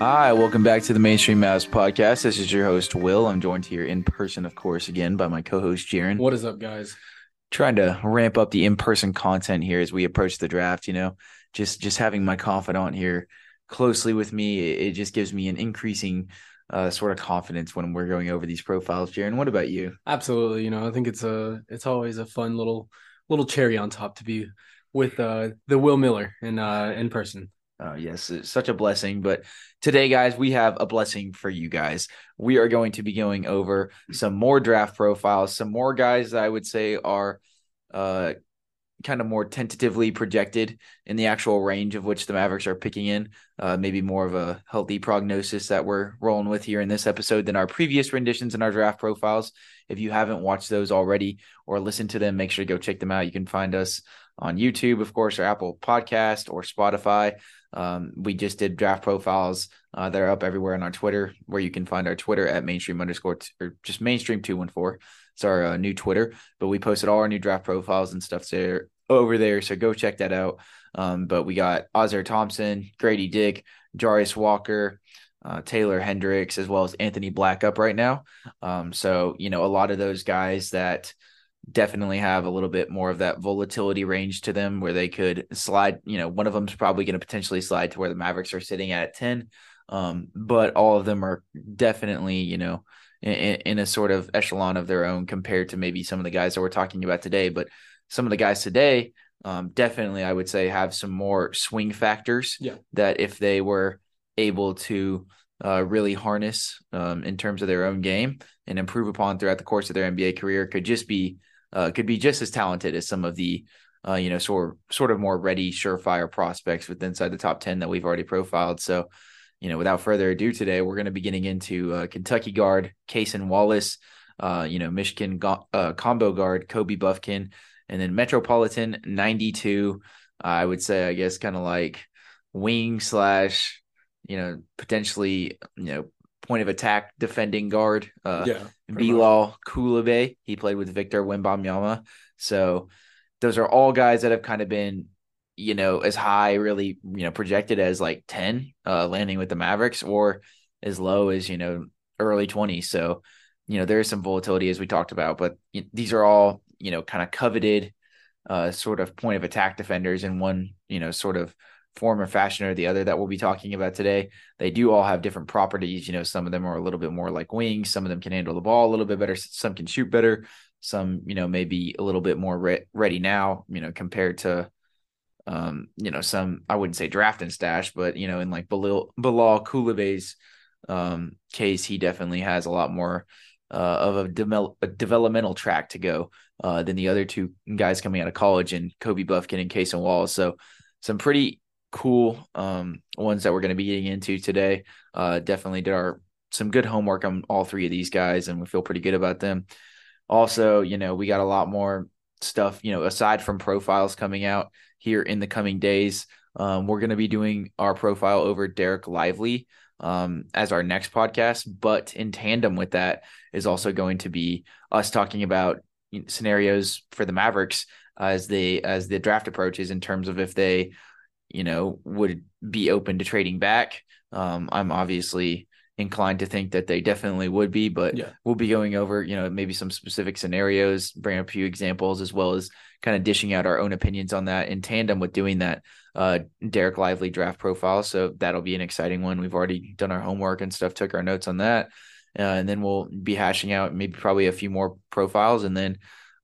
Hi, 0.00 0.32
welcome 0.32 0.62
back 0.62 0.82
to 0.82 0.92
the 0.92 0.98
Mainstream 0.98 1.40
Mavs 1.40 1.68
podcast. 1.68 2.22
This 2.22 2.38
is 2.38 2.52
your 2.52 2.64
host, 2.66 2.94
Will. 2.94 3.26
I'm 3.26 3.40
joined 3.40 3.64
here 3.64 3.84
in 3.84 4.02
person, 4.02 4.44
of 4.44 4.54
course, 4.54 4.88
again 4.88 5.16
by 5.16 5.28
my 5.28 5.40
co 5.40 5.60
host, 5.60 5.88
Jaren. 5.88 6.18
What 6.18 6.34
is 6.34 6.44
up, 6.44 6.58
guys? 6.58 6.96
Trying 7.50 7.76
to 7.76 8.00
ramp 8.02 8.36
up 8.36 8.50
the 8.50 8.64
in 8.64 8.76
person 8.76 9.12
content 9.12 9.62
here 9.62 9.80
as 9.80 9.92
we 9.92 10.04
approach 10.04 10.38
the 10.38 10.48
draft, 10.48 10.88
you 10.88 10.94
know, 10.94 11.16
just 11.52 11.80
just 11.80 11.98
having 11.98 12.24
my 12.24 12.36
confidant 12.36 12.96
here 12.96 13.28
closely 13.68 14.12
with 14.12 14.32
me, 14.32 14.72
it, 14.72 14.88
it 14.88 14.92
just 14.92 15.14
gives 15.14 15.32
me 15.32 15.48
an 15.48 15.56
increasing 15.56 16.28
uh, 16.70 16.90
sort 16.90 17.12
of 17.12 17.18
confidence 17.18 17.76
when 17.76 17.92
we're 17.92 18.08
going 18.08 18.30
over 18.30 18.46
these 18.46 18.62
profiles. 18.62 19.12
Jaren, 19.12 19.36
what 19.36 19.48
about 19.48 19.68
you? 19.68 19.94
Absolutely. 20.06 20.64
You 20.64 20.70
know, 20.70 20.86
I 20.86 20.90
think 20.90 21.06
it's 21.06 21.22
a 21.22 21.62
it's 21.68 21.86
always 21.86 22.18
a 22.18 22.26
fun 22.26 22.56
little 22.56 22.88
little 23.28 23.46
cherry 23.46 23.78
on 23.78 23.90
top 23.90 24.16
to 24.16 24.24
be 24.24 24.46
with 24.92 25.18
uh 25.20 25.50
the 25.68 25.78
Will 25.78 25.96
Miller 25.96 26.34
in 26.42 26.58
uh 26.58 26.94
in 26.96 27.10
person. 27.10 27.50
Uh, 27.80 27.94
yes, 27.94 28.30
it's 28.30 28.48
such 28.48 28.68
a 28.68 28.74
blessing. 28.74 29.20
But 29.20 29.44
today, 29.82 30.08
guys, 30.08 30.36
we 30.36 30.52
have 30.52 30.76
a 30.78 30.86
blessing 30.86 31.32
for 31.32 31.50
you 31.50 31.68
guys. 31.68 32.08
We 32.38 32.58
are 32.58 32.68
going 32.68 32.92
to 32.92 33.02
be 33.02 33.12
going 33.12 33.46
over 33.46 33.90
some 34.12 34.34
more 34.34 34.60
draft 34.60 34.96
profiles, 34.96 35.54
some 35.54 35.72
more 35.72 35.92
guys 35.94 36.30
that 36.30 36.44
I 36.44 36.48
would 36.48 36.66
say 36.66 36.96
are 36.96 37.40
uh, 37.92 38.34
kind 39.02 39.20
of 39.20 39.26
more 39.26 39.44
tentatively 39.44 40.10
projected 40.10 40.78
in 41.04 41.16
the 41.16 41.26
actual 41.26 41.60
range 41.60 41.94
of 41.94 42.04
which 42.04 42.26
the 42.26 42.32
Mavericks 42.32 42.66
are 42.66 42.74
picking 42.74 43.06
in. 43.06 43.28
Uh, 43.58 43.76
maybe 43.76 44.02
more 44.02 44.24
of 44.24 44.34
a 44.34 44.62
healthy 44.66 44.98
prognosis 44.98 45.68
that 45.68 45.84
we're 45.84 46.14
rolling 46.20 46.48
with 46.48 46.64
here 46.64 46.80
in 46.80 46.88
this 46.88 47.06
episode 47.06 47.44
than 47.44 47.56
our 47.56 47.66
previous 47.66 48.12
renditions 48.12 48.54
in 48.54 48.62
our 48.62 48.72
draft 48.72 48.98
profiles. 48.98 49.52
If 49.88 49.98
you 49.98 50.10
haven't 50.10 50.40
watched 50.40 50.70
those 50.70 50.90
already 50.90 51.38
or 51.66 51.80
listened 51.80 52.10
to 52.10 52.18
them, 52.18 52.36
make 52.36 52.50
sure 52.50 52.64
to 52.64 52.68
go 52.72 52.78
check 52.78 53.00
them 53.00 53.10
out. 53.10 53.26
You 53.26 53.32
can 53.32 53.46
find 53.46 53.74
us 53.74 54.00
on 54.38 54.56
YouTube, 54.56 55.00
of 55.00 55.12
course, 55.12 55.38
or 55.38 55.44
Apple 55.44 55.78
Podcast 55.80 56.52
or 56.52 56.62
Spotify. 56.62 57.34
Um, 57.74 58.12
we 58.16 58.34
just 58.34 58.58
did 58.58 58.76
draft 58.76 59.02
profiles 59.02 59.68
uh, 59.92 60.08
that 60.08 60.22
are 60.22 60.30
up 60.30 60.42
everywhere 60.42 60.74
on 60.74 60.82
our 60.82 60.90
Twitter, 60.90 61.34
where 61.46 61.60
you 61.60 61.70
can 61.70 61.86
find 61.86 62.06
our 62.06 62.16
Twitter 62.16 62.48
at 62.48 62.64
mainstream 62.64 63.00
underscore 63.00 63.36
t- 63.36 63.48
or 63.60 63.76
just 63.82 64.00
mainstream 64.00 64.42
two 64.42 64.56
one 64.56 64.68
four. 64.68 65.00
It's 65.34 65.44
our 65.44 65.66
uh, 65.66 65.76
new 65.76 65.94
Twitter, 65.94 66.32
but 66.60 66.68
we 66.68 66.78
posted 66.78 67.08
all 67.08 67.18
our 67.18 67.28
new 67.28 67.40
draft 67.40 67.64
profiles 67.64 68.12
and 68.12 68.22
stuff 68.22 68.48
there 68.48 68.88
over 69.10 69.36
there. 69.36 69.60
So 69.60 69.76
go 69.76 69.92
check 69.92 70.18
that 70.18 70.32
out. 70.32 70.60
Um, 70.94 71.26
but 71.26 71.42
we 71.42 71.54
got 71.54 71.86
Ausar 71.94 72.24
Thompson, 72.24 72.88
Grady 72.98 73.26
Dick, 73.28 73.64
Jarace 73.98 74.36
Walker, 74.36 75.00
uh, 75.44 75.60
Taylor 75.60 75.98
Hendricks, 75.98 76.56
as 76.56 76.68
well 76.68 76.84
as 76.84 76.94
Anthony 76.94 77.30
Black 77.30 77.64
up 77.64 77.78
right 77.78 77.96
now. 77.96 78.22
Um, 78.62 78.92
so 78.92 79.34
you 79.38 79.50
know 79.50 79.64
a 79.64 79.66
lot 79.66 79.90
of 79.90 79.98
those 79.98 80.22
guys 80.22 80.70
that 80.70 81.12
definitely 81.70 82.18
have 82.18 82.44
a 82.44 82.50
little 82.50 82.68
bit 82.68 82.90
more 82.90 83.10
of 83.10 83.18
that 83.18 83.38
volatility 83.38 84.04
range 84.04 84.42
to 84.42 84.52
them 84.52 84.80
where 84.80 84.92
they 84.92 85.08
could 85.08 85.46
slide. 85.52 86.00
You 86.04 86.18
know, 86.18 86.28
one 86.28 86.46
of 86.46 86.52
them's 86.52 86.74
probably 86.74 87.04
going 87.04 87.14
to 87.14 87.24
potentially 87.24 87.60
slide 87.60 87.92
to 87.92 87.98
where 87.98 88.08
the 88.08 88.14
Mavericks 88.14 88.54
are 88.54 88.60
sitting 88.60 88.92
at 88.92 89.14
10. 89.14 89.48
Um, 89.88 90.28
but 90.34 90.74
all 90.74 90.98
of 90.98 91.04
them 91.04 91.24
are 91.24 91.42
definitely, 91.76 92.38
you 92.38 92.58
know, 92.58 92.84
in, 93.22 93.32
in, 93.32 93.78
a 93.78 93.86
sort 93.86 94.10
of 94.10 94.30
echelon 94.32 94.76
of 94.76 94.86
their 94.86 95.04
own 95.04 95.26
compared 95.26 95.70
to 95.70 95.76
maybe 95.76 96.02
some 96.02 96.18
of 96.20 96.24
the 96.24 96.30
guys 96.30 96.54
that 96.54 96.60
we're 96.60 96.68
talking 96.68 97.04
about 97.04 97.22
today. 97.22 97.48
But 97.48 97.68
some 98.08 98.26
of 98.26 98.30
the 98.30 98.36
guys 98.36 98.62
today, 98.62 99.12
um, 99.44 99.70
definitely, 99.70 100.24
I 100.24 100.32
would 100.32 100.48
say, 100.48 100.68
have 100.68 100.94
some 100.94 101.10
more 101.10 101.52
swing 101.52 101.92
factors 101.92 102.56
yeah. 102.60 102.74
that 102.94 103.20
if 103.20 103.38
they 103.38 103.60
were 103.60 104.00
able 104.38 104.74
to 104.74 105.26
uh, 105.64 105.84
really 105.84 106.14
harness 106.14 106.82
um, 106.92 107.24
in 107.24 107.36
terms 107.36 107.62
of 107.62 107.68
their 107.68 107.84
own 107.84 108.00
game 108.00 108.38
and 108.66 108.78
improve 108.78 109.08
upon 109.08 109.38
throughout 109.38 109.58
the 109.58 109.64
course 109.64 109.90
of 109.90 109.94
their 109.94 110.10
NBA 110.10 110.38
career, 110.38 110.66
could 110.66 110.84
just 110.84 111.06
be 111.06 111.36
uh, 111.74 111.90
could 111.90 112.06
be 112.06 112.16
just 112.16 112.40
as 112.40 112.50
talented 112.50 112.94
as 112.94 113.06
some 113.06 113.24
of 113.26 113.34
the 113.34 113.64
uh, 114.08 114.14
you 114.14 114.30
know 114.30 114.38
sort 114.38 114.78
sort 114.90 115.10
of 115.10 115.20
more 115.20 115.38
ready, 115.38 115.72
surefire 115.72 116.30
prospects 116.30 116.88
with 116.88 117.02
inside 117.02 117.32
the 117.32 117.38
top 117.38 117.60
ten 117.60 117.80
that 117.80 117.88
we've 117.88 118.04
already 118.04 118.22
profiled. 118.22 118.80
So, 118.80 119.08
you 119.60 119.68
know, 119.68 119.78
without 119.78 120.00
further 120.00 120.30
ado, 120.30 120.52
today 120.52 120.80
we're 120.80 120.96
going 120.96 121.06
to 121.06 121.10
be 121.10 121.20
getting 121.20 121.44
into 121.44 121.92
uh, 121.92 122.06
Kentucky 122.06 122.52
guard 122.52 122.92
Cason 123.08 123.48
Wallace, 123.48 123.98
uh, 124.38 124.66
you 124.68 124.78
know, 124.78 124.90
Michigan 124.90 125.38
go- 125.38 125.66
uh, 125.72 125.92
combo 125.92 126.32
guard 126.32 126.68
Kobe 126.68 126.96
Bufkin, 126.96 127.50
and 127.88 128.00
then 128.00 128.14
Metropolitan 128.14 129.00
ninety 129.04 129.52
two. 129.52 130.00
I 130.40 130.64
would 130.64 130.82
say, 130.82 131.08
I 131.08 131.14
guess, 131.14 131.38
kind 131.38 131.56
of 131.56 131.62
like 131.62 132.04
wing 132.52 133.00
slash, 133.00 133.82
you 134.28 134.36
know, 134.36 134.62
potentially, 134.76 135.58
you 135.76 135.84
know, 135.84 136.04
point 136.46 136.62
of 136.62 136.68
attack 136.68 137.12
defending 137.18 137.68
guard. 137.68 138.10
Uh, 138.24 138.44
yeah, 138.46 138.64
Bilal 138.88 139.56
Coulibaly. 139.66 140.36
He 140.44 140.56
played 140.56 140.76
with 140.76 140.94
Victor 140.94 141.24
Wembanyama. 141.24 142.04
So 142.36 142.88
those 143.40 143.58
are 143.58 143.66
all 143.68 143.92
guys 143.92 144.22
that 144.22 144.30
have 144.30 144.42
kind 144.42 144.62
of 144.62 144.68
been, 144.68 145.06
you 145.56 145.74
know, 145.74 146.00
as 146.00 146.16
high, 146.16 146.54
really, 146.54 146.98
you 147.02 147.24
know, 147.24 147.30
projected 147.30 147.78
as 147.78 148.00
like 148.00 148.24
10, 148.28 148.72
uh, 148.86 149.08
landing 149.08 149.38
with 149.38 149.48
the 149.48 149.56
Mavericks 149.56 150.02
or 150.02 150.42
as 150.82 151.00
low 151.00 151.30
as, 151.30 151.48
you 151.48 151.56
know, 151.56 151.86
early 152.18 152.46
20s. 152.46 152.84
So, 152.84 153.22
you 153.66 153.78
know, 153.78 153.84
there 153.84 154.00
is 154.00 154.08
some 154.08 154.22
volatility 154.22 154.68
as 154.68 154.78
we 154.78 154.86
talked 154.86 155.12
about, 155.12 155.38
but 155.38 155.56
these 155.92 156.12
are 156.12 156.22
all, 156.22 156.62
you 156.78 156.90
know, 156.90 157.02
kind 157.02 157.22
of 157.22 157.30
coveted 157.30 157.92
uh, 158.48 158.70
sort 158.70 159.00
of 159.00 159.16
point 159.16 159.36
of 159.36 159.44
attack 159.44 159.76
defenders 159.76 160.24
and 160.24 160.40
one, 160.40 160.70
you 160.88 161.00
know, 161.00 161.10
sort 161.10 161.36
of 161.36 161.54
form 161.96 162.20
or 162.20 162.26
fashion 162.26 162.66
or 162.66 162.74
the 162.74 162.88
other 162.88 163.04
that 163.04 163.18
we'll 163.18 163.28
be 163.28 163.36
talking 163.36 163.74
about 163.74 163.94
today. 163.94 164.30
They 164.58 164.70
do 164.70 164.90
all 164.90 165.04
have 165.04 165.22
different 165.22 165.48
properties. 165.48 166.06
You 166.06 166.14
know, 166.14 166.22
some 166.22 166.46
of 166.46 166.52
them 166.52 166.66
are 166.66 166.76
a 166.76 166.82
little 166.82 166.98
bit 166.98 167.12
more 167.12 167.30
like 167.30 167.52
wings, 167.52 167.90
some 167.90 168.04
of 168.04 168.10
them 168.10 168.20
can 168.20 168.32
handle 168.32 168.54
the 168.54 168.60
ball 168.60 168.88
a 168.88 168.90
little 168.90 169.06
bit 169.06 169.18
better, 169.18 169.36
some 169.36 169.74
can 169.74 169.86
shoot 169.86 170.10
better, 170.10 170.46
some, 170.80 171.22
you 171.26 171.34
know, 171.34 171.48
maybe 171.48 171.94
a 171.98 172.02
little 172.02 172.20
bit 172.20 172.38
more 172.38 172.58
re- 172.58 172.84
ready 172.92 173.18
now, 173.18 173.64
you 173.68 173.80
know, 173.80 173.92
compared 173.92 174.38
to 174.38 174.70
um, 175.46 175.88
you 175.96 176.10
know, 176.10 176.22
some 176.22 176.62
I 176.68 176.76
wouldn't 176.76 176.96
say 176.96 177.08
draft 177.08 177.42
and 177.42 177.52
stash, 177.52 177.92
but 177.92 178.16
you 178.16 178.28
know, 178.28 178.40
in 178.40 178.50
like 178.50 178.68
Bilal, 178.68 179.12
Bilal 179.18 179.64
Coulibaly's 179.64 180.36
um 180.88 181.32
case, 181.52 181.84
he 181.84 181.98
definitely 181.98 182.40
has 182.40 182.66
a 182.66 182.70
lot 182.70 182.92
more 182.92 183.26
uh, 183.70 183.74
of 183.74 184.16
a, 184.16 184.28
de- 184.28 184.74
a, 184.82 184.86
developmental 184.86 185.54
track 185.54 185.90
to 185.90 185.98
go 185.98 186.30
uh, 186.62 186.82
than 186.82 186.96
the 186.96 187.08
other 187.08 187.24
two 187.24 187.52
guys 187.74 188.00
coming 188.00 188.20
out 188.20 188.28
of 188.28 188.34
college 188.34 188.72
and 188.72 188.92
Kobe 189.00 189.24
Bufkin 189.24 189.60
and 189.60 189.70
Cason 189.70 190.00
Wallace. 190.00 190.32
So 190.32 190.56
some 191.00 191.18
pretty 191.18 191.60
cool 191.94 192.48
um, 192.56 193.00
ones 193.16 193.44
that 193.44 193.52
we're 193.52 193.60
going 193.60 193.68
to 193.68 193.76
be 193.76 193.86
getting 193.86 194.06
into 194.06 194.36
today. 194.38 194.82
Uh, 195.14 195.38
definitely 195.38 195.80
did 195.80 195.94
our 195.94 196.20
some 196.50 196.72
good 196.72 196.84
homework 196.84 197.24
on 197.24 197.44
all 197.48 197.64
three 197.64 197.84
of 197.84 197.90
these 197.92 198.10
guys, 198.10 198.48
and 198.48 198.60
we 198.60 198.66
feel 198.66 198.82
pretty 198.82 199.00
good 199.00 199.14
about 199.14 199.38
them. 199.38 199.66
Also, 200.28 200.80
you 200.80 200.98
know, 200.98 201.14
we 201.14 201.28
got 201.28 201.40
a 201.40 201.44
lot 201.44 201.68
more 201.68 202.08
stuff, 202.40 202.80
you 202.82 202.90
know, 202.90 203.04
aside 203.04 203.42
from 203.42 203.58
profiles 203.58 204.16
coming 204.16 204.44
out 204.44 204.72
here 204.98 205.22
in 205.22 205.38
the 205.38 205.46
coming 205.46 205.78
days. 205.78 206.26
Um, 206.56 206.88
we're 206.88 206.98
going 206.98 207.10
to 207.10 207.16
be 207.16 207.28
doing 207.28 207.70
our 207.78 207.94
profile 207.94 208.40
over 208.40 208.68
Dereck 208.68 209.06
Lively 209.06 209.68
um, 210.00 210.46
as 210.52 210.72
our 210.72 210.82
next 210.82 211.12
podcast, 211.12 211.68
but 211.80 212.14
in 212.14 212.32
tandem 212.32 212.74
with 212.74 212.90
that 212.92 213.22
is 213.52 213.66
also 213.68 213.92
going 213.92 214.18
to 214.18 214.28
be 214.28 214.64
us 214.90 215.12
talking 215.12 215.44
about 215.44 215.78
scenarios 216.26 217.02
for 217.12 217.24
the 217.24 217.32
Mavericks 217.32 217.86
as 218.18 218.48
they 218.48 218.80
as 218.82 219.06
the 219.06 219.20
draft 219.20 219.46
approaches 219.46 219.92
in 219.92 220.00
terms 220.00 220.26
of 220.26 220.40
if 220.40 220.54
they 220.54 220.92
you 221.54 221.64
know, 221.64 222.00
would 222.04 222.44
be 222.68 222.90
open 222.90 223.18
to 223.18 223.24
trading 223.24 223.58
back. 223.58 224.02
Um, 224.32 224.68
I'm 224.72 224.90
obviously 224.90 225.68
inclined 225.96 226.40
to 226.40 226.46
think 226.46 226.72
that 226.72 226.88
they 226.88 227.00
definitely 227.00 227.48
would 227.48 227.70
be, 227.70 227.88
but 227.88 228.16
yeah. 228.16 228.30
we'll 228.44 228.56
be 228.56 228.68
going 228.68 228.96
over, 228.96 229.22
you 229.22 229.36
know, 229.36 229.48
maybe 229.48 229.72
some 229.72 229.90
specific 229.90 230.36
scenarios, 230.36 231.12
bring 231.12 231.38
up 231.38 231.48
a 231.48 231.52
few 231.52 231.66
examples, 231.66 232.20
as 232.20 232.32
well 232.32 232.54
as 232.54 232.70
kind 233.00 233.16
of 233.16 233.22
dishing 233.22 233.52
out 233.52 233.66
our 233.66 233.78
own 233.78 233.92
opinions 233.92 234.32
on 234.32 234.46
that 234.46 234.68
in 234.68 234.82
tandem 234.82 235.20
with 235.20 235.32
doing 235.32 235.58
that 235.58 235.82
uh, 236.16 236.40
Dereck 236.62 236.96
Lively 236.96 237.30
draft 237.30 237.60
profile. 237.60 238.02
So 238.02 238.34
that'll 238.36 238.62
be 238.62 238.74
an 238.74 238.80
exciting 238.80 239.22
one. 239.22 239.40
We've 239.40 239.54
already 239.54 239.94
done 239.96 240.10
our 240.10 240.20
homework 240.20 240.60
and 240.60 240.74
stuff, 240.74 240.94
took 240.94 241.14
our 241.14 241.22
notes 241.22 241.46
on 241.46 241.58
that. 241.58 241.90
Uh, 242.36 242.42
and 242.42 242.68
then 242.68 242.82
we'll 242.82 243.04
be 243.04 243.36
hashing 243.36 243.72
out 243.72 243.94
maybe 243.94 244.14
probably 244.14 244.48
a 244.48 244.52
few 244.52 244.70
more 244.70 244.96
profiles. 245.10 245.62
And 245.62 245.76
then, 245.76 245.98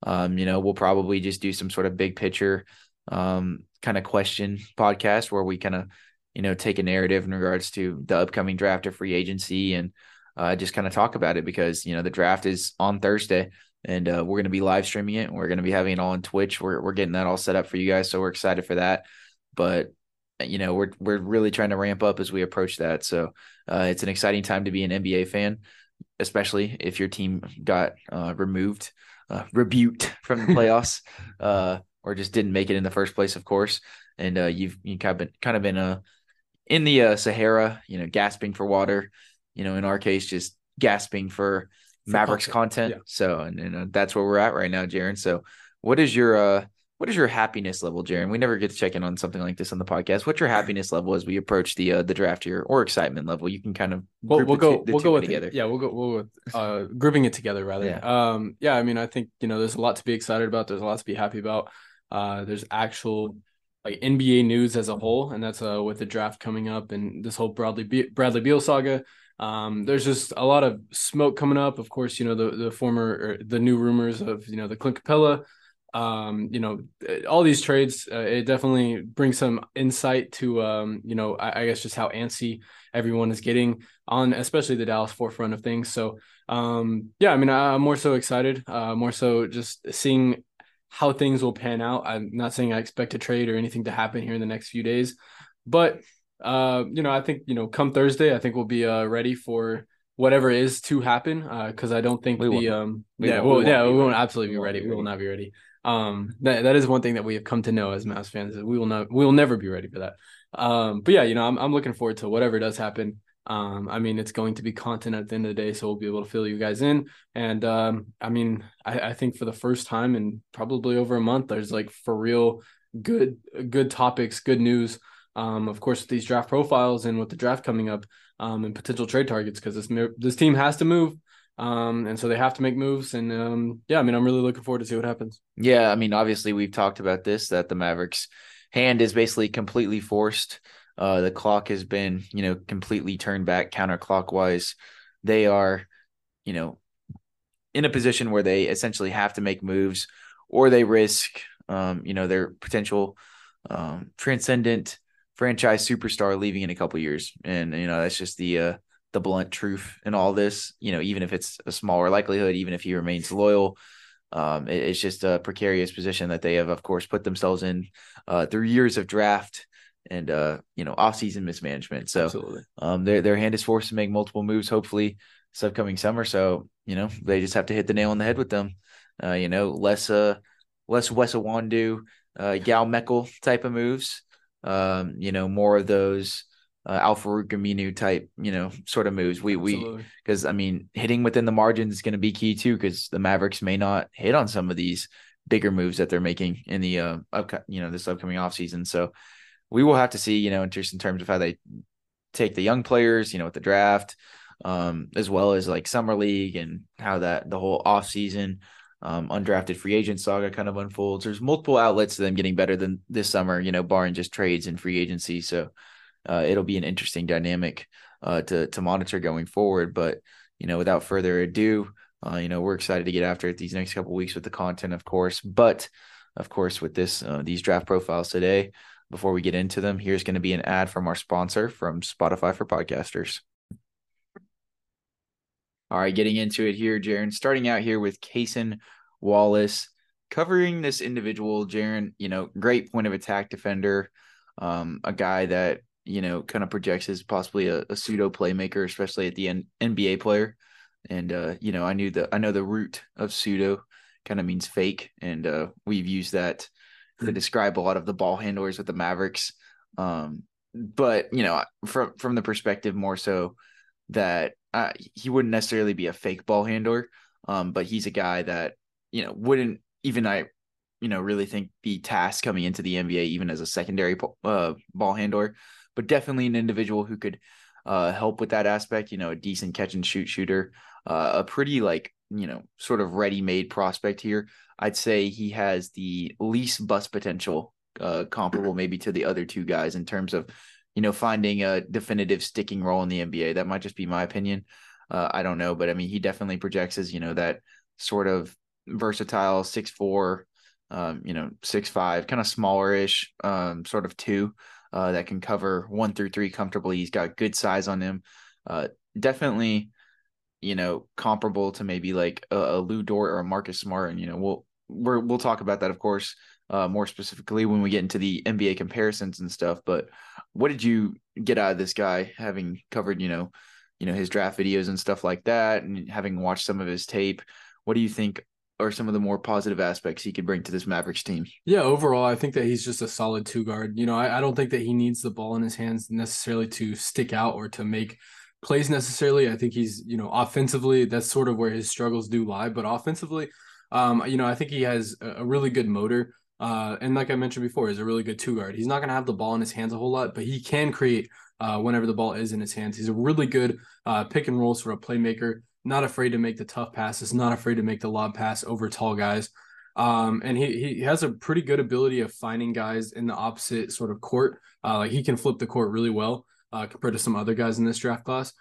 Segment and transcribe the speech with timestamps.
[0.05, 2.65] um, you know, we'll probably just do some sort of big picture
[3.09, 5.89] um, kind of question podcast where we kind of
[6.35, 9.93] you know take a narrative in regards to the upcoming draft or free agency and
[10.37, 13.51] uh, just kind of talk about it because you know the draft is on Thursday
[13.85, 15.33] and uh, we're going to be live streaming it.
[15.33, 16.61] We're going to be having it all on Twitch.
[16.61, 19.07] We're we're getting that all set up for you guys, so we're excited for that.
[19.55, 19.93] But
[20.41, 23.05] you know, we're we're really trying to ramp up as we approach that.
[23.05, 23.33] So
[23.69, 25.59] uh, it's an exciting time to be an NBA fan,
[26.19, 28.93] especially if your team got uh, removed,
[29.29, 31.03] uh, rebuked from the playoffs,
[31.39, 33.81] uh, or just didn't make it in the first place, of course.
[34.19, 36.01] And uh, you've you kind of been kind of been uh,
[36.67, 39.11] in the uh, Sahara, you know, gasping for water.
[39.55, 41.69] You know, in our case, just gasping for,
[42.07, 42.93] for Mavericks content.
[42.93, 42.95] content.
[42.95, 43.03] Yeah.
[43.07, 45.19] So, and, and uh, that's where we're at right now, Jaren.
[45.19, 45.43] So,
[45.81, 46.65] what is your uh,
[47.01, 48.31] what is your happiness level, Jaren?
[48.31, 50.27] We never get to check in on something like this on the podcast.
[50.27, 53.49] What's your happiness level as we approach the uh, the draft here, or excitement level?
[53.49, 55.47] You can kind of we'll, we'll go we'll go with together.
[55.47, 55.55] It.
[55.55, 57.87] Yeah, we'll go we'll with uh, grouping it together rather.
[57.87, 58.01] Yeah.
[58.33, 58.75] Um, yeah.
[58.75, 60.69] I mean, I think you know there's a lot to be excited about.
[60.69, 61.71] There's a lot to be happy about.
[62.11, 63.37] Uh, there's actual
[63.85, 67.25] like NBA news as a whole, and that's uh with the draft coming up and
[67.25, 69.05] this whole Bradley Be- Bradley Beal saga.
[69.39, 71.79] Um, there's just a lot of smoke coming up.
[71.79, 75.03] Of course, you know the the former the new rumors of you know the Clint
[75.03, 75.45] Capela
[75.93, 76.81] um, you know,
[77.29, 81.67] all these trades, uh, it definitely brings some insight to, um, you know, I, I,
[81.67, 82.61] guess just how antsy
[82.95, 85.89] everyone is getting on, especially the Dallas forefront of things.
[85.89, 86.19] So,
[86.49, 90.45] um, yeah, I mean, I, am more so excited, uh, more so just seeing
[90.91, 92.03] how things will pan out.
[92.07, 94.69] I'm not saying I expect a trade or anything to happen here in the next
[94.69, 95.17] few days,
[95.67, 96.01] but,
[96.43, 99.35] uh, you know, I think, you know, come Thursday, I think we'll be uh, ready
[99.35, 99.87] for
[100.21, 103.67] whatever is to happen because uh, I don't think we the um we yeah well
[103.67, 104.87] yeah we won't absolutely be ready.
[104.87, 105.53] We will not be ready.
[105.83, 108.55] Um, that that is one thing that we have come to know as Mavs fans.
[108.55, 110.13] Is we will not we will never be ready for that.
[110.53, 113.21] Um, but yeah, you know, I'm I'm looking forward to whatever does happen.
[113.51, 115.89] Um, I mean, it's going to be content at the end of the day, so
[115.89, 117.07] we'll be able to fill you guys in.
[117.35, 121.21] And um, I mean, I, I think for the first time in probably over a
[121.21, 122.63] month, there's like for real
[123.03, 123.39] good
[123.69, 125.01] good topics, good news.
[125.35, 128.07] Um, of course, with these draft profiles and with the draft coming up,
[128.39, 131.15] um, and potential trade targets, because this this team has to move.
[131.59, 133.15] Um, and so they have to make moves.
[133.15, 135.41] And um, yeah, I mean, I'm really looking forward to see what happens.
[135.57, 138.29] Yeah, I mean, obviously we've talked about this that the Mavericks
[138.71, 140.61] hand is basically completely forced.
[141.01, 144.75] Uh, the clock has been, you know, completely turned back counterclockwise.
[145.25, 145.87] They are,
[146.45, 146.79] you know,
[147.73, 150.09] in a position where they essentially have to make moves
[150.49, 153.17] or they risk, um, you know, their potential
[153.71, 154.99] um, transcendent
[155.37, 157.33] franchise superstar leaving in a couple years.
[157.45, 158.75] And, you know, that's just the, uh,
[159.15, 160.75] the blunt truth in all this.
[160.81, 163.79] You know, even if it's a smaller likelihood, even if he remains loyal,
[164.33, 167.89] um, it, it's just a precarious position that they have, of course, put themselves in
[168.29, 169.67] uh, through years of draft
[170.09, 172.09] and uh, you know off-season mismanagement.
[172.09, 172.29] So
[172.79, 174.69] um, their their hand is forced to make multiple moves.
[174.69, 175.17] Hopefully,
[175.53, 176.25] this upcoming summer.
[176.25, 178.77] So you know they just have to hit the nail on the head with them.
[179.23, 180.37] Uh, you know, less uh
[180.89, 182.01] less Wes Iwundu,
[182.39, 184.23] uh, Gal Mekel type of moves.
[184.63, 186.45] Um, you know, more of those
[186.87, 189.43] uh, Al-Farouq type, you know, sort of moves.
[189.43, 189.97] We Absolutely.
[189.97, 193.09] we because I mean, hitting within the margins is going to be key too, because
[193.09, 195.09] the Mavericks may not hit on some of these
[195.49, 198.87] bigger moves that they're making in the uh, up, you know, this upcoming offseason.
[198.87, 199.13] So
[199.71, 201.59] we will have to see, you know, just in terms of how they
[202.33, 204.17] take the young players, you know, with the draft,
[204.65, 208.59] um, as well as like summer league and how that the whole offseason
[209.03, 211.25] um, undrafted free agent saga kind of unfolds.
[211.25, 214.67] There's multiple outlets to them getting better than this summer, you know, barring just trades
[214.67, 215.41] and free agency.
[215.41, 215.71] So
[216.29, 217.87] uh, it'll be an interesting dynamic
[218.23, 219.95] uh, to to monitor going forward.
[219.95, 220.19] But
[220.59, 221.91] you know, without further ado,
[222.27, 224.51] uh, you know, we're excited to get after it these next couple weeks with the
[224.51, 225.41] content, of course.
[225.41, 225.89] But
[226.37, 228.73] of course, with this uh, these draft profiles today,
[229.11, 232.01] before we get into them, here's going to be an ad from our sponsor from
[232.01, 233.41] Spotify for podcasters.
[235.91, 237.33] All right, getting into it here, Jaren.
[237.33, 238.79] Starting out here with Cason
[239.21, 239.89] Wallace,
[240.31, 242.13] covering this individual, Jaren.
[242.19, 244.11] You know, great point of attack defender,
[244.59, 248.85] um, a guy that you know, kind of projects as possibly a, a pseudo playmaker,
[248.85, 250.57] especially at the N- NBA player.
[251.09, 253.83] And uh, you know, I knew the I know the root of pseudo
[254.25, 256.69] kind of means fake, and uh, we've used that
[257.21, 259.53] to describe a lot of the ball handlers with the Mavericks.
[259.99, 263.55] Um, but you know, from from the perspective more so
[264.11, 267.09] that uh, he wouldn't necessarily be a fake ball handler,
[267.49, 268.75] um, but he's a guy that
[269.11, 270.45] you know wouldn't even I
[271.01, 274.75] you know really think be tasked coming into the NBA even as a secondary uh,
[274.95, 275.55] ball handler
[275.97, 277.39] but definitely an individual who could
[277.87, 279.13] uh, help with that aspect.
[279.13, 280.73] You know, a decent catch and shoot shooter,
[281.07, 284.49] uh, a pretty like you know sort of ready made prospect here.
[284.81, 289.65] I'd say he has the least bust potential, uh, comparable maybe to the other two
[289.65, 290.49] guys in terms of
[290.95, 293.55] you know finding a definitive sticking role in the NBA.
[293.55, 294.65] That might just be my opinion.
[295.11, 297.61] Uh, I don't know, but I mean, he definitely projects as you know that
[297.99, 298.57] sort of
[298.89, 300.47] versatile six four,
[300.91, 304.55] um, you know six five, kind of smallerish, um, sort of two
[304.93, 306.97] uh, that can cover one through three comfortably.
[306.97, 308.23] He's got good size on him.
[308.67, 309.91] Uh, definitely,
[310.61, 314.11] you know, comparable to maybe like a, a Lu Dort or a Marcus Smart.
[314.11, 316.35] And you know, we'll we're, we'll talk about that, of course,
[316.69, 319.81] uh, more specifically when we get into the NBA comparisons and stuff.
[319.85, 320.09] But
[320.53, 323.51] what did you get out of this guy having covered, you know,
[323.99, 327.07] you know, his draft videos and stuff like that and having watched some of his
[327.07, 327.43] tape?
[327.85, 328.45] What do you think
[328.81, 331.45] are some of the more positive aspects he could bring to this Mavericks team?
[331.65, 333.99] Yeah, overall, I think that he's just a solid two guard.
[333.99, 336.67] You know, I, I don't think that he needs the ball in his hands necessarily
[336.69, 338.19] to stick out or to make
[338.63, 339.49] plays necessarily.
[339.51, 342.69] I think he's, you know, offensively, that's sort of where his struggles do lie.
[342.69, 343.49] But offensively,
[343.93, 346.35] um, you know, I think he has a, really good motor.
[346.59, 348.75] Uh, and like I mentioned before, he's a really good two guard.
[348.75, 350.61] He's not going to have the ball in his hands a whole lot, but he
[350.61, 352.97] can create uh, whenever the ball is in his hands.
[352.97, 355.63] He's a really good uh, pick and roll sort of playmaker.
[355.85, 357.33] Not afraid to make the tough passes.
[357.33, 359.49] Not afraid to make the lob pass over tall guys.
[359.97, 363.93] Um, and he he has a pretty good ability of finding guys in the opposite
[363.93, 364.61] sort of court.
[364.85, 367.79] Uh, like he can flip the court really well uh, compared to some other guys
[367.79, 368.53] in this draft class.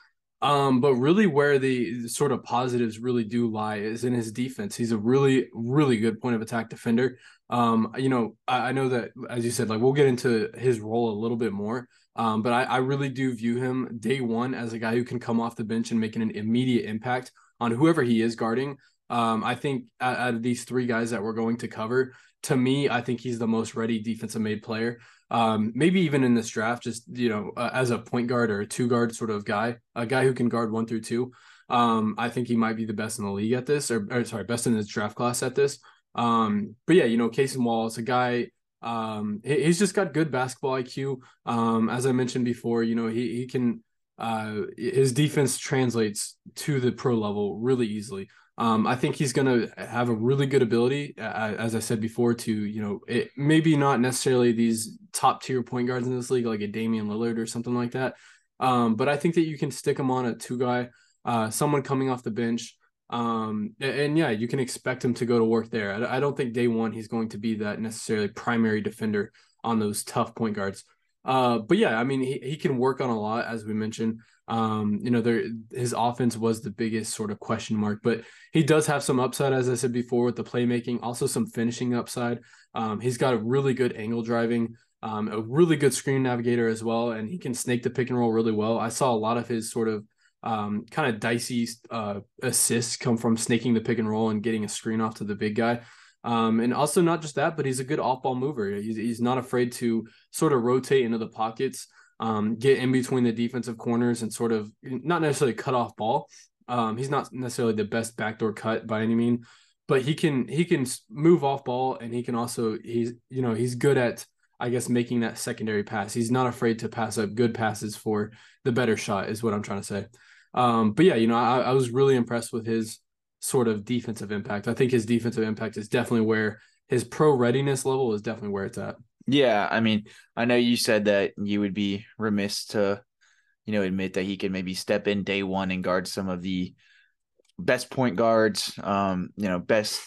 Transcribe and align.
Um, 0.42 0.80
but 0.80 0.96
really, 0.96 1.28
where 1.28 1.60
the, 1.60 2.08
sort 2.08 2.32
of 2.32 2.44
positives 2.44 3.00
really 3.00 3.24
do 3.24 3.48
lie 3.48 3.78
is 3.78 4.06
in 4.06 4.14
his 4.14 4.32
defense. 4.32 4.76
He's 4.76 4.92
a 4.92 4.98
really, 4.98 5.48
really 5.54 5.98
good 5.98 6.22
point 6.22 6.36
of 6.36 6.42
attack 6.42 6.70
defender. 6.70 7.18
Um, 7.50 7.94
you 7.98 8.10
know, 8.10 8.36
I, 8.48 8.70
I, 8.70 8.72
know 8.72 8.90
that 8.90 9.12
as 9.30 9.44
you 9.44 9.52
said, 9.52 9.70
like 9.70 9.82
we'll 9.82 9.94
get 9.94 10.08
into 10.08 10.50
his 10.56 10.80
role 10.80 11.12
a 11.12 11.20
little 11.20 11.38
bit 11.38 11.52
more. 11.52 11.88
Um, 12.16 12.42
but 12.42 12.54
I, 12.54 12.64
I 12.64 12.78
really 12.78 13.10
do 13.10 13.34
view 13.34 13.58
him 13.58 13.98
day 14.00 14.22
one 14.22 14.54
as 14.54 14.74
a 14.74 14.80
guy 14.80 14.94
who 14.94 15.04
can 15.04 15.20
come 15.20 15.40
off 15.40 15.56
the 15.56 15.64
bench 15.64 15.92
and 15.92 16.00
make 16.00 16.16
an 16.16 16.32
immediate 16.32 16.86
impact 16.86 17.32
on 17.60 17.72
whoever 17.72 18.04
he 18.04 18.22
is 18.22 18.36
guarding. 18.36 18.78
Um, 19.10 19.44
I 19.44 19.56
think 19.56 19.86
out, 20.00 20.18
out 20.18 20.34
of 20.36 20.44
these 20.44 20.64
three 20.64 20.86
guys 20.86 21.12
that 21.12 21.24
we're 21.24 21.34
going 21.34 21.58
to 21.58 21.68
cover, 21.68 22.14
to 22.44 22.56
me, 22.56 22.90
I 22.90 23.02
think 23.02 23.20
he's 23.20 23.40
the 23.40 23.48
most 23.48 23.76
ready 23.76 24.00
defensive 24.00 24.42
made 24.42 24.64
player 24.64 25.00
um, 25.32 25.72
maybe 25.76 26.02
even 26.02 26.24
in 26.24 26.34
this 26.34 26.50
draft, 26.50 26.84
just 26.84 27.04
you 27.16 27.30
know, 27.30 27.52
uh, 27.56 27.70
as 27.74 27.92
a 27.92 28.00
point 28.00 28.28
guard 28.28 28.52
or 28.52 28.62
a 28.62 28.66
two 28.66 28.88
guard 28.88 29.16
sort 29.16 29.30
of 29.30 29.46
guy, 29.46 29.78
a 29.96 30.06
guy 30.06 30.24
who 30.24 30.34
can 30.34 30.50
guard 30.50 30.72
one 30.72 30.86
through 30.86 31.02
two. 31.02 31.32
Um, 31.70 32.16
I 32.18 32.30
think 32.30 32.48
he 32.48 32.56
might 32.56 32.78
be 32.78 32.86
the 32.86 32.94
best 32.94 33.20
in 33.20 33.26
the 33.26 33.32
league 33.32 33.54
at 33.54 33.68
this, 33.68 33.92
or, 33.92 34.08
or 34.12 34.26
sorry, 34.26 34.44
best 34.44 34.66
in 34.66 34.76
his 34.76 34.88
draft 34.88 35.16
class 35.16 35.44
at 35.44 35.54
this. 35.54 35.78
Um, 36.16 36.76
but 36.88 36.96
yeah, 36.96 37.06
you 37.06 37.18
know, 37.18 37.30
Cason 37.30 37.64
Wallace, 37.64 37.98
a 37.98 38.02
guy. 38.02 38.48
Um, 38.82 39.42
he, 39.44 39.66
he's 39.66 39.78
just 39.78 39.94
got 39.94 40.14
good 40.14 40.32
basketball 40.32 40.82
IQ. 40.82 41.22
Um, 41.46 41.90
as 41.90 42.06
I 42.06 42.12
mentioned 42.12 42.46
before, 42.46 42.82
you 42.84 42.96
know, 42.96 43.08
he 43.08 43.36
he 43.36 43.48
can. 43.48 43.84
Uh, 44.18 44.64
his 44.78 45.14
defense 45.14 45.58
translates 45.58 46.36
to 46.54 46.82
the 46.82 46.92
pro 46.92 47.16
level 47.16 47.58
really 47.60 47.88
easily. 47.88 48.28
Um, 48.60 48.86
I 48.86 48.98
think 48.98 49.16
he's 49.16 49.32
going 49.32 49.48
to 49.48 49.72
have 49.78 50.10
a 50.10 50.14
really 50.14 50.46
good 50.46 50.62
ability, 50.62 51.16
uh, 51.18 51.56
as 51.58 51.76
I 51.76 51.80
said 51.80 52.02
before, 52.02 52.34
to 52.34 52.52
you 52.52 52.82
know, 52.82 53.00
it, 53.08 53.32
maybe 53.38 53.78
not 53.78 54.02
necessarily 54.02 54.52
these 54.52 55.00
top 55.14 55.42
tier 55.42 55.64
point 55.64 55.88
guards 55.88 56.06
in 56.06 56.16
this 56.16 56.30
league, 56.30 56.46
like 56.46 56.60
a 56.60 56.68
Damian 56.68 57.08
Lillard 57.08 57.38
or 57.38 57.46
something 57.46 57.74
like 57.74 57.92
that. 57.92 58.16
Um, 58.60 58.96
but 58.96 59.08
I 59.08 59.16
think 59.16 59.36
that 59.36 59.48
you 59.48 59.58
can 59.58 59.72
stick 59.72 59.98
him 59.98 60.12
on 60.12 60.26
a 60.26 60.36
two 60.36 60.58
guy, 60.58 60.90
uh, 61.24 61.50
someone 61.50 61.84
coming 61.84 62.10
off 62.10 62.22
the 62.22 62.32
bench. 62.32 62.76
Um, 63.10 63.76
and, 63.80 64.00
and, 64.00 64.18
yeah, 64.18 64.30
you 64.30 64.48
can 64.48 64.60
expect 64.60 65.04
him 65.04 65.14
to 65.16 65.26
go 65.26 65.40
to 65.40 65.46
work 65.46 65.70
there. 65.72 65.94
I, 65.94 66.18
I, 66.18 66.20
don't 66.20 66.38
think 66.38 66.54
day 66.54 66.68
one 66.68 66.92
he's 66.92 67.08
going 67.08 67.30
to 67.30 67.40
be 67.40 67.56
that 67.56 67.80
necessarily 67.80 68.28
primary 68.28 68.82
defender 68.82 69.32
on 69.64 69.80
those 69.80 70.04
tough 70.04 70.36
point 70.36 70.56
guards. 70.56 70.84
Uh, 71.26 71.58
but 71.58 71.78
yeah, 71.78 72.00
I 72.00 72.04
mean, 72.04 72.22
he, 72.22 72.40
he 72.44 72.56
can 72.56 72.78
work 72.78 73.02
on 73.02 73.10
a 73.10 73.20
lot, 73.20 73.46
as 73.46 73.66
we 73.66 73.74
mentioned. 73.74 74.20
Um, 74.50 75.00
you 75.02 75.12
know, 75.12 75.22
there 75.22 75.44
his 75.72 75.94
offense 75.96 76.36
was 76.36 76.62
the 76.62 76.72
biggest 76.72 77.14
sort 77.14 77.32
of 77.32 77.40
question 77.40 77.78
mark, 77.78 78.00
but 78.04 78.24
he 78.52 78.64
does 78.64 78.88
have 78.88 79.04
some 79.04 79.20
upside, 79.20 79.54
as 79.54 79.70
I 79.70 79.76
said 79.76 79.94
before, 79.94 80.26
with 80.26 80.36
the 80.36 80.44
playmaking, 80.44 81.00
also 81.04 81.28
some 81.28 81.46
finishing 81.46 81.94
upside. 81.94 82.40
Um, 82.74 83.00
he's 83.00 83.18
got 83.18 83.36
a 83.36 83.38
really 83.38 83.74
good 83.74 83.96
angle 83.96 84.24
driving, 84.24 84.76
um, 85.04 85.28
a 85.28 85.40
really 85.40 85.78
good 85.78 85.94
screen 85.94 86.24
navigator 86.24 86.68
as 86.68 86.84
well, 86.84 87.12
and 87.12 87.30
he 87.30 87.38
can 87.38 87.54
snake 87.54 87.84
the 87.84 87.92
pick 87.92 88.10
and 88.10 88.18
roll 88.18 88.32
really 88.32 88.52
well. 88.52 88.80
I 88.80 88.90
saw 88.90 89.12
a 89.12 89.14
lot 89.14 89.38
of 89.38 89.48
his 89.48 89.72
sort 89.72 89.88
of 89.88 90.04
um, 90.42 90.86
kind 90.90 91.14
of 91.14 91.20
dicey 91.20 91.68
uh, 91.92 92.22
assists 92.42 92.98
come 92.98 93.18
from 93.18 93.38
snaking 93.38 93.74
the 93.76 93.82
pick 93.82 94.00
and 94.00 94.10
roll 94.10 94.30
and 94.30 94.42
getting 94.42 94.66
a 94.66 94.70
screen 94.70 95.02
off 95.02 95.16
to 95.16 95.26
the 95.26 95.36
big 95.36 95.56
guy. 95.56 95.82
Um, 96.24 96.60
and 96.60 96.74
also 96.74 97.02
not 97.02 97.22
just 97.22 97.36
that, 97.36 97.56
but 97.56 97.66
he's 97.66 97.80
a 97.80 97.86
good 97.86 98.00
off 98.00 98.24
ball 98.24 98.36
mover. 98.36 98.70
He's, 98.72 98.98
he's 98.98 99.22
not 99.22 99.38
afraid 99.38 99.72
to 99.74 100.08
sort 100.32 100.54
of 100.54 100.64
rotate 100.64 101.06
into 101.06 101.18
the 101.18 101.28
pockets 101.28 101.88
um, 102.20 102.56
get 102.56 102.80
in 102.80 102.92
between 102.92 103.24
the 103.24 103.32
defensive 103.32 103.78
corners 103.78 104.22
and 104.22 104.34
sort 104.34 104.52
of 104.52 104.72
not 104.84 105.22
necessarily 105.22 105.54
cut 105.54 105.74
off 105.74 105.96
ball. 105.96 106.28
Um, 106.68 106.98
he's 106.98 107.10
not 107.10 107.32
necessarily 107.34 107.74
the 107.74 107.86
best 107.86 108.18
backdoor 108.18 108.54
cut 108.54 108.86
by 108.86 109.02
any 109.02 109.16
mean, 109.16 109.46
but 109.88 110.02
he 110.02 110.14
can 110.14 110.48
he 110.48 110.66
can 110.66 110.86
move 111.10 111.44
off 111.44 111.64
ball 111.64 111.98
and 111.98 112.14
he 112.14 112.22
can 112.22 112.36
also 112.36 112.78
he's 112.84 113.14
you 113.30 113.42
know 113.42 113.54
he's 113.54 113.76
good 113.76 113.98
at 113.98 114.26
I 114.60 114.70
guess 114.70 114.90
making 114.90 115.22
that 115.22 115.38
secondary 115.38 115.84
pass. 115.84 116.14
He's 116.14 116.32
not 116.32 116.48
afraid 116.48 116.80
to 116.80 116.90
pass 116.90 117.18
up 117.18 117.34
good 117.34 117.54
passes 117.54 117.96
for 117.96 118.32
the 118.66 118.74
better 118.74 118.98
shot 118.98 119.30
is 119.30 119.42
what 119.42 119.54
I'm 119.54 119.64
trying 119.64 119.80
to 119.80 119.88
say. 119.88 120.06
Um, 120.54 120.92
but 120.92 121.06
yeah, 121.06 121.16
you 121.16 121.28
know 121.28 121.38
I, 121.38 121.60
I 121.60 121.72
was 121.72 121.90
really 121.90 122.16
impressed 122.16 122.52
with 122.52 122.66
his 122.66 123.00
sort 123.40 123.68
of 123.68 123.86
defensive 123.86 124.32
impact. 124.32 124.68
I 124.68 124.74
think 124.74 124.92
his 124.92 125.06
defensive 125.06 125.44
impact 125.44 125.78
is 125.78 125.88
definitely 125.88 126.26
where 126.28 126.60
his 126.90 127.04
pro 127.04 127.32
readiness 127.34 127.86
level 127.86 128.14
is 128.14 128.22
definitely 128.22 128.50
where 128.50 128.66
it's 128.66 128.78
at. 128.78 128.96
Yeah, 129.32 129.68
I 129.70 129.80
mean, 129.80 130.06
I 130.36 130.46
know 130.46 130.56
you 130.56 130.76
said 130.76 131.06
that 131.06 131.34
you 131.38 131.60
would 131.62 131.74
be 131.74 132.06
remiss 132.18 132.66
to, 132.68 133.04
you 133.66 133.74
know, 133.74 133.84
admit 133.84 134.14
that 134.14 134.24
he 134.24 134.38
could 134.38 134.52
maybe 134.52 134.74
step 134.74 135.08
in 135.08 135.24
day 135.24 135.44
one 135.44 135.70
and 135.70 135.84
guard 135.84 136.08
some 136.08 136.30
of 136.30 136.42
the 136.42 136.74
best 137.60 137.92
point 137.92 138.16
guards, 138.16 138.74
um, 138.82 139.30
you 139.36 139.48
know, 139.48 139.60
best 139.60 140.02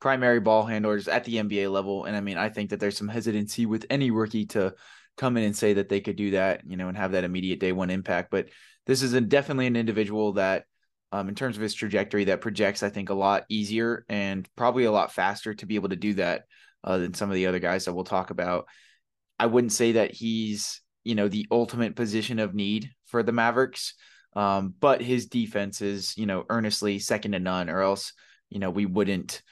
primary 0.00 0.40
ball 0.40 0.64
handlers 0.64 1.06
at 1.06 1.24
the 1.24 1.38
NBA 1.38 1.70
level. 1.70 2.04
And 2.04 2.16
I 2.16 2.20
mean, 2.20 2.36
I 2.36 2.48
think 2.48 2.70
that 2.70 2.80
there's 2.80 2.96
some 2.96 3.08
hesitancy 3.08 3.64
with 3.64 3.86
any 3.90 4.10
rookie 4.10 4.46
to 4.46 4.74
come 5.16 5.36
in 5.36 5.44
and 5.44 5.56
say 5.56 5.74
that 5.74 5.88
they 5.88 6.00
could 6.00 6.16
do 6.16 6.32
that, 6.32 6.62
you 6.66 6.76
know, 6.76 6.88
and 6.88 6.96
have 6.96 7.12
that 7.12 7.24
immediate 7.24 7.60
day 7.60 7.70
one 7.70 7.90
impact. 7.90 8.30
But 8.30 8.48
this 8.86 9.02
is 9.02 9.12
a, 9.14 9.20
definitely 9.20 9.68
an 9.68 9.76
individual 9.76 10.32
that, 10.32 10.64
um, 11.12 11.28
in 11.28 11.36
terms 11.36 11.56
of 11.56 11.62
his 11.62 11.74
trajectory, 11.74 12.24
that 12.24 12.40
projects, 12.40 12.82
I 12.82 12.88
think, 12.88 13.10
a 13.10 13.14
lot 13.14 13.44
easier 13.48 14.04
and 14.08 14.48
probably 14.56 14.84
a 14.84 14.90
lot 14.90 15.12
faster 15.12 15.54
to 15.54 15.66
be 15.66 15.76
able 15.76 15.90
to 15.90 15.96
do 15.96 16.14
that 16.14 16.46
uh, 16.84 16.98
than 16.98 17.14
some 17.14 17.30
of 17.30 17.34
the 17.34 17.46
other 17.46 17.58
guys 17.58 17.86
that 17.86 17.94
we'll 17.94 18.04
talk 18.04 18.30
about. 18.30 18.66
I 19.38 19.46
wouldn't 19.46 19.72
say 19.72 19.92
that 19.92 20.12
he's 20.12 20.80
you 21.02 21.14
know 21.14 21.28
the 21.28 21.46
ultimate 21.50 21.96
position 21.96 22.38
of 22.38 22.54
need 22.54 22.90
for 23.06 23.22
the 23.22 23.32
Mavericks, 23.32 23.94
um, 24.36 24.74
but 24.78 25.00
his 25.00 25.26
defense 25.26 25.80
is 25.80 26.16
you 26.16 26.26
know 26.26 26.44
earnestly 26.48 26.98
second 26.98 27.32
to 27.32 27.40
none, 27.40 27.68
or 27.68 27.80
else 27.80 28.12
you 28.50 28.58
know 28.58 28.70
we 28.70 28.86
wouldn't 28.86 29.42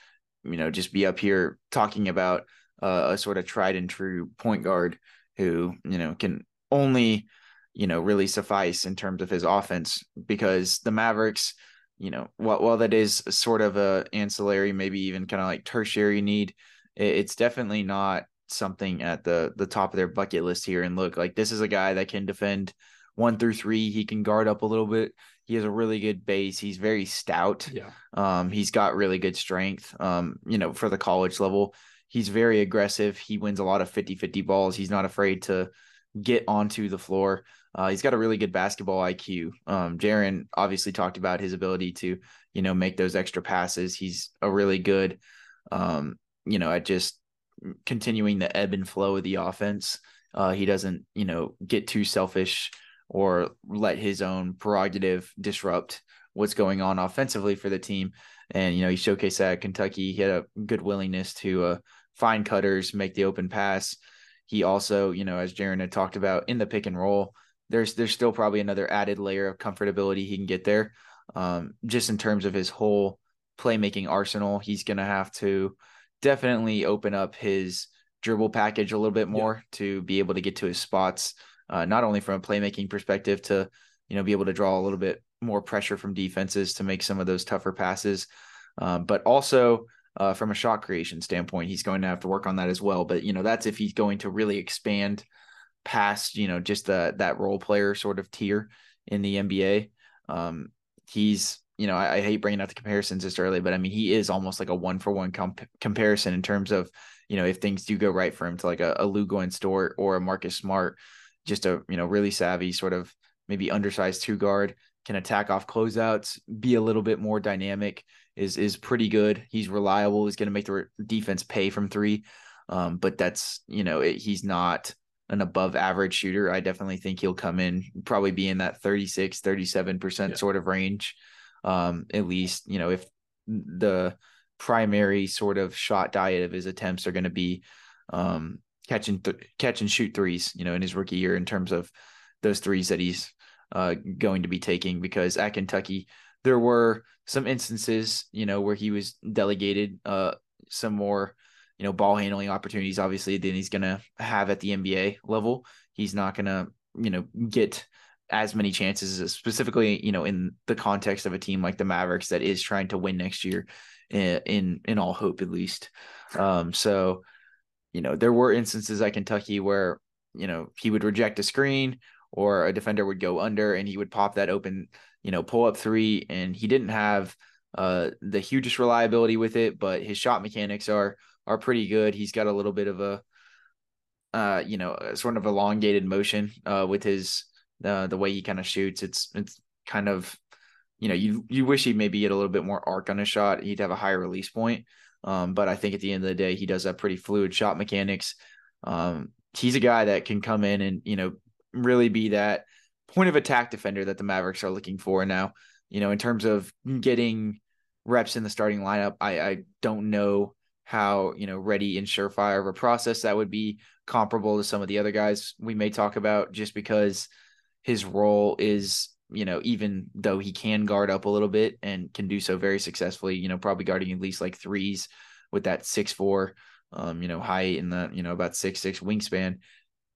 you 0.44 0.56
know 0.56 0.70
just 0.70 0.92
be 0.92 1.06
up 1.06 1.18
here 1.18 1.58
talking 1.70 2.08
about 2.08 2.44
uh, 2.82 3.08
a 3.10 3.18
sort 3.18 3.38
of 3.38 3.46
tried 3.46 3.76
and 3.76 3.90
true 3.90 4.30
point 4.38 4.62
guard 4.62 4.98
who 5.36 5.74
you 5.84 5.98
know 5.98 6.14
can 6.14 6.44
only 6.70 7.26
you 7.74 7.86
know 7.86 8.00
really 8.00 8.26
suffice 8.26 8.84
in 8.84 8.94
terms 8.94 9.22
of 9.22 9.30
his 9.30 9.42
offense 9.42 10.04
because 10.26 10.78
the 10.80 10.90
Mavericks 10.90 11.54
you 11.98 12.10
know 12.10 12.28
while, 12.36 12.60
while 12.60 12.78
that 12.78 12.94
is 12.94 13.22
sort 13.28 13.60
of 13.60 13.76
a 13.76 14.04
ancillary 14.12 14.72
maybe 14.72 15.00
even 15.00 15.26
kind 15.26 15.40
of 15.40 15.46
like 15.46 15.64
tertiary 15.64 16.20
need 16.20 16.54
it's 16.96 17.34
definitely 17.36 17.82
not 17.82 18.24
something 18.48 19.02
at 19.02 19.24
the 19.24 19.52
the 19.56 19.66
top 19.66 19.92
of 19.92 19.96
their 19.96 20.08
bucket 20.08 20.44
list 20.44 20.66
here. 20.66 20.82
And 20.82 20.96
look, 20.96 21.16
like 21.16 21.34
this 21.34 21.52
is 21.52 21.60
a 21.60 21.68
guy 21.68 21.94
that 21.94 22.08
can 22.08 22.26
defend 22.26 22.72
one 23.14 23.38
through 23.38 23.54
three. 23.54 23.90
He 23.90 24.04
can 24.04 24.22
guard 24.22 24.48
up 24.48 24.62
a 24.62 24.66
little 24.66 24.86
bit. 24.86 25.12
He 25.44 25.54
has 25.54 25.64
a 25.64 25.70
really 25.70 26.00
good 26.00 26.24
base. 26.24 26.58
He's 26.58 26.78
very 26.78 27.04
stout. 27.04 27.68
Yeah. 27.72 27.90
Um, 28.14 28.50
he's 28.50 28.70
got 28.70 28.94
really 28.94 29.18
good 29.18 29.36
strength. 29.36 29.94
Um, 30.00 30.36
you 30.46 30.58
know, 30.58 30.72
for 30.72 30.88
the 30.88 30.98
college 30.98 31.40
level, 31.40 31.74
he's 32.08 32.28
very 32.28 32.60
aggressive. 32.60 33.18
He 33.18 33.38
wins 33.38 33.58
a 33.58 33.64
lot 33.64 33.80
of 33.80 33.90
50-50 33.90 34.46
balls. 34.46 34.76
He's 34.76 34.90
not 34.90 35.04
afraid 35.04 35.42
to 35.42 35.70
get 36.20 36.44
onto 36.46 36.88
the 36.88 36.98
floor. 36.98 37.44
Uh, 37.74 37.88
he's 37.88 38.02
got 38.02 38.14
a 38.14 38.18
really 38.18 38.36
good 38.36 38.52
basketball 38.52 39.00
IQ. 39.00 39.50
Um, 39.66 39.98
Jaren 39.98 40.46
obviously 40.54 40.92
talked 40.92 41.16
about 41.16 41.40
his 41.40 41.54
ability 41.54 41.92
to, 41.92 42.18
you 42.52 42.62
know, 42.62 42.74
make 42.74 42.96
those 42.96 43.16
extra 43.16 43.42
passes. 43.42 43.94
He's 43.94 44.30
a 44.42 44.50
really 44.50 44.78
good, 44.78 45.18
um, 45.70 46.16
you 46.44 46.58
know, 46.58 46.72
at 46.72 46.84
just 46.84 47.18
continuing 47.86 48.38
the 48.38 48.54
ebb 48.56 48.74
and 48.74 48.88
flow 48.88 49.16
of 49.16 49.22
the 49.22 49.36
offense. 49.36 49.98
Uh, 50.34 50.52
he 50.52 50.64
doesn't, 50.64 51.04
you 51.14 51.24
know, 51.24 51.54
get 51.66 51.86
too 51.86 52.04
selfish 52.04 52.70
or 53.08 53.50
let 53.68 53.98
his 53.98 54.22
own 54.22 54.54
prerogative 54.54 55.32
disrupt 55.40 56.02
what's 56.32 56.54
going 56.54 56.80
on 56.80 56.98
offensively 56.98 57.54
for 57.54 57.68
the 57.68 57.78
team. 57.78 58.12
And 58.50 58.74
you 58.74 58.82
know, 58.82 58.88
he 58.88 58.96
showcased 58.96 59.38
that 59.38 59.52
at 59.52 59.60
Kentucky. 59.60 60.12
He 60.12 60.22
had 60.22 60.30
a 60.30 60.44
good 60.66 60.82
willingness 60.82 61.34
to 61.34 61.64
uh, 61.64 61.76
find 62.16 62.44
cutters, 62.44 62.94
make 62.94 63.14
the 63.14 63.24
open 63.24 63.48
pass. 63.48 63.96
He 64.46 64.62
also, 64.62 65.10
you 65.12 65.24
know, 65.24 65.38
as 65.38 65.54
Jaren 65.54 65.80
had 65.80 65.92
talked 65.92 66.16
about 66.16 66.48
in 66.48 66.58
the 66.58 66.66
pick 66.66 66.86
and 66.86 66.98
roll, 66.98 67.34
there's 67.70 67.94
there's 67.94 68.12
still 68.12 68.32
probably 68.32 68.60
another 68.60 68.90
added 68.90 69.18
layer 69.18 69.48
of 69.48 69.58
comfortability 69.58 70.26
he 70.26 70.36
can 70.36 70.46
get 70.46 70.64
there. 70.64 70.92
Um, 71.34 71.74
just 71.86 72.10
in 72.10 72.18
terms 72.18 72.44
of 72.44 72.52
his 72.52 72.68
whole 72.68 73.18
playmaking 73.58 74.08
arsenal, 74.08 74.58
he's 74.58 74.84
gonna 74.84 75.04
have 75.04 75.30
to 75.32 75.76
definitely 76.22 76.86
open 76.86 77.12
up 77.12 77.34
his 77.34 77.88
dribble 78.22 78.50
package 78.50 78.92
a 78.92 78.96
little 78.96 79.10
bit 79.12 79.28
more 79.28 79.56
yeah. 79.56 79.68
to 79.72 80.02
be 80.02 80.20
able 80.20 80.34
to 80.34 80.40
get 80.40 80.56
to 80.56 80.66
his 80.66 80.78
spots. 80.78 81.34
uh, 81.68 81.84
not 81.84 82.04
only 82.04 82.20
from 82.20 82.36
a 82.36 82.40
playmaking 82.40 82.88
perspective 82.88 83.42
to 83.42 83.68
you 84.08 84.16
know 84.16 84.22
be 84.22 84.32
able 84.32 84.46
to 84.46 84.52
draw 84.52 84.78
a 84.78 84.82
little 84.82 84.98
bit 84.98 85.22
more 85.40 85.60
pressure 85.60 85.96
from 85.96 86.14
defenses 86.14 86.74
to 86.74 86.84
make 86.84 87.02
some 87.02 87.18
of 87.20 87.26
those 87.26 87.44
tougher 87.44 87.72
passes, 87.72 88.26
um, 88.78 89.04
but 89.04 89.22
also 89.24 89.86
uh, 90.16 90.34
from 90.34 90.50
a 90.50 90.54
shot 90.54 90.82
creation 90.82 91.20
standpoint, 91.20 91.68
he's 91.68 91.82
going 91.82 92.02
to 92.02 92.08
have 92.08 92.20
to 92.20 92.28
work 92.28 92.46
on 92.46 92.56
that 92.56 92.68
as 92.68 92.80
well. 92.80 93.04
But 93.04 93.22
you 93.22 93.32
know 93.32 93.42
that's 93.42 93.66
if 93.66 93.76
he's 93.76 93.94
going 93.94 94.18
to 94.18 94.30
really 94.30 94.58
expand 94.58 95.24
past 95.84 96.36
you 96.36 96.46
know 96.46 96.60
just 96.60 96.86
the 96.86 97.14
that 97.16 97.38
role 97.38 97.58
player 97.58 97.94
sort 97.94 98.18
of 98.18 98.30
tier 98.30 98.68
in 99.06 99.22
the 99.22 99.36
NBA. 99.36 99.90
Um, 100.28 100.68
he's 101.08 101.58
you 101.82 101.88
know 101.88 101.96
I, 101.96 102.14
I, 102.14 102.20
hate 102.20 102.36
bringing 102.36 102.60
out 102.60 102.68
the 102.68 102.76
comparisons 102.76 103.24
this 103.24 103.40
early, 103.40 103.58
but 103.58 103.72
I 103.72 103.78
mean 103.78 103.90
he 103.90 104.14
is 104.14 104.30
almost 104.30 104.60
like 104.60 104.68
a 104.68 104.74
one 104.74 105.00
for 105.00 105.10
one 105.10 105.32
comp- 105.32 105.68
comparison 105.80 106.32
in 106.32 106.40
terms 106.40 106.70
of 106.70 106.88
you 107.28 107.36
know 107.36 107.44
if 107.44 107.56
things 107.58 107.84
do 107.84 107.98
go 107.98 108.10
right 108.10 108.32
for 108.32 108.46
him 108.46 108.56
to 108.58 108.66
like 108.66 108.78
a, 108.78 108.94
a 109.00 109.04
Lu 109.04 109.26
Dort 109.26 109.96
or 109.98 110.14
a 110.14 110.20
Marcus 110.20 110.54
Smart, 110.54 110.96
just 111.44 111.66
a 111.66 111.82
you 111.88 111.96
know 111.96 112.06
really 112.06 112.30
savvy 112.30 112.70
sort 112.70 112.92
of 112.92 113.12
maybe 113.48 113.72
undersized 113.72 114.22
two 114.22 114.36
guard 114.36 114.76
can 115.04 115.16
attack 115.16 115.50
off 115.50 115.66
closeouts, 115.66 116.38
be 116.60 116.76
a 116.76 116.80
little 116.80 117.02
bit 117.02 117.18
more 117.18 117.40
dynamic 117.40 118.04
is 118.36 118.56
is 118.56 118.76
pretty 118.76 119.08
good. 119.08 119.44
He's 119.50 119.68
reliable. 119.68 120.26
He's 120.26 120.36
going 120.36 120.46
to 120.46 120.52
make 120.52 120.66
the 120.66 120.86
defense 121.04 121.42
pay 121.42 121.70
from 121.70 121.88
three. 121.88 122.24
Um, 122.68 122.98
but 122.98 123.18
that's 123.18 123.60
you 123.66 123.82
know 123.82 124.02
it, 124.02 124.18
he's 124.18 124.44
not 124.44 124.94
an 125.28 125.40
above 125.40 125.76
average 125.76 126.14
shooter. 126.14 126.52
I 126.52 126.60
definitely 126.60 126.98
think 126.98 127.20
he'll 127.20 127.34
come 127.34 127.58
in 127.58 127.84
probably 128.04 128.30
be 128.30 128.48
in 128.48 128.58
that 128.58 128.82
36, 128.82 129.40
37% 129.40 130.28
yeah. 130.28 130.34
sort 130.34 130.56
of 130.56 130.66
range. 130.66 131.16
Um, 131.64 132.06
at 132.12 132.26
least, 132.26 132.68
you 132.70 132.78
know, 132.78 132.90
if 132.90 133.04
the 133.46 134.16
primary 134.58 135.26
sort 135.26 135.58
of 135.58 135.76
shot 135.76 136.12
diet 136.12 136.44
of 136.44 136.52
his 136.52 136.66
attempts 136.66 137.06
are 137.06 137.12
going 137.12 137.24
to 137.24 137.30
be 137.30 137.62
um, 138.12 138.58
catching 138.88 139.20
th- 139.20 139.44
catch 139.58 139.80
and 139.80 139.90
shoot 139.90 140.14
threes, 140.14 140.52
you 140.54 140.64
know, 140.64 140.74
in 140.74 140.82
his 140.82 140.94
rookie 140.94 141.16
year 141.16 141.36
in 141.36 141.44
terms 141.44 141.72
of 141.72 141.90
those 142.42 142.60
threes 142.60 142.88
that 142.88 143.00
he's 143.00 143.32
uh, 143.72 143.94
going 144.18 144.42
to 144.42 144.48
be 144.48 144.58
taking 144.58 145.00
because 145.00 145.36
at 145.36 145.54
Kentucky 145.54 146.08
there 146.44 146.58
were 146.58 147.04
some 147.26 147.46
instances, 147.46 148.24
you 148.32 148.46
know, 148.46 148.60
where 148.60 148.74
he 148.74 148.90
was 148.90 149.14
delegated 149.32 150.00
uh, 150.04 150.34
some 150.68 150.94
more 150.94 151.34
you 151.82 151.88
know, 151.88 151.92
ball 151.92 152.14
handling 152.14 152.48
opportunities, 152.48 153.00
obviously, 153.00 153.38
than 153.38 153.54
he's 153.54 153.68
going 153.68 153.82
to 153.82 154.00
have 154.16 154.50
at 154.50 154.60
the 154.60 154.70
NBA 154.70 155.16
level. 155.24 155.66
He's 155.94 156.14
not 156.14 156.36
going 156.36 156.46
to, 156.46 156.68
you 156.96 157.10
know, 157.10 157.24
get 157.48 157.84
as 158.32 158.54
many 158.54 158.72
chances, 158.72 159.32
specifically, 159.32 160.04
you 160.04 160.10
know, 160.10 160.24
in 160.24 160.52
the 160.66 160.74
context 160.74 161.26
of 161.26 161.34
a 161.34 161.38
team 161.38 161.62
like 161.62 161.76
the 161.76 161.84
Mavericks 161.84 162.28
that 162.28 162.42
is 162.42 162.62
trying 162.62 162.88
to 162.88 162.98
win 162.98 163.16
next 163.16 163.44
year, 163.44 163.66
in 164.10 164.40
in, 164.46 164.80
in 164.86 164.98
all 164.98 165.12
hope 165.12 165.42
at 165.42 165.50
least. 165.50 165.90
Um, 166.36 166.72
so, 166.72 167.22
you 167.92 168.00
know, 168.00 168.16
there 168.16 168.32
were 168.32 168.52
instances 168.52 169.02
at 169.02 169.12
Kentucky 169.12 169.60
where 169.60 170.00
you 170.34 170.46
know 170.46 170.68
he 170.80 170.90
would 170.90 171.04
reject 171.04 171.38
a 171.38 171.42
screen 171.42 171.98
or 172.32 172.66
a 172.66 172.72
defender 172.72 173.04
would 173.04 173.20
go 173.20 173.38
under 173.38 173.74
and 173.74 173.86
he 173.86 173.98
would 173.98 174.10
pop 174.10 174.36
that 174.36 174.48
open, 174.48 174.88
you 175.22 175.30
know, 175.30 175.42
pull 175.42 175.66
up 175.66 175.76
three, 175.76 176.26
and 176.30 176.56
he 176.56 176.66
didn't 176.66 176.88
have 176.88 177.36
uh 177.76 178.10
the 178.20 178.40
hugest 178.40 178.78
reliability 178.78 179.36
with 179.36 179.56
it, 179.56 179.78
but 179.78 180.02
his 180.02 180.18
shot 180.18 180.42
mechanics 180.42 180.88
are 180.88 181.16
are 181.46 181.58
pretty 181.58 181.86
good. 181.86 182.14
He's 182.14 182.32
got 182.32 182.46
a 182.46 182.52
little 182.52 182.72
bit 182.72 182.88
of 182.88 183.00
a, 183.00 183.22
uh, 184.32 184.62
you 184.64 184.78
know, 184.78 184.96
sort 185.14 185.36
of 185.36 185.44
elongated 185.44 186.04
motion 186.04 186.52
uh, 186.64 186.86
with 186.88 187.02
his 187.02 187.44
uh, 187.84 188.06
the 188.06 188.18
way 188.18 188.32
he 188.32 188.42
kind 188.42 188.58
of 188.58 188.66
shoots. 188.66 189.02
It's 189.02 189.30
it's 189.34 189.60
kind 189.86 190.08
of, 190.08 190.34
you 190.98 191.08
know, 191.08 191.14
you 191.14 191.44
you 191.48 191.64
wish 191.64 191.84
he'd 191.84 191.96
maybe 191.96 192.20
get 192.20 192.30
a 192.30 192.36
little 192.36 192.50
bit 192.50 192.64
more 192.64 192.86
arc 192.88 193.10
on 193.10 193.18
his 193.18 193.28
shot. 193.28 193.62
He'd 193.62 193.80
have 193.80 193.90
a 193.90 193.96
higher 193.96 194.18
release 194.18 194.50
point. 194.50 194.86
Um, 195.24 195.54
but 195.54 195.68
I 195.68 195.76
think 195.76 195.94
at 195.94 196.00
the 196.00 196.12
end 196.12 196.24
of 196.24 196.28
the 196.28 196.34
day, 196.34 196.54
he 196.54 196.66
does 196.66 196.84
have 196.84 196.98
pretty 196.98 197.16
fluid 197.16 197.54
shot 197.54 197.78
mechanics. 197.78 198.34
Um, 198.84 199.30
he's 199.56 199.76
a 199.76 199.80
guy 199.80 200.06
that 200.06 200.24
can 200.24 200.40
come 200.40 200.64
in 200.64 200.80
and 200.80 201.02
you 201.04 201.16
know 201.16 201.32
really 201.72 202.08
be 202.08 202.30
that 202.30 202.64
point 203.08 203.28
of 203.28 203.36
attack 203.36 203.70
defender 203.70 204.04
that 204.06 204.18
the 204.18 204.24
Mavericks 204.24 204.64
are 204.64 204.70
looking 204.70 204.98
for 204.98 205.24
now. 205.24 205.52
You 205.90 206.00
know, 206.00 206.10
in 206.10 206.18
terms 206.18 206.44
of 206.44 206.72
getting 207.00 207.60
reps 208.04 208.36
in 208.36 208.42
the 208.42 208.50
starting 208.50 208.80
lineup, 208.80 209.16
I 209.20 209.40
I 209.40 209.58
don't 209.80 210.10
know 210.10 210.54
how 210.84 211.34
you 211.36 211.46
know 211.46 211.58
ready 211.58 211.98
and 211.98 212.06
surefire 212.06 212.60
of 212.60 212.66
a 212.66 212.72
process 212.72 213.22
that 213.22 213.36
would 213.36 213.50
be 213.50 213.78
comparable 214.06 214.58
to 214.58 214.64
some 214.64 214.82
of 214.82 214.88
the 214.88 214.98
other 214.98 215.12
guys 215.12 215.54
we 215.60 215.74
may 215.74 215.90
talk 215.90 216.16
about 216.16 216.52
just 216.52 216.74
because 216.74 217.28
his 217.82 218.04
role 218.04 218.56
is 218.58 219.08
you 219.30 219.44
know 219.44 219.60
even 219.64 220.06
though 220.14 220.38
he 220.38 220.52
can 220.52 220.84
guard 220.84 221.10
up 221.10 221.24
a 221.24 221.28
little 221.28 221.48
bit 221.48 221.78
and 221.82 222.12
can 222.12 222.28
do 222.28 222.40
so 222.40 222.56
very 222.56 222.78
successfully 222.78 223.36
you 223.36 223.48
know 223.48 223.58
probably 223.58 223.84
guarding 223.84 224.12
at 224.12 224.20
least 224.20 224.40
like 224.40 224.56
threes 224.56 225.08
with 225.50 225.64
that 225.64 225.84
six 225.86 226.12
four 226.12 226.54
um 226.92 227.22
you 227.22 227.28
know 227.28 227.40
height 227.40 227.78
and 227.78 227.92
the 227.92 228.10
you 228.12 228.22
know 228.22 228.32
about 228.32 228.56
six 228.56 228.80
six 228.80 229.00
wingspan. 229.00 229.58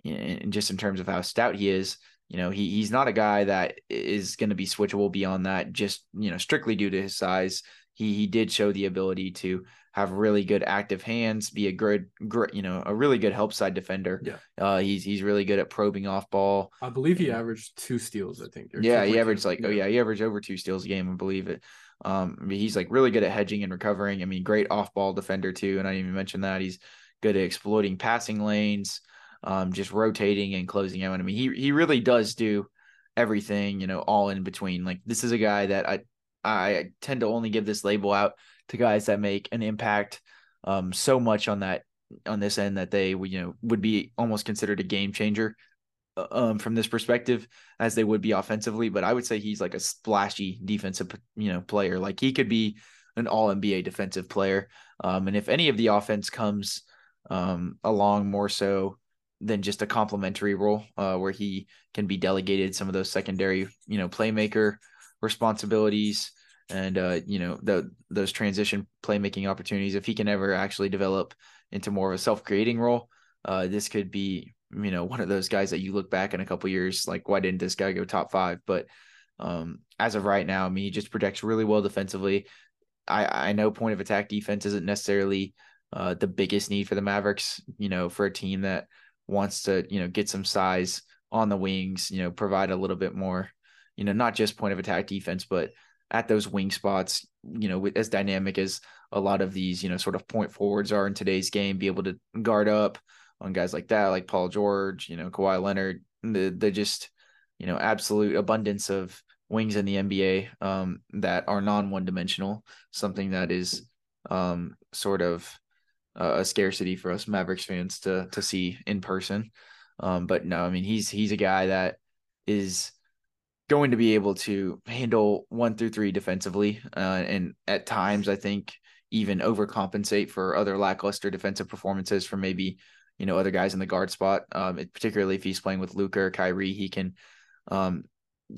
And 0.04 0.52
just 0.52 0.70
in 0.70 0.76
terms 0.76 1.00
of 1.00 1.06
how 1.06 1.20
stout 1.22 1.56
he 1.56 1.68
is 1.68 1.96
you 2.28 2.36
know 2.36 2.50
he 2.50 2.70
he's 2.70 2.90
not 2.90 3.08
a 3.08 3.12
guy 3.12 3.44
that 3.44 3.78
is 3.88 4.36
going 4.36 4.50
to 4.50 4.56
be 4.56 4.66
switchable 4.66 5.10
beyond 5.10 5.46
that 5.46 5.72
just 5.72 6.04
you 6.14 6.30
know 6.30 6.38
strictly 6.38 6.76
due 6.76 6.90
to 6.90 7.02
his 7.02 7.16
size 7.16 7.62
he 7.96 8.12
he 8.14 8.26
did 8.26 8.52
show 8.52 8.72
the 8.72 8.84
ability 8.84 9.32
to 9.32 9.64
have 9.92 10.12
really 10.12 10.44
good 10.44 10.62
active 10.62 11.02
hands, 11.02 11.48
be 11.48 11.68
a 11.68 11.72
good, 11.72 12.10
great, 12.28 12.52
you 12.52 12.60
know, 12.60 12.82
a 12.84 12.94
really 12.94 13.16
good 13.16 13.32
help 13.32 13.54
side 13.54 13.72
defender. 13.72 14.20
Yeah. 14.22 14.36
Uh, 14.58 14.78
he's 14.78 15.02
he's 15.02 15.22
really 15.22 15.46
good 15.46 15.58
at 15.58 15.70
probing 15.70 16.06
off 16.06 16.28
ball. 16.28 16.70
I 16.82 16.90
believe 16.90 17.16
he 17.16 17.32
averaged 17.32 17.78
two 17.78 17.98
steals. 17.98 18.42
I 18.42 18.48
think. 18.48 18.72
Yeah, 18.78 19.06
he 19.06 19.18
averaged 19.18 19.46
like 19.46 19.62
oh 19.64 19.70
yeah, 19.70 19.88
he 19.88 19.98
averaged 19.98 20.20
over 20.20 20.42
two 20.42 20.58
steals 20.58 20.84
a 20.84 20.88
game. 20.88 21.10
I 21.10 21.14
believe 21.14 21.48
it. 21.48 21.64
Um, 22.04 22.36
I 22.38 22.44
mean, 22.44 22.58
he's 22.58 22.76
like 22.76 22.88
really 22.90 23.10
good 23.10 23.22
at 23.22 23.32
hedging 23.32 23.62
and 23.62 23.72
recovering. 23.72 24.20
I 24.20 24.26
mean, 24.26 24.42
great 24.42 24.66
off 24.70 24.92
ball 24.92 25.14
defender 25.14 25.52
too. 25.52 25.78
And 25.78 25.88
I 25.88 25.92
didn't 25.92 26.04
even 26.08 26.14
mention 26.14 26.42
that 26.42 26.60
he's 26.60 26.78
good 27.22 27.34
at 27.34 27.42
exploiting 27.42 27.96
passing 27.96 28.44
lanes, 28.44 29.00
um, 29.42 29.72
just 29.72 29.92
rotating 29.92 30.54
and 30.54 30.68
closing 30.68 31.02
out. 31.04 31.18
I 31.18 31.22
mean, 31.22 31.36
he 31.36 31.48
he 31.54 31.72
really 31.72 32.00
does 32.00 32.34
do 32.34 32.66
everything. 33.16 33.80
You 33.80 33.86
know, 33.86 34.00
all 34.00 34.28
in 34.28 34.42
between. 34.42 34.84
Like 34.84 35.00
this 35.06 35.24
is 35.24 35.32
a 35.32 35.38
guy 35.38 35.66
that 35.66 35.88
I 35.88 36.00
I 36.46 36.84
tend 37.00 37.20
to 37.20 37.26
only 37.26 37.50
give 37.50 37.66
this 37.66 37.84
label 37.84 38.12
out 38.12 38.32
to 38.68 38.76
guys 38.76 39.06
that 39.06 39.20
make 39.20 39.48
an 39.52 39.62
impact 39.62 40.20
um, 40.64 40.92
so 40.92 41.20
much 41.20 41.48
on 41.48 41.60
that 41.60 41.82
on 42.24 42.40
this 42.40 42.58
end 42.58 42.78
that 42.78 42.90
they 42.90 43.10
you 43.10 43.40
know 43.40 43.54
would 43.62 43.80
be 43.80 44.12
almost 44.16 44.44
considered 44.44 44.80
a 44.80 44.84
game 44.84 45.12
changer 45.12 45.56
uh, 46.16 46.26
um, 46.30 46.58
from 46.58 46.74
this 46.74 46.86
perspective 46.86 47.46
as 47.80 47.94
they 47.94 48.04
would 48.04 48.20
be 48.20 48.32
offensively. 48.32 48.88
But 48.88 49.04
I 49.04 49.12
would 49.12 49.26
say 49.26 49.38
he's 49.38 49.60
like 49.60 49.74
a 49.74 49.80
splashy 49.80 50.60
defensive 50.64 51.10
you 51.36 51.52
know 51.52 51.60
player. 51.60 51.98
Like 51.98 52.20
he 52.20 52.32
could 52.32 52.48
be 52.48 52.78
an 53.16 53.26
All 53.26 53.54
NBA 53.54 53.84
defensive 53.84 54.28
player. 54.28 54.68
Um, 55.02 55.28
and 55.28 55.36
if 55.36 55.48
any 55.48 55.68
of 55.68 55.76
the 55.76 55.88
offense 55.88 56.30
comes 56.30 56.82
um, 57.30 57.78
along 57.82 58.30
more 58.30 58.48
so 58.48 58.98
than 59.40 59.62
just 59.62 59.82
a 59.82 59.86
complementary 59.86 60.54
role 60.54 60.84
uh, 60.96 61.16
where 61.16 61.32
he 61.32 61.66
can 61.92 62.06
be 62.06 62.16
delegated 62.16 62.74
some 62.74 62.88
of 62.88 62.94
those 62.94 63.10
secondary 63.10 63.68
you 63.86 63.98
know 63.98 64.08
playmaker 64.08 64.76
responsibilities 65.20 66.30
and 66.68 66.98
uh, 66.98 67.20
you 67.26 67.38
know 67.38 67.58
the 67.62 67.90
those 68.10 68.32
transition 68.32 68.86
playmaking 69.02 69.48
opportunities. 69.48 69.94
If 69.94 70.06
he 70.06 70.14
can 70.14 70.28
ever 70.28 70.54
actually 70.54 70.88
develop 70.88 71.34
into 71.72 71.90
more 71.90 72.12
of 72.12 72.14
a 72.14 72.18
self-creating 72.18 72.78
role, 72.78 73.08
uh, 73.44 73.66
this 73.66 73.88
could 73.88 74.10
be 74.10 74.54
you 74.72 74.90
know 74.90 75.04
one 75.04 75.20
of 75.20 75.28
those 75.28 75.48
guys 75.48 75.70
that 75.70 75.80
you 75.80 75.92
look 75.92 76.10
back 76.10 76.34
in 76.34 76.40
a 76.40 76.46
couple 76.46 76.68
years 76.68 77.06
like 77.06 77.28
why 77.28 77.40
didn't 77.40 77.60
this 77.60 77.74
guy 77.74 77.92
go 77.92 78.04
top 78.04 78.30
five? 78.30 78.58
But 78.66 78.86
um, 79.38 79.80
as 79.98 80.14
of 80.14 80.24
right 80.24 80.46
now, 80.46 80.66
I 80.66 80.68
mean 80.68 80.84
he 80.84 80.90
just 80.90 81.10
projects 81.10 81.42
really 81.42 81.64
well 81.64 81.82
defensively. 81.82 82.46
I 83.06 83.50
I 83.50 83.52
know 83.52 83.70
point 83.70 83.94
of 83.94 84.00
attack 84.00 84.28
defense 84.28 84.66
isn't 84.66 84.86
necessarily 84.86 85.54
uh, 85.92 86.14
the 86.14 86.26
biggest 86.26 86.70
need 86.70 86.88
for 86.88 86.94
the 86.94 87.02
Mavericks. 87.02 87.60
You 87.78 87.88
know 87.88 88.08
for 88.08 88.26
a 88.26 88.32
team 88.32 88.62
that 88.62 88.86
wants 89.26 89.62
to 89.62 89.84
you 89.88 90.00
know 90.00 90.08
get 90.08 90.28
some 90.28 90.44
size 90.44 91.02
on 91.32 91.48
the 91.48 91.56
wings, 91.56 92.10
you 92.10 92.22
know 92.22 92.30
provide 92.30 92.70
a 92.70 92.76
little 92.76 92.96
bit 92.96 93.14
more 93.14 93.50
you 93.96 94.04
know, 94.04 94.12
not 94.12 94.34
just 94.34 94.56
point 94.56 94.72
of 94.72 94.78
attack 94.78 95.06
defense, 95.06 95.44
but 95.44 95.70
at 96.10 96.28
those 96.28 96.48
wing 96.48 96.70
spots, 96.70 97.26
you 97.42 97.68
know, 97.68 97.86
as 97.96 98.08
dynamic 98.08 98.58
as 98.58 98.80
a 99.12 99.20
lot 99.20 99.40
of 99.40 99.52
these, 99.52 99.82
you 99.82 99.88
know, 99.88 99.96
sort 99.96 100.16
of 100.16 100.26
point 100.28 100.52
forwards 100.52 100.92
are 100.92 101.06
in 101.06 101.14
today's 101.14 101.50
game, 101.50 101.78
be 101.78 101.86
able 101.86 102.04
to 102.04 102.18
guard 102.40 102.68
up 102.68 102.98
on 103.40 103.52
guys 103.52 103.72
like 103.72 103.88
that, 103.88 104.08
like 104.08 104.26
Paul 104.26 104.48
George, 104.48 105.08
you 105.08 105.16
know, 105.16 105.30
Kawhi 105.30 105.62
Leonard, 105.62 106.04
the 106.22 106.54
the 106.56 106.70
just, 106.70 107.10
you 107.58 107.66
know, 107.66 107.76
absolute 107.76 108.36
abundance 108.36 108.90
of 108.90 109.20
wings 109.48 109.76
in 109.76 109.84
the 109.84 109.96
NBA 109.96 110.48
um, 110.60 111.00
that 111.14 111.44
are 111.48 111.60
non 111.60 111.90
one 111.90 112.04
dimensional, 112.04 112.64
something 112.90 113.30
that 113.30 113.50
is 113.50 113.86
um, 114.30 114.76
sort 114.92 115.22
of 115.22 115.48
a 116.16 116.44
scarcity 116.44 116.96
for 116.96 117.12
us 117.12 117.28
Mavericks 117.28 117.64
fans 117.64 118.00
to 118.00 118.28
to 118.32 118.42
see 118.42 118.78
in 118.86 119.00
person. 119.00 119.50
Um, 120.00 120.26
but 120.26 120.44
no, 120.44 120.64
I 120.64 120.70
mean 120.70 120.84
he's 120.84 121.08
he's 121.08 121.32
a 121.32 121.36
guy 121.36 121.66
that 121.66 121.96
is 122.46 122.90
going 123.68 123.90
to 123.90 123.96
be 123.96 124.14
able 124.14 124.34
to 124.34 124.80
handle 124.86 125.46
one 125.48 125.76
through 125.76 125.90
three 125.90 126.12
defensively, 126.12 126.80
uh, 126.96 127.00
and 127.26 127.54
at 127.66 127.86
times 127.86 128.28
I 128.28 128.36
think 128.36 128.74
even 129.10 129.38
overcompensate 129.40 130.30
for 130.30 130.56
other 130.56 130.76
lackluster 130.76 131.30
defensive 131.30 131.68
performances 131.68 132.26
from 132.26 132.40
maybe 132.40 132.78
you 133.18 133.26
know 133.26 133.38
other 133.38 133.50
guys 133.50 133.74
in 133.74 133.80
the 133.80 133.86
guard 133.86 134.10
spot. 134.10 134.42
Um, 134.52 134.78
it, 134.78 134.92
particularly 134.92 135.34
if 135.36 135.44
he's 135.44 135.60
playing 135.60 135.80
with 135.80 135.94
Luka 135.94 136.20
or 136.20 136.30
Kyrie, 136.30 136.72
he 136.72 136.88
can 136.88 137.14
um, 137.68 138.04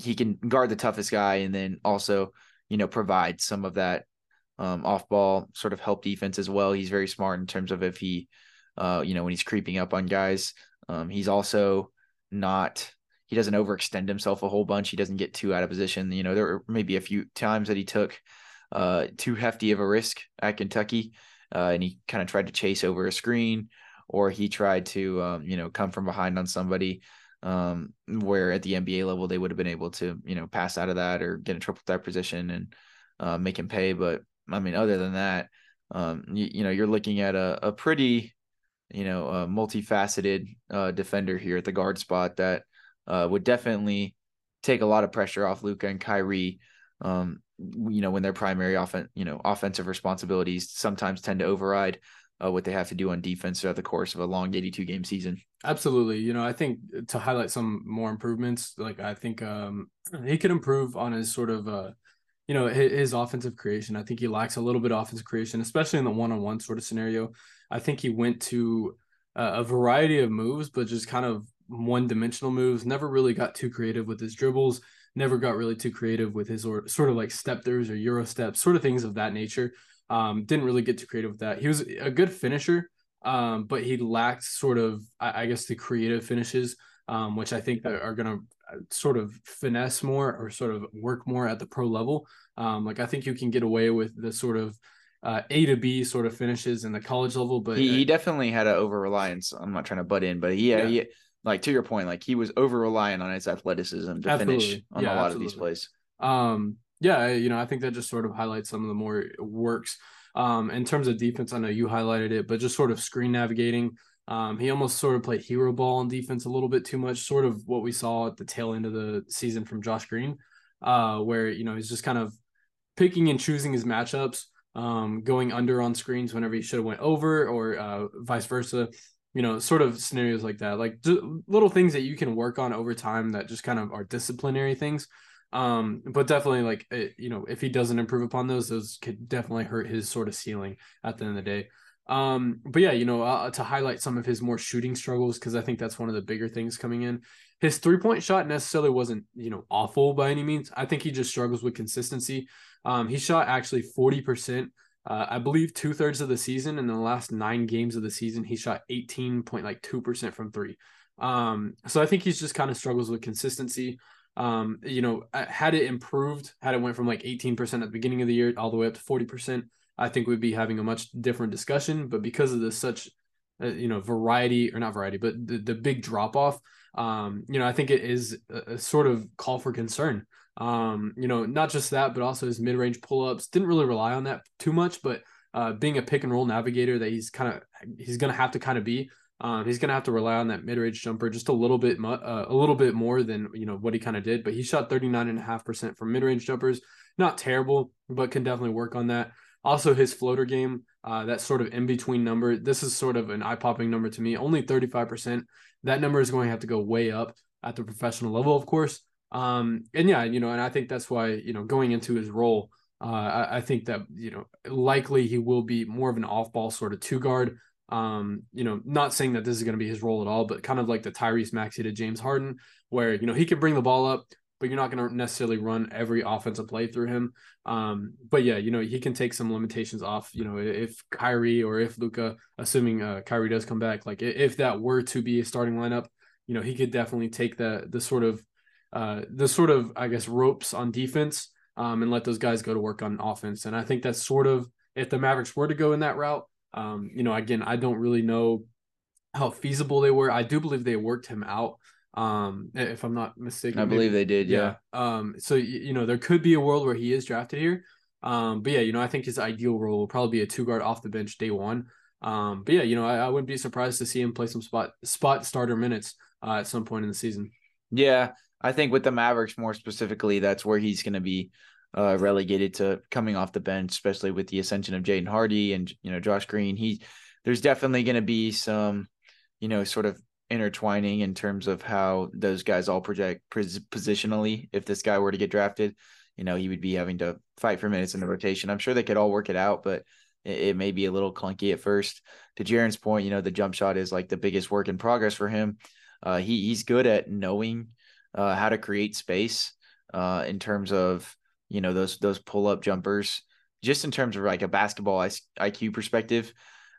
he 0.01 0.15
can 0.15 0.33
guard 0.35 0.69
the 0.69 0.75
toughest 0.75 1.11
guy 1.11 1.35
and 1.35 1.53
then 1.53 1.79
also 1.83 2.33
you 2.69 2.77
know 2.77 2.87
provide 2.87 3.41
some 3.41 3.65
of 3.65 3.75
that 3.75 4.05
um, 4.59 4.85
off 4.85 5.07
ball 5.09 5.49
sort 5.53 5.73
of 5.73 5.79
help 5.79 6.03
defense 6.03 6.37
as 6.37 6.49
well. 6.49 6.73
He's 6.73 6.89
very 6.89 7.07
smart 7.07 7.39
in 7.39 7.47
terms 7.47 7.71
of 7.71 7.81
if 7.81 7.97
he 7.97 8.27
uh, 8.77 9.03
you 9.05 9.15
know 9.15 9.23
when 9.23 9.31
he's 9.31 9.43
creeping 9.43 9.77
up 9.77 9.93
on 9.93 10.05
guys. 10.05 10.53
Um, 10.87 11.09
he's 11.09 11.27
also 11.27 11.91
not 12.31 12.91
he 13.29 13.35
doesn't 13.35 13.53
overextend 13.53 14.07
himself 14.07 14.41
a 14.41 14.49
whole 14.49 14.65
bunch. 14.65 14.89
He 14.89 14.97
doesn't 14.97 15.17
get 15.17 15.35
too 15.35 15.53
out 15.53 15.61
of 15.61 15.69
position. 15.69 16.11
You 16.11 16.23
know, 16.23 16.33
there 16.33 16.45
were 16.45 16.63
maybe 16.67 16.95
a 16.95 17.01
few 17.01 17.25
times 17.35 17.67
that 17.67 17.77
he 17.77 17.85
took 17.85 18.19
uh, 18.71 19.05
too 19.17 19.35
hefty 19.35 19.71
of 19.71 19.79
a 19.79 19.87
risk 19.87 20.21
at 20.41 20.57
Kentucky, 20.57 21.13
uh, 21.53 21.69
and 21.73 21.83
he 21.83 21.99
kind 22.07 22.23
of 22.23 22.27
tried 22.27 22.47
to 22.47 22.53
chase 22.53 22.83
over 22.83 23.05
a 23.05 23.11
screen, 23.11 23.69
or 24.07 24.31
he 24.31 24.49
tried 24.49 24.87
to 24.87 25.21
um, 25.21 25.43
you 25.43 25.57
know 25.57 25.69
come 25.69 25.91
from 25.91 26.05
behind 26.05 26.39
on 26.39 26.47
somebody. 26.47 27.01
Um, 27.41 27.93
where 28.05 28.51
at 28.51 28.63
the 28.63 28.73
NBA 28.73 29.07
level 29.07 29.27
they 29.27 29.37
would 29.37 29.51
have 29.51 29.57
been 29.57 29.65
able 29.65 29.91
to 29.91 30.19
you 30.25 30.35
know 30.35 30.45
pass 30.45 30.77
out 30.77 30.89
of 30.89 30.97
that 30.97 31.21
or 31.21 31.37
get 31.37 31.55
a 31.55 31.59
triple 31.59 31.81
threat 31.85 32.03
position 32.03 32.49
and 32.49 32.73
uh, 33.19 33.37
make 33.37 33.57
him 33.57 33.69
pay. 33.69 33.93
But 33.93 34.23
I 34.51 34.59
mean, 34.59 34.73
other 34.73 34.97
than 34.97 35.13
that, 35.13 35.49
um, 35.91 36.25
you, 36.33 36.49
you 36.51 36.63
know, 36.63 36.69
you're 36.69 36.87
looking 36.87 37.21
at 37.21 37.35
a, 37.35 37.67
a 37.67 37.71
pretty 37.71 38.33
you 38.91 39.03
know, 39.03 39.27
a 39.27 39.47
multifaceted 39.47 40.47
uh, 40.71 40.91
defender 40.91 41.37
here 41.37 41.57
at 41.57 41.65
the 41.65 41.71
guard 41.71 41.97
spot 41.97 42.37
that 42.37 42.63
uh, 43.09 43.27
would 43.29 43.43
definitely 43.43 44.15
take 44.63 44.81
a 44.81 44.85
lot 44.85 45.03
of 45.03 45.11
pressure 45.11 45.45
off 45.45 45.63
Luka 45.63 45.87
and 45.87 45.99
Kyrie. 45.99 46.59
Um, 47.01 47.41
you 47.57 48.01
know, 48.01 48.11
when 48.11 48.23
their 48.23 48.33
primary 48.33 48.75
offense, 48.75 49.09
you 49.15 49.25
know, 49.25 49.41
offensive 49.43 49.87
responsibilities 49.87 50.71
sometimes 50.71 51.21
tend 51.21 51.39
to 51.39 51.45
override 51.45 51.99
uh, 52.43 52.51
what 52.51 52.63
they 52.63 52.71
have 52.71 52.89
to 52.89 52.95
do 52.95 53.11
on 53.11 53.21
defense 53.21 53.61
throughout 53.61 53.75
the 53.75 53.81
course 53.81 54.15
of 54.15 54.21
a 54.21 54.25
long 54.25 54.53
82 54.55 54.85
game 54.85 55.03
season. 55.03 55.37
Absolutely. 55.63 56.19
You 56.19 56.33
know, 56.33 56.43
I 56.43 56.53
think 56.53 56.79
to 57.09 57.19
highlight 57.19 57.51
some 57.51 57.83
more 57.85 58.09
improvements, 58.09 58.75
like 58.77 58.99
I 58.99 59.13
think 59.13 59.41
um, 59.41 59.89
he 60.25 60.37
could 60.37 60.51
improve 60.51 60.95
on 60.95 61.11
his 61.11 61.33
sort 61.33 61.49
of, 61.49 61.67
uh, 61.67 61.91
you 62.47 62.53
know, 62.53 62.67
his, 62.67 62.91
his 62.91 63.13
offensive 63.13 63.55
creation. 63.57 63.95
I 63.95 64.03
think 64.03 64.19
he 64.19 64.27
lacks 64.27 64.55
a 64.55 64.61
little 64.61 64.81
bit 64.81 64.91
of 64.91 65.01
offensive 65.01 65.25
creation, 65.25 65.61
especially 65.61 65.99
in 65.99 66.05
the 66.05 66.11
one 66.11 66.31
on 66.31 66.41
one 66.41 66.59
sort 66.59 66.77
of 66.77 66.85
scenario. 66.85 67.31
I 67.69 67.79
think 67.79 67.99
he 67.99 68.09
went 68.09 68.41
to 68.43 68.95
uh, 69.35 69.51
a 69.55 69.63
variety 69.63 70.19
of 70.19 70.31
moves, 70.31 70.69
but 70.69 70.87
just 70.87 71.07
kind 71.07 71.25
of 71.25 71.45
one 71.69 72.07
dimensional 72.07 72.51
moves. 72.51 72.85
Never 72.85 73.07
really 73.07 73.33
got 73.33 73.55
too 73.55 73.69
creative 73.69 74.07
with 74.07 74.19
his 74.19 74.35
dribbles. 74.35 74.81
Never 75.15 75.37
got 75.37 75.55
really 75.55 75.75
too 75.75 75.91
creative 75.91 76.33
with 76.33 76.47
his 76.47 76.65
or 76.65 76.87
sort 76.87 77.09
of 77.09 77.15
like 77.15 77.31
step 77.31 77.63
throughs 77.63 77.89
or 77.89 77.95
euro 77.95 78.25
steps, 78.25 78.61
sort 78.61 78.75
of 78.75 78.81
things 78.81 79.03
of 79.03 79.15
that 79.15 79.33
nature. 79.33 79.73
Um, 80.09 80.45
didn't 80.45 80.65
really 80.65 80.81
get 80.81 80.97
too 80.97 81.07
creative 81.07 81.31
with 81.31 81.39
that. 81.41 81.59
He 81.59 81.67
was 81.67 81.81
a 81.81 82.09
good 82.09 82.31
finisher, 82.31 82.89
um, 83.23 83.65
but 83.65 83.83
he 83.83 83.97
lacked 83.97 84.43
sort 84.43 84.77
of, 84.77 85.03
I, 85.19 85.43
I 85.43 85.45
guess, 85.45 85.65
the 85.65 85.75
creative 85.75 86.25
finishes, 86.25 86.75
um, 87.07 87.35
which 87.35 87.53
I 87.53 87.61
think 87.61 87.85
are 87.85 88.15
going 88.15 88.25
to 88.25 88.43
uh, 88.71 88.79
sort 88.89 89.17
of 89.17 89.31
finesse 89.45 90.01
more 90.01 90.35
or 90.35 90.49
sort 90.49 90.73
of 90.73 90.85
work 90.93 91.27
more 91.27 91.47
at 91.47 91.59
the 91.59 91.67
pro 91.67 91.85
level. 91.85 92.27
Um, 92.57 92.85
like 92.85 92.99
I 92.99 93.05
think 93.05 93.25
you 93.25 93.33
can 93.33 93.51
get 93.51 93.63
away 93.63 93.89
with 93.89 94.19
the 94.19 94.31
sort 94.31 94.57
of 94.57 94.77
uh, 95.21 95.41
A 95.49 95.65
to 95.65 95.75
B 95.75 96.03
sort 96.03 96.25
of 96.25 96.35
finishes 96.35 96.85
in 96.85 96.91
the 96.91 96.99
college 96.99 97.35
level, 97.35 97.59
but 97.59 97.77
he, 97.77 97.89
he 97.89 98.05
definitely 98.05 98.51
had 98.51 98.67
an 98.67 98.75
over 98.75 98.99
reliance. 98.99 99.51
I'm 99.51 99.73
not 99.73 99.85
trying 99.85 99.99
to 99.99 100.03
butt 100.03 100.23
in, 100.23 100.39
but 100.39 100.53
he, 100.53 100.71
yeah, 100.71 100.85
he, 100.87 101.05
like 101.43 101.61
to 101.63 101.71
your 101.71 101.83
point, 101.83 102.07
like 102.07 102.23
he 102.23 102.35
was 102.35 102.51
over 102.57 102.79
reliant 102.79 103.23
on 103.23 103.33
his 103.33 103.47
athleticism 103.47 104.21
to 104.21 104.29
absolutely. 104.29 104.65
finish 104.65 104.83
on 104.91 105.03
yeah, 105.03 105.13
a 105.13 105.15
lot 105.15 105.25
absolutely. 105.27 105.45
of 105.45 105.51
these 105.51 105.57
plays. 105.59 105.89
Um, 106.19 106.77
yeah, 106.99 107.27
you 107.27 107.49
know, 107.49 107.57
I 107.57 107.65
think 107.65 107.81
that 107.81 107.91
just 107.91 108.09
sort 108.09 108.25
of 108.25 108.35
highlights 108.35 108.69
some 108.69 108.81
of 108.83 108.87
the 108.87 108.93
more 108.93 109.25
works. 109.39 109.97
Um, 110.35 110.69
in 110.69 110.85
terms 110.85 111.07
of 111.07 111.17
defense, 111.17 111.53
I 111.53 111.59
know 111.59 111.69
you 111.69 111.87
highlighted 111.87 112.31
it, 112.31 112.47
but 112.47 112.59
just 112.59 112.75
sort 112.75 112.91
of 112.91 112.99
screen 112.99 113.31
navigating. 113.31 113.91
Um, 114.27 114.59
he 114.59 114.69
almost 114.69 114.97
sort 114.97 115.15
of 115.15 115.23
played 115.23 115.41
hero 115.41 115.71
ball 115.71 115.97
on 115.97 116.07
defense 116.07 116.45
a 116.45 116.49
little 116.49 116.69
bit 116.69 116.85
too 116.85 116.97
much, 116.99 117.25
sort 117.25 117.45
of 117.45 117.63
what 117.65 117.81
we 117.81 117.91
saw 117.91 118.27
at 118.27 118.37
the 118.37 118.45
tail 118.45 118.73
end 118.73 118.85
of 118.85 118.93
the 118.93 119.23
season 119.27 119.65
from 119.65 119.81
Josh 119.81 120.05
Green, 120.05 120.37
uh, 120.81 121.17
where 121.19 121.49
you 121.49 121.63
know 121.63 121.75
he's 121.75 121.89
just 121.89 122.03
kind 122.03 122.17
of 122.17 122.33
picking 122.95 123.29
and 123.29 123.39
choosing 123.39 123.73
his 123.73 123.85
matchups 123.85 124.43
um, 124.75 125.23
going 125.23 125.51
under 125.51 125.81
on 125.81 125.95
screens 125.95 126.33
whenever 126.33 126.53
he 126.53 126.61
should 126.61 126.77
have 126.77 126.85
went 126.85 126.99
over, 126.99 127.47
or 127.47 127.77
uh, 127.77 128.07
vice 128.17 128.45
versa. 128.45 128.89
You 129.33 129.41
know, 129.43 129.59
sort 129.59 129.81
of 129.81 129.99
scenarios 129.99 130.43
like 130.43 130.57
that, 130.59 130.79
like 130.79 131.01
d- 131.01 131.21
little 131.47 131.69
things 131.69 131.93
that 131.93 132.01
you 132.01 132.15
can 132.15 132.35
work 132.35 132.57
on 132.57 132.73
over 132.73 132.93
time 132.95 133.31
that 133.33 133.47
just 133.47 133.63
kind 133.63 133.77
of 133.77 133.91
are 133.91 134.03
disciplinary 134.03 134.75
things. 134.75 135.07
Um, 135.51 136.01
but 136.05 136.27
definitely, 136.27 136.61
like 136.61 136.85
it, 136.91 137.13
you 137.17 137.29
know, 137.29 137.45
if 137.47 137.61
he 137.61 137.69
doesn't 137.69 137.99
improve 137.99 138.23
upon 138.23 138.47
those, 138.47 138.69
those 138.69 138.97
could 139.01 139.29
definitely 139.29 139.65
hurt 139.65 139.87
his 139.87 140.09
sort 140.09 140.27
of 140.27 140.35
ceiling 140.35 140.77
at 141.03 141.17
the 141.17 141.25
end 141.25 141.37
of 141.37 141.43
the 141.43 141.49
day. 141.49 141.67
Um, 142.07 142.61
but 142.65 142.81
yeah, 142.81 142.91
you 142.91 143.05
know, 143.05 143.21
uh, 143.21 143.51
to 143.51 143.63
highlight 143.63 144.01
some 144.01 144.17
of 144.17 144.25
his 144.25 144.41
more 144.41 144.57
shooting 144.57 144.95
struggles, 144.95 145.37
because 145.37 145.55
I 145.55 145.61
think 145.61 145.77
that's 145.77 145.99
one 145.99 146.09
of 146.09 146.15
the 146.15 146.21
bigger 146.21 146.49
things 146.49 146.77
coming 146.77 147.03
in. 147.03 147.21
His 147.61 147.77
three 147.77 147.97
point 147.97 148.23
shot 148.23 148.47
necessarily 148.47 148.89
wasn't, 148.89 149.25
you 149.35 149.51
know, 149.51 149.65
awful 149.69 150.13
by 150.13 150.31
any 150.31 150.43
means. 150.43 150.71
I 150.75 150.85
think 150.85 151.03
he 151.03 151.11
just 151.11 151.29
struggles 151.29 151.61
with 151.61 151.75
consistency. 151.75 152.47
Um, 152.83 153.07
he 153.07 153.17
shot 153.19 153.47
actually 153.47 153.83
40%. 153.95 154.71
Uh, 155.05 155.25
I 155.29 155.39
believe 155.39 155.73
two 155.73 155.93
thirds 155.93 156.21
of 156.21 156.29
the 156.29 156.37
season 156.37 156.77
in 156.77 156.87
the 156.87 156.95
last 156.95 157.31
nine 157.31 157.65
games 157.65 157.95
of 157.95 158.03
the 158.03 158.11
season, 158.11 158.43
he 158.43 158.55
shot 158.55 158.81
18.2% 158.91 160.33
from 160.33 160.51
three. 160.51 160.77
Um, 161.17 161.73
so 161.87 162.01
I 162.01 162.05
think 162.05 162.23
he's 162.23 162.39
just 162.39 162.55
kind 162.55 162.69
of 162.69 162.77
struggles 162.77 163.09
with 163.09 163.21
consistency. 163.21 163.99
Um, 164.37 164.79
you 164.83 165.01
know, 165.01 165.23
uh, 165.33 165.45
had 165.45 165.73
it 165.73 165.85
improved, 165.85 166.53
had 166.61 166.75
it 166.75 166.81
went 166.81 166.95
from 166.95 167.07
like 167.07 167.23
18% 167.23 167.73
at 167.73 167.79
the 167.79 167.87
beginning 167.87 168.21
of 168.21 168.27
the 168.27 168.33
year 168.33 168.53
all 168.57 168.71
the 168.71 168.77
way 168.77 168.87
up 168.87 168.93
to 168.93 169.01
40%, 169.01 169.63
I 169.97 170.09
think 170.09 170.27
we'd 170.27 170.39
be 170.39 170.53
having 170.53 170.79
a 170.79 170.83
much 170.83 171.11
different 171.11 171.51
discussion. 171.51 172.07
But 172.07 172.21
because 172.21 172.53
of 172.53 172.61
the 172.61 172.71
such, 172.71 173.09
uh, 173.61 173.67
you 173.67 173.87
know, 173.87 173.99
variety 173.99 174.73
or 174.73 174.79
not 174.79 174.93
variety, 174.93 175.17
but 175.17 175.45
the, 175.45 175.57
the 175.57 175.75
big 175.75 176.01
drop 176.01 176.35
off, 176.37 176.59
um, 176.95 177.43
you 177.49 177.59
know, 177.59 177.67
I 177.67 177.73
think 177.73 177.89
it 177.89 178.01
is 178.01 178.37
a, 178.49 178.73
a 178.73 178.77
sort 178.77 179.07
of 179.07 179.27
call 179.35 179.59
for 179.59 179.73
concern. 179.73 180.25
Um, 180.57 181.13
you 181.15 181.27
know, 181.27 181.45
not 181.45 181.69
just 181.69 181.91
that, 181.91 182.13
but 182.13 182.23
also 182.23 182.45
his 182.45 182.59
mid-range 182.59 183.01
pull-ups. 183.01 183.47
Didn't 183.47 183.67
really 183.67 183.85
rely 183.85 184.13
on 184.13 184.25
that 184.25 184.41
too 184.59 184.73
much, 184.73 185.01
but 185.01 185.21
uh, 185.53 185.73
being 185.73 185.97
a 185.97 186.01
pick 186.01 186.23
and 186.23 186.31
roll 186.31 186.45
navigator 186.45 186.99
that 186.99 187.11
he's 187.11 187.29
kind 187.29 187.53
of 187.53 187.61
he's 187.97 188.17
gonna 188.17 188.33
have 188.33 188.51
to 188.51 188.59
kind 188.59 188.77
of 188.77 188.83
be. 188.83 189.09
Um, 189.41 189.65
he's 189.65 189.79
gonna 189.79 189.93
have 189.93 190.03
to 190.03 190.11
rely 190.11 190.35
on 190.35 190.49
that 190.49 190.65
mid-range 190.65 191.01
jumper 191.01 191.29
just 191.29 191.49
a 191.49 191.53
little 191.53 191.77
bit, 191.77 191.97
uh, 192.03 192.45
a 192.47 192.53
little 192.53 192.75
bit 192.75 192.93
more 192.93 193.23
than 193.23 193.49
you 193.53 193.65
know 193.65 193.77
what 193.77 193.93
he 193.93 193.99
kind 193.99 194.17
of 194.17 194.23
did. 194.23 194.43
But 194.43 194.53
he 194.53 194.63
shot 194.63 194.89
39.5% 194.89 195.97
from 195.97 196.11
mid-range 196.11 196.45
jumpers. 196.45 196.81
Not 197.17 197.37
terrible, 197.37 197.91
but 198.09 198.31
can 198.31 198.43
definitely 198.43 198.75
work 198.75 198.95
on 198.95 199.07
that. 199.07 199.31
Also, 199.63 199.93
his 199.93 200.13
floater 200.13 200.45
game, 200.45 200.83
uh, 201.03 201.25
that 201.25 201.41
sort 201.41 201.61
of 201.61 201.73
in 201.73 201.85
between 201.85 202.23
number. 202.23 202.55
This 202.55 202.83
is 202.83 202.95
sort 202.95 203.17
of 203.17 203.29
an 203.29 203.43
eye 203.43 203.55
popping 203.55 203.89
number 203.89 204.09
to 204.09 204.21
me. 204.21 204.37
Only 204.37 204.63
35%. 204.63 205.43
That 205.83 206.01
number 206.01 206.21
is 206.21 206.31
going 206.31 206.47
to 206.47 206.51
have 206.51 206.61
to 206.61 206.67
go 206.67 206.79
way 206.79 207.11
up 207.11 207.35
at 207.63 207.75
the 207.75 207.83
professional 207.83 208.31
level, 208.31 208.55
of 208.55 208.65
course. 208.65 209.01
Um, 209.31 209.83
and 209.93 210.09
yeah, 210.09 210.23
you 210.23 210.39
know, 210.39 210.51
and 210.51 210.61
I 210.61 210.69
think 210.69 210.89
that's 210.89 211.09
why, 211.09 211.29
you 211.29 211.53
know, 211.53 211.63
going 211.63 211.91
into 211.91 212.15
his 212.15 212.29
role, 212.29 212.71
uh, 213.01 213.05
I, 213.05 213.57
I, 213.57 213.61
think 213.61 213.85
that, 213.85 214.01
you 214.13 214.31
know, 214.31 214.45
likely 214.67 215.27
he 215.27 215.37
will 215.37 215.61
be 215.61 215.85
more 215.85 216.09
of 216.09 216.17
an 216.17 216.25
off 216.25 216.51
ball 216.51 216.71
sort 216.71 216.93
of 216.93 216.99
two 216.99 217.19
guard. 217.19 217.57
Um, 217.89 218.43
you 218.53 218.63
know, 218.63 218.81
not 218.85 219.13
saying 219.13 219.33
that 219.33 219.45
this 219.45 219.55
is 219.55 219.63
going 219.63 219.73
to 219.73 219.83
be 219.83 219.87
his 219.87 220.03
role 220.03 220.21
at 220.21 220.27
all, 220.27 220.45
but 220.45 220.63
kind 220.63 220.79
of 220.79 220.89
like 220.89 221.03
the 221.03 221.11
Tyrese 221.11 221.53
Maxey 221.53 221.83
to 221.83 221.91
James 221.91 222.19
Harden, 222.19 222.57
where, 222.89 223.13
you 223.13 223.25
know, 223.25 223.33
he 223.33 223.45
can 223.45 223.59
bring 223.59 223.73
the 223.73 223.81
ball 223.81 224.05
up, 224.05 224.25
but 224.59 224.69
you're 224.69 224.75
not 224.75 224.91
going 224.91 225.07
to 225.07 225.15
necessarily 225.15 225.57
run 225.57 225.89
every 225.91 226.21
offensive 226.21 226.67
play 226.67 226.87
through 226.87 227.07
him. 227.07 227.33
Um, 227.65 228.13
but 228.29 228.43
yeah, 228.43 228.57
you 228.57 228.71
know, 228.71 228.81
he 228.81 228.99
can 228.99 229.13
take 229.13 229.33
some 229.33 229.51
limitations 229.51 230.03
off, 230.03 230.29
you 230.33 230.43
know, 230.43 230.57
if 230.57 231.03
Kyrie 231.09 231.63
or 231.63 231.79
if 231.79 231.97
Luka, 231.97 232.35
assuming 232.57 233.01
uh, 233.01 233.21
Kyrie 233.25 233.49
does 233.49 233.65
come 233.65 233.79
back, 233.79 234.05
like 234.05 234.21
if 234.21 234.57
that 234.57 234.81
were 234.81 235.01
to 235.03 235.21
be 235.21 235.39
a 235.39 235.45
starting 235.45 235.75
lineup, 235.75 236.07
you 236.47 236.55
know, 236.55 236.61
he 236.61 236.75
could 236.75 236.91
definitely 236.91 237.29
take 237.29 237.57
the, 237.57 237.85
the 237.87 238.01
sort 238.01 238.23
of, 238.23 238.43
uh, 238.93 239.21
the 239.29 239.47
sort 239.47 239.69
of 239.69 239.91
I 239.95 240.07
guess 240.07 240.27
ropes 240.27 240.73
on 240.73 240.91
defense 240.91 241.49
um, 241.77 242.01
and 242.01 242.11
let 242.11 242.23
those 242.23 242.37
guys 242.37 242.61
go 242.61 242.73
to 242.73 242.79
work 242.79 243.01
on 243.01 243.19
offense. 243.21 243.65
And 243.65 243.75
I 243.75 243.83
think 243.83 244.03
that's 244.03 244.25
sort 244.25 244.47
of 244.47 244.67
if 244.95 245.09
the 245.09 245.19
Mavericks 245.19 245.55
were 245.55 245.67
to 245.67 245.73
go 245.73 245.93
in 245.93 246.01
that 246.01 246.17
route. 246.17 246.45
Um, 246.73 247.09
you 247.15 247.23
know, 247.23 247.33
again, 247.33 247.63
I 247.63 247.77
don't 247.77 247.97
really 247.97 248.21
know 248.21 248.65
how 249.33 249.49
feasible 249.49 250.01
they 250.01 250.11
were. 250.11 250.31
I 250.31 250.43
do 250.43 250.59
believe 250.59 250.83
they 250.83 250.95
worked 250.95 251.27
him 251.27 251.43
out. 251.43 251.77
Um, 252.13 252.69
if 252.73 253.03
I'm 253.03 253.13
not 253.13 253.37
mistaken, 253.37 253.79
I 253.79 253.85
maybe. 253.85 253.95
believe 253.95 254.11
they 254.11 254.25
did. 254.25 254.49
Yeah. 254.49 254.75
yeah. 254.93 255.17
Um, 255.17 255.35
so 255.37 255.55
you 255.55 255.93
know, 255.93 256.05
there 256.05 256.17
could 256.17 256.43
be 256.43 256.55
a 256.55 256.59
world 256.59 256.85
where 256.85 256.95
he 256.95 257.13
is 257.13 257.25
drafted 257.25 257.59
here. 257.59 257.83
Um, 258.21 258.61
but 258.61 258.73
yeah, 258.73 258.81
you 258.81 258.91
know, 258.91 259.01
I 259.01 259.07
think 259.07 259.25
his 259.25 259.39
ideal 259.39 259.77
role 259.79 259.99
will 259.99 260.07
probably 260.07 260.39
be 260.39 260.41
a 260.41 260.47
two 260.47 260.65
guard 260.65 260.81
off 260.81 261.01
the 261.01 261.09
bench 261.09 261.37
day 261.37 261.51
one. 261.51 261.85
Um, 262.21 262.63
but 262.65 262.75
yeah, 262.75 262.81
you 262.81 262.95
know, 262.95 263.05
I, 263.05 263.17
I 263.17 263.29
wouldn't 263.29 263.47
be 263.47 263.57
surprised 263.57 263.99
to 263.99 264.05
see 264.05 264.21
him 264.21 264.33
play 264.33 264.47
some 264.47 264.61
spot 264.61 264.91
spot 265.03 265.45
starter 265.45 265.77
minutes 265.77 266.15
uh, 266.45 266.55
at 266.55 266.67
some 266.67 266.83
point 266.83 267.03
in 267.03 267.09
the 267.09 267.15
season. 267.15 267.51
Yeah, 267.91 268.31
I 268.61 268.71
think 268.71 268.91
with 268.91 269.03
the 269.03 269.11
Mavericks 269.11 269.57
more 269.57 269.73
specifically, 269.73 270.39
that's 270.39 270.65
where 270.65 270.79
he's 270.79 271.03
going 271.03 271.13
to 271.13 271.21
be 271.21 271.51
uh, 271.97 272.17
relegated 272.19 272.75
to 272.75 273.01
coming 273.09 273.35
off 273.35 273.53
the 273.53 273.59
bench, 273.59 273.91
especially 273.91 274.31
with 274.31 274.47
the 274.47 274.59
ascension 274.59 274.95
of 274.95 275.03
Jaden 275.03 275.27
Hardy 275.27 275.73
and 275.73 275.91
you 276.01 276.11
know 276.11 276.19
Josh 276.19 276.45
Green. 276.45 276.75
He 276.75 277.01
there's 277.45 277.61
definitely 277.61 278.03
going 278.03 278.15
to 278.15 278.21
be 278.21 278.51
some 278.51 279.07
you 279.59 279.67
know 279.67 279.83
sort 279.83 280.05
of 280.05 280.21
intertwining 280.49 281.19
in 281.19 281.35
terms 281.35 281.67
of 281.67 281.81
how 281.81 282.29
those 282.33 282.63
guys 282.63 282.89
all 282.89 283.01
project 283.01 283.41
positionally. 283.51 284.69
If 284.71 284.85
this 284.85 285.01
guy 285.01 285.17
were 285.19 285.31
to 285.31 285.37
get 285.37 285.51
drafted, 285.51 285.95
you 286.37 286.43
know 286.43 286.55
he 286.55 286.69
would 286.69 286.81
be 286.81 286.93
having 286.93 287.19
to 287.19 287.37
fight 287.57 287.79
for 287.79 287.89
minutes 287.89 288.13
in 288.13 288.19
the 288.19 288.27
rotation. 288.27 288.69
I'm 288.69 288.79
sure 288.79 288.93
they 288.93 289.03
could 289.03 289.17
all 289.17 289.31
work 289.31 289.49
it 289.49 289.55
out, 289.55 289.83
but 289.83 290.03
it, 290.43 290.59
it 290.59 290.75
may 290.75 290.91
be 290.91 291.05
a 291.05 291.11
little 291.11 291.33
clunky 291.33 291.73
at 291.73 291.79
first. 291.79 292.21
To 292.57 292.63
Jaren's 292.63 292.97
point, 292.97 293.25
you 293.25 293.31
know 293.31 293.41
the 293.41 293.51
jump 293.51 293.73
shot 293.73 293.97
is 293.97 294.11
like 294.11 294.29
the 294.29 294.37
biggest 294.37 294.69
work 294.69 294.89
in 294.89 294.97
progress 294.97 295.33
for 295.33 295.47
him. 295.47 295.77
Uh, 296.21 296.37
he 296.37 296.67
he's 296.67 296.83
good 296.83 297.07
at 297.07 297.31
knowing 297.31 297.87
uh, 298.35 298.55
how 298.55 298.69
to 298.69 298.77
create 298.77 299.15
space 299.15 299.73
uh, 300.13 300.43
in 300.47 300.59
terms 300.59 300.91
of 300.91 301.35
you 301.69 301.81
know 301.81 301.93
those 301.93 302.17
those 302.17 302.39
pull 302.39 302.67
up 302.67 302.81
jumpers. 302.81 303.41
Just 303.81 304.03
in 304.03 304.11
terms 304.11 304.35
of 304.35 304.43
like 304.43 304.61
a 304.61 304.67
basketball 304.67 305.27
IQ 305.59 305.93
perspective, 305.93 306.53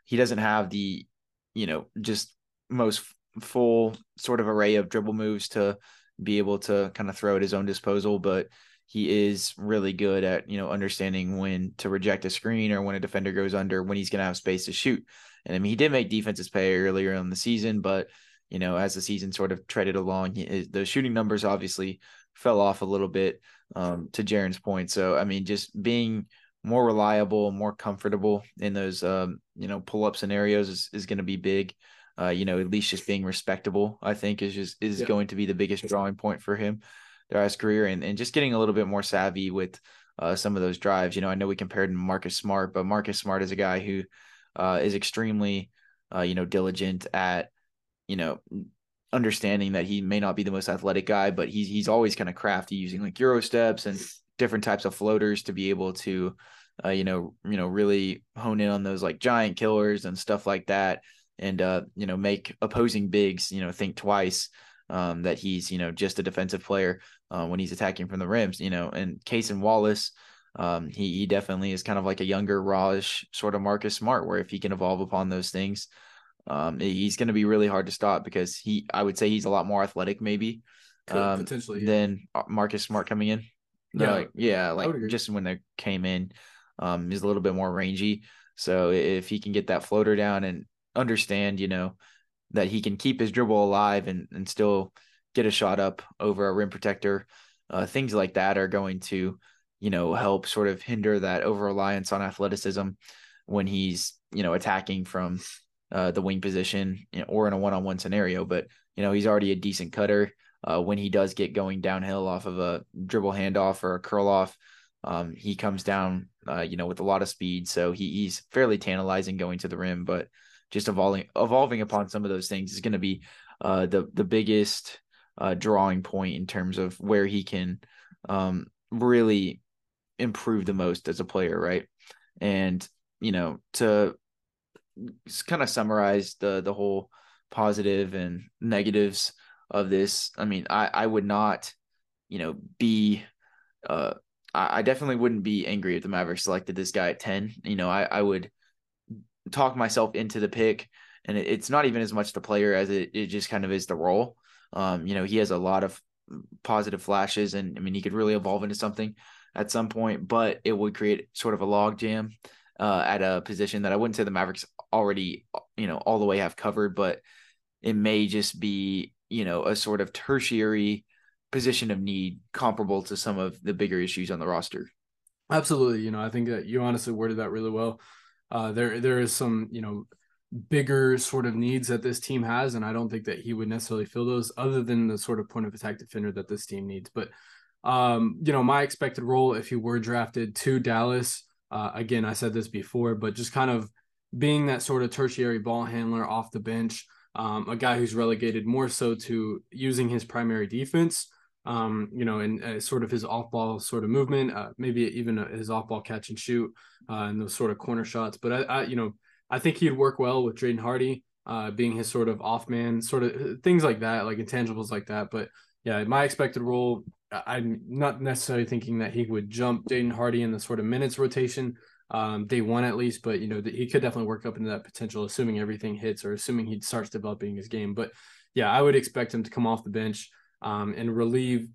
he 0.05 0.17
doesn't 0.17 0.39
have 0.39 0.69
the 0.69 1.05
you 1.53 1.67
know 1.67 1.85
just 1.99 2.33
most 2.69 3.01
full 3.39 3.95
sort 4.17 4.39
of 4.39 4.47
array 4.47 4.75
of 4.75 4.89
dribble 4.89 5.13
moves 5.13 5.49
to 5.49 5.77
be 6.21 6.37
able 6.37 6.59
to 6.59 6.91
kind 6.93 7.09
of 7.09 7.17
throw 7.17 7.35
at 7.35 7.41
his 7.41 7.53
own 7.53 7.65
disposal, 7.65 8.19
but 8.19 8.47
he 8.85 9.27
is 9.27 9.53
really 9.57 9.93
good 9.93 10.23
at 10.23 10.49
you 10.49 10.57
know 10.57 10.69
understanding 10.69 11.37
when 11.37 11.73
to 11.77 11.89
reject 11.89 12.25
a 12.25 12.29
screen 12.29 12.71
or 12.71 12.81
when 12.81 12.95
a 12.95 12.99
defender 12.99 13.31
goes 13.31 13.53
under 13.53 13.83
when 13.83 13.97
he's 13.97 14.09
going 14.09 14.19
to 14.19 14.25
have 14.25 14.37
space 14.37 14.65
to 14.65 14.73
shoot. 14.73 15.05
And 15.45 15.55
I 15.55 15.59
mean, 15.59 15.69
he 15.69 15.75
did 15.75 15.91
make 15.91 16.09
defenses 16.09 16.49
pay 16.49 16.75
earlier 16.75 17.13
in 17.13 17.29
the 17.29 17.35
season, 17.35 17.81
but 17.81 18.07
you 18.51 18.59
know, 18.59 18.77
as 18.77 18.93
the 18.93 19.01
season 19.01 19.31
sort 19.31 19.51
of 19.51 19.65
treaded 19.65 19.95
along, 19.95 20.35
he, 20.35 20.67
the 20.69 20.85
shooting 20.85 21.13
numbers 21.13 21.43
obviously 21.43 21.99
fell 22.35 22.61
off 22.61 22.81
a 22.81 22.85
little 22.85 23.07
bit. 23.07 23.41
Um, 23.73 24.09
to 24.11 24.23
Jaren's 24.23 24.59
point, 24.59 24.91
so 24.91 25.15
I 25.15 25.23
mean, 25.23 25.45
just 25.45 25.81
being 25.81 26.25
more 26.61 26.85
reliable, 26.85 27.51
more 27.51 27.73
comfortable 27.73 28.43
in 28.59 28.73
those 28.73 29.01
um, 29.01 29.39
you 29.55 29.69
know 29.69 29.79
pull 29.79 30.03
up 30.03 30.17
scenarios 30.17 30.67
is, 30.67 30.89
is 30.91 31.05
going 31.05 31.19
to 31.19 31.23
be 31.23 31.37
big. 31.37 31.73
Uh, 32.19 32.27
you 32.27 32.43
know, 32.43 32.59
at 32.59 32.69
least 32.69 32.89
just 32.89 33.07
being 33.07 33.23
respectable, 33.23 33.97
I 34.03 34.13
think, 34.13 34.41
is 34.41 34.53
just 34.53 34.75
is 34.83 34.99
yeah. 34.99 35.07
going 35.07 35.27
to 35.27 35.35
be 35.35 35.45
the 35.45 35.55
biggest 35.55 35.87
drawing 35.87 36.15
point 36.15 36.41
for 36.41 36.57
him 36.57 36.81
throughout 37.29 37.45
his 37.45 37.55
career, 37.55 37.85
and 37.85 38.03
and 38.03 38.17
just 38.17 38.33
getting 38.33 38.53
a 38.53 38.59
little 38.59 38.75
bit 38.75 38.87
more 38.87 39.03
savvy 39.03 39.49
with 39.51 39.79
uh, 40.19 40.35
some 40.35 40.55
of 40.55 40.61
those 40.61 40.77
drives. 40.77 41.15
You 41.15 41.21
know, 41.21 41.29
I 41.29 41.35
know 41.35 41.47
we 41.47 41.55
compared 41.55 41.89
him 41.89 41.95
to 41.95 42.01
Marcus 42.01 42.37
Smart, 42.37 42.73
but 42.73 42.85
Marcus 42.85 43.17
Smart 43.17 43.41
is 43.41 43.51
a 43.51 43.55
guy 43.55 43.79
who 43.79 44.03
uh, 44.55 44.79
is 44.81 44.95
extremely, 44.95 45.71
uh, 46.13 46.21
you 46.21 46.35
know, 46.35 46.45
diligent 46.45 47.07
at, 47.13 47.49
you 48.11 48.17
know, 48.17 48.39
understanding 49.13 49.71
that 49.71 49.85
he 49.85 50.01
may 50.01 50.19
not 50.19 50.35
be 50.35 50.43
the 50.43 50.51
most 50.51 50.67
athletic 50.67 51.05
guy, 51.05 51.31
but 51.31 51.47
he's 51.47 51.69
he's 51.69 51.87
always 51.87 52.13
kind 52.13 52.29
of 52.29 52.35
crafty 52.35 52.75
using 52.75 53.01
like 53.01 53.17
euro 53.21 53.41
steps 53.41 53.85
and 53.85 53.97
different 54.37 54.65
types 54.65 54.83
of 54.83 54.93
floaters 54.93 55.43
to 55.43 55.53
be 55.53 55.69
able 55.69 55.93
to, 55.93 56.35
uh, 56.83 56.89
you 56.89 57.05
know, 57.05 57.33
you 57.45 57.55
know, 57.55 57.67
really 57.67 58.25
hone 58.35 58.59
in 58.59 58.69
on 58.69 58.83
those 58.83 59.01
like 59.01 59.17
giant 59.17 59.55
killers 59.55 60.03
and 60.03 60.19
stuff 60.19 60.45
like 60.45 60.67
that, 60.67 61.03
and 61.39 61.61
uh, 61.61 61.83
you 61.95 62.05
know, 62.05 62.17
make 62.17 62.53
opposing 62.61 63.07
bigs, 63.07 63.49
you 63.49 63.61
know, 63.61 63.71
think 63.71 63.95
twice. 63.95 64.49
Um, 64.89 65.21
that 65.21 65.39
he's 65.39 65.71
you 65.71 65.77
know 65.77 65.89
just 65.91 66.19
a 66.19 66.23
defensive 66.23 66.65
player 66.65 66.99
uh, 67.29 67.47
when 67.47 67.61
he's 67.61 67.71
attacking 67.71 68.09
from 68.09 68.19
the 68.19 68.27
rims, 68.27 68.59
you 68.59 68.69
know, 68.69 68.89
and 68.89 69.21
Cason 69.23 69.61
Wallace, 69.61 70.11
um, 70.57 70.89
he 70.89 71.19
he 71.19 71.25
definitely 71.27 71.71
is 71.71 71.81
kind 71.81 71.97
of 71.97 72.03
like 72.03 72.19
a 72.19 72.25
younger, 72.25 72.61
rawish 72.61 73.23
sort 73.31 73.55
of 73.55 73.61
Marcus 73.61 73.95
Smart, 73.95 74.27
where 74.27 74.39
if 74.39 74.49
he 74.49 74.59
can 74.59 74.73
evolve 74.73 74.99
upon 74.99 75.29
those 75.29 75.49
things, 75.49 75.87
um, 76.47 76.79
he's 76.79 77.17
going 77.17 77.27
to 77.27 77.33
be 77.33 77.45
really 77.45 77.67
hard 77.67 77.85
to 77.85 77.91
stop 77.91 78.23
because 78.23 78.57
he, 78.57 78.85
I 78.93 79.03
would 79.03 79.17
say, 79.17 79.29
he's 79.29 79.45
a 79.45 79.49
lot 79.49 79.65
more 79.65 79.83
athletic, 79.83 80.21
maybe, 80.21 80.61
um, 81.09 81.39
potentially 81.39 81.85
than 81.85 82.27
uh, 82.33 82.43
Marcus 82.47 82.83
Smart 82.83 83.07
coming 83.07 83.27
in. 83.27 83.43
Yeah, 83.93 84.11
like, 84.11 84.29
yeah, 84.35 84.71
like 84.71 84.95
just 85.07 85.29
when 85.29 85.43
they 85.43 85.59
came 85.77 86.05
in, 86.05 86.31
um, 86.79 87.11
he's 87.11 87.23
a 87.23 87.27
little 87.27 87.41
bit 87.41 87.53
more 87.53 87.71
rangy. 87.71 88.23
So 88.55 88.91
if 88.91 89.27
he 89.27 89.39
can 89.39 89.51
get 89.51 89.67
that 89.67 89.83
floater 89.83 90.15
down 90.15 90.43
and 90.43 90.65
understand, 90.95 91.59
you 91.59 91.67
know, 91.67 91.95
that 92.51 92.67
he 92.67 92.81
can 92.81 92.97
keep 92.97 93.19
his 93.19 93.31
dribble 93.31 93.65
alive 93.65 94.07
and 94.07 94.27
and 94.31 94.47
still 94.47 94.93
get 95.33 95.45
a 95.45 95.51
shot 95.51 95.79
up 95.79 96.01
over 96.19 96.47
a 96.47 96.53
rim 96.53 96.69
protector, 96.69 97.25
uh, 97.69 97.85
things 97.85 98.13
like 98.13 98.35
that 98.35 98.57
are 98.57 98.67
going 98.67 98.99
to, 98.99 99.39
you 99.79 99.89
know, 99.89 100.13
help 100.13 100.47
sort 100.47 100.67
of 100.67 100.81
hinder 100.81 101.19
that 101.19 101.43
over 101.43 101.65
reliance 101.65 102.11
on 102.11 102.21
athleticism 102.21 102.89
when 103.45 103.67
he's, 103.67 104.13
you 104.33 104.43
know, 104.43 104.53
attacking 104.53 105.05
from 105.05 105.39
uh, 105.91 106.11
the 106.11 106.21
wing 106.21 106.41
position 106.41 107.05
you 107.11 107.19
know, 107.19 107.25
or 107.27 107.47
in 107.47 107.53
a 107.53 107.57
one 107.57 107.73
on 107.73 107.83
one 107.83 107.99
scenario. 107.99 108.45
But, 108.45 108.67
you 108.95 109.03
know, 109.03 109.11
he's 109.11 109.27
already 109.27 109.51
a 109.51 109.55
decent 109.55 109.91
cutter 109.91 110.31
uh, 110.63 110.81
when 110.81 110.97
he 110.97 111.09
does 111.09 111.33
get 111.33 111.53
going 111.53 111.81
downhill 111.81 112.27
off 112.27 112.45
of 112.45 112.59
a 112.59 112.83
dribble 113.05 113.33
handoff 113.33 113.83
or 113.83 113.95
a 113.95 113.99
curl 113.99 114.27
off. 114.27 114.55
Um, 115.03 115.33
he 115.35 115.55
comes 115.55 115.83
down, 115.83 116.29
uh, 116.47 116.61
you 116.61 116.77
know, 116.77 116.85
with 116.85 116.99
a 116.99 117.03
lot 117.03 117.21
of 117.21 117.29
speed, 117.29 117.67
so 117.67 117.91
he, 117.91 118.11
he's 118.11 118.43
fairly 118.51 118.77
tantalizing 118.77 119.37
going 119.37 119.59
to 119.59 119.67
the 119.67 119.77
rim. 119.77 120.05
But 120.05 120.27
just 120.69 120.87
evolving 120.87 121.25
evolving 121.35 121.81
upon 121.81 122.09
some 122.09 122.23
of 122.23 122.29
those 122.29 122.47
things 122.47 122.71
is 122.71 122.81
going 122.81 122.93
to 122.93 122.99
be 122.99 123.23
uh, 123.59 123.87
the 123.87 124.07
the 124.13 124.23
biggest 124.23 124.99
uh, 125.37 125.55
drawing 125.55 126.03
point 126.03 126.35
in 126.35 126.45
terms 126.45 126.77
of 126.77 126.99
where 126.99 127.25
he 127.25 127.43
can 127.43 127.79
um, 128.29 128.67
really 128.91 129.61
improve 130.19 130.65
the 130.65 130.73
most 130.73 131.09
as 131.09 131.19
a 131.19 131.25
player, 131.25 131.59
right? 131.59 131.87
And 132.39 132.87
you 133.19 133.31
know, 133.31 133.59
to 133.73 134.15
kind 135.47 135.61
of 135.61 135.69
summarize 135.69 136.35
the 136.39 136.61
the 136.61 136.73
whole 136.73 137.09
positive 137.49 138.13
and 138.13 138.43
negatives 138.59 139.33
of 139.69 139.89
this. 139.89 140.31
I 140.37 140.45
mean, 140.45 140.67
I 140.69 140.89
I 140.93 141.05
would 141.05 141.25
not, 141.25 141.73
you 142.29 142.39
know, 142.39 142.55
be 142.79 143.23
uh 143.87 144.13
I, 144.53 144.79
I 144.79 144.81
definitely 144.81 145.17
wouldn't 145.17 145.43
be 145.43 145.67
angry 145.67 145.95
if 145.95 146.03
the 146.03 146.09
Mavericks 146.09 146.43
selected 146.43 146.75
this 146.75 146.91
guy 146.91 147.09
at 147.09 147.19
10. 147.19 147.53
You 147.63 147.75
know, 147.75 147.89
I, 147.89 148.03
I 148.03 148.21
would 148.21 148.51
talk 149.51 149.75
myself 149.75 150.15
into 150.15 150.39
the 150.39 150.49
pick. 150.49 150.89
And 151.25 151.37
it, 151.37 151.47
it's 151.47 151.69
not 151.69 151.85
even 151.85 152.01
as 152.01 152.13
much 152.13 152.33
the 152.33 152.41
player 152.41 152.73
as 152.73 152.89
it, 152.89 153.11
it 153.13 153.27
just 153.27 153.49
kind 153.49 153.65
of 153.65 153.71
is 153.71 153.85
the 153.85 153.95
role. 153.95 154.35
Um, 154.73 155.07
you 155.07 155.15
know, 155.15 155.23
he 155.23 155.37
has 155.37 155.51
a 155.51 155.57
lot 155.57 155.83
of 155.83 156.01
positive 156.63 157.01
flashes 157.01 157.53
and 157.53 157.77
I 157.77 157.81
mean 157.81 157.93
he 157.93 158.01
could 158.01 158.13
really 158.13 158.33
evolve 158.33 158.63
into 158.63 158.75
something 158.75 159.15
at 159.53 159.71
some 159.71 159.89
point, 159.89 160.27
but 160.27 160.61
it 160.63 160.71
would 160.71 160.95
create 160.95 161.27
sort 161.33 161.53
of 161.53 161.61
a 161.61 161.65
log 161.65 161.97
jam 161.97 162.31
uh, 162.79 163.03
at 163.05 163.21
a 163.21 163.41
position 163.41 163.83
that 163.83 163.91
I 163.91 163.95
wouldn't 163.97 164.15
say 164.15 164.23
the 164.23 164.31
Mavericks 164.31 164.65
already, 164.91 165.45
you 165.77 165.87
know, 165.87 165.97
all 165.97 166.19
the 166.19 166.25
way 166.25 166.37
have 166.37 166.55
covered, 166.55 166.95
but 166.95 167.21
it 167.81 167.95
may 167.95 168.27
just 168.27 168.59
be 168.59 169.13
you 169.31 169.45
know, 169.45 169.63
a 169.63 169.75
sort 169.75 170.01
of 170.01 170.11
tertiary 170.11 171.05
position 171.51 171.89
of 171.89 171.99
need 171.99 172.39
comparable 172.51 173.01
to 173.03 173.15
some 173.15 173.39
of 173.39 173.57
the 173.63 173.73
bigger 173.73 173.99
issues 173.99 174.29
on 174.29 174.39
the 174.39 174.47
roster. 174.47 174.89
Absolutely. 175.49 176.01
You 176.01 176.11
know, 176.11 176.21
I 176.21 176.29
think 176.29 176.49
that 176.49 176.65
you 176.65 176.81
honestly 176.81 177.13
worded 177.13 177.37
that 177.37 177.49
really 177.49 177.69
well. 177.69 178.01
Uh, 178.51 178.73
there, 178.73 178.99
there 178.99 179.19
is 179.19 179.31
some, 179.31 179.69
you 179.71 179.81
know, 179.81 180.05
bigger 180.69 181.17
sort 181.17 181.45
of 181.45 181.55
needs 181.55 181.87
that 181.87 182.01
this 182.01 182.19
team 182.19 182.43
has, 182.43 182.75
and 182.75 182.83
I 182.83 182.91
don't 182.91 183.09
think 183.09 183.23
that 183.25 183.39
he 183.39 183.53
would 183.53 183.69
necessarily 183.69 184.05
fill 184.05 184.25
those, 184.25 184.51
other 184.57 184.83
than 184.83 185.07
the 185.07 185.17
sort 185.17 185.39
of 185.39 185.49
point 185.49 185.65
of 185.65 185.73
attack 185.73 185.97
defender 185.97 186.33
that 186.33 186.49
this 186.49 186.65
team 186.65 186.85
needs. 186.85 187.09
But, 187.13 187.29
um, 187.85 188.37
you 188.43 188.51
know, 188.51 188.63
my 188.63 188.81
expected 188.81 189.23
role 189.23 189.53
if 189.53 189.69
he 189.69 189.77
were 189.77 189.99
drafted 189.99 190.55
to 190.57 190.79
Dallas, 190.79 191.45
uh, 191.71 191.91
again, 191.93 192.25
I 192.25 192.33
said 192.33 192.53
this 192.53 192.67
before, 192.67 193.15
but 193.15 193.33
just 193.33 193.53
kind 193.53 193.71
of 193.71 193.89
being 194.37 194.67
that 194.67 194.81
sort 194.81 195.03
of 195.03 195.11
tertiary 195.11 195.59
ball 195.59 195.85
handler 195.85 196.27
off 196.27 196.51
the 196.51 196.59
bench 196.59 197.05
um, 197.35 197.69
a 197.69 197.75
guy 197.75 197.97
who's 197.97 198.15
relegated 198.15 198.65
more 198.65 198.89
so 198.89 199.15
to 199.15 199.63
using 199.71 200.09
his 200.09 200.25
primary 200.25 200.67
defense, 200.67 201.27
um, 201.65 202.09
you 202.13 202.25
know, 202.25 202.39
and 202.39 202.63
uh, 202.63 202.79
sort 202.79 203.03
of 203.03 203.11
his 203.11 203.23
off 203.23 203.51
ball 203.51 203.79
sort 203.79 204.03
of 204.03 204.09
movement, 204.09 204.51
uh, 204.51 204.69
maybe 204.77 205.03
even 205.17 205.39
uh, 205.39 205.47
his 205.49 205.69
off 205.69 205.87
ball 205.87 206.01
catch 206.01 206.29
and 206.29 206.37
shoot 206.37 206.71
uh, 207.09 207.27
and 207.29 207.41
those 207.41 207.53
sort 207.53 207.71
of 207.71 207.77
corner 207.77 208.03
shots. 208.03 208.37
But 208.37 208.51
I, 208.51 208.61
I, 208.63 208.83
you 208.83 208.95
know, 208.95 209.13
I 209.49 209.59
think 209.59 209.77
he'd 209.77 209.91
work 209.91 210.19
well 210.19 210.43
with 210.43 210.57
Jaden 210.57 210.79
Hardy 210.79 211.23
uh, 211.45 211.71
being 211.71 211.93
his 211.93 212.09
sort 212.09 212.27
of 212.27 212.41
off 212.41 212.67
man, 212.67 213.01
sort 213.01 213.23
of 213.23 213.31
uh, 213.33 213.53
things 213.63 213.83
like 213.83 214.01
that, 214.01 214.25
like 214.25 214.37
intangibles 214.37 214.91
like 214.91 215.07
that. 215.07 215.29
But 215.31 215.49
yeah, 215.85 216.03
my 216.03 216.25
expected 216.25 216.61
role, 216.61 217.05
I'm 217.31 217.81
not 217.87 218.21
necessarily 218.21 218.65
thinking 218.65 218.99
that 218.99 219.13
he 219.13 219.25
would 219.25 219.49
jump 219.49 219.87
Jaden 219.87 220.11
Hardy 220.11 220.41
in 220.41 220.51
the 220.51 220.59
sort 220.59 220.79
of 220.79 220.85
minutes 220.85 221.17
rotation 221.17 221.75
um, 222.11 222.45
day 222.45 222.61
one 222.61 222.83
at 222.83 222.97
least. 222.97 223.23
But 223.23 223.39
you 223.39 223.47
know, 223.47 223.61
he 223.63 223.87
could 223.87 224.01
definitely 224.01 224.27
work 224.27 224.45
up 224.45 224.57
into 224.57 224.69
that 224.69 224.83
potential, 224.83 225.23
assuming 225.23 225.59
everything 225.59 225.95
hits 225.95 226.23
or 226.23 226.33
assuming 226.33 226.67
he 226.67 226.79
starts 226.81 227.09
developing 227.09 227.55
his 227.55 227.67
game. 227.67 227.93
But 227.93 228.11
yeah, 228.53 228.69
I 228.69 228.81
would 228.81 228.95
expect 228.95 229.33
him 229.33 229.43
to 229.43 229.49
come 229.49 229.65
off 229.65 229.83
the 229.83 229.89
bench 229.89 230.29
um, 230.61 230.93
and 230.95 231.15
relieve 231.15 231.67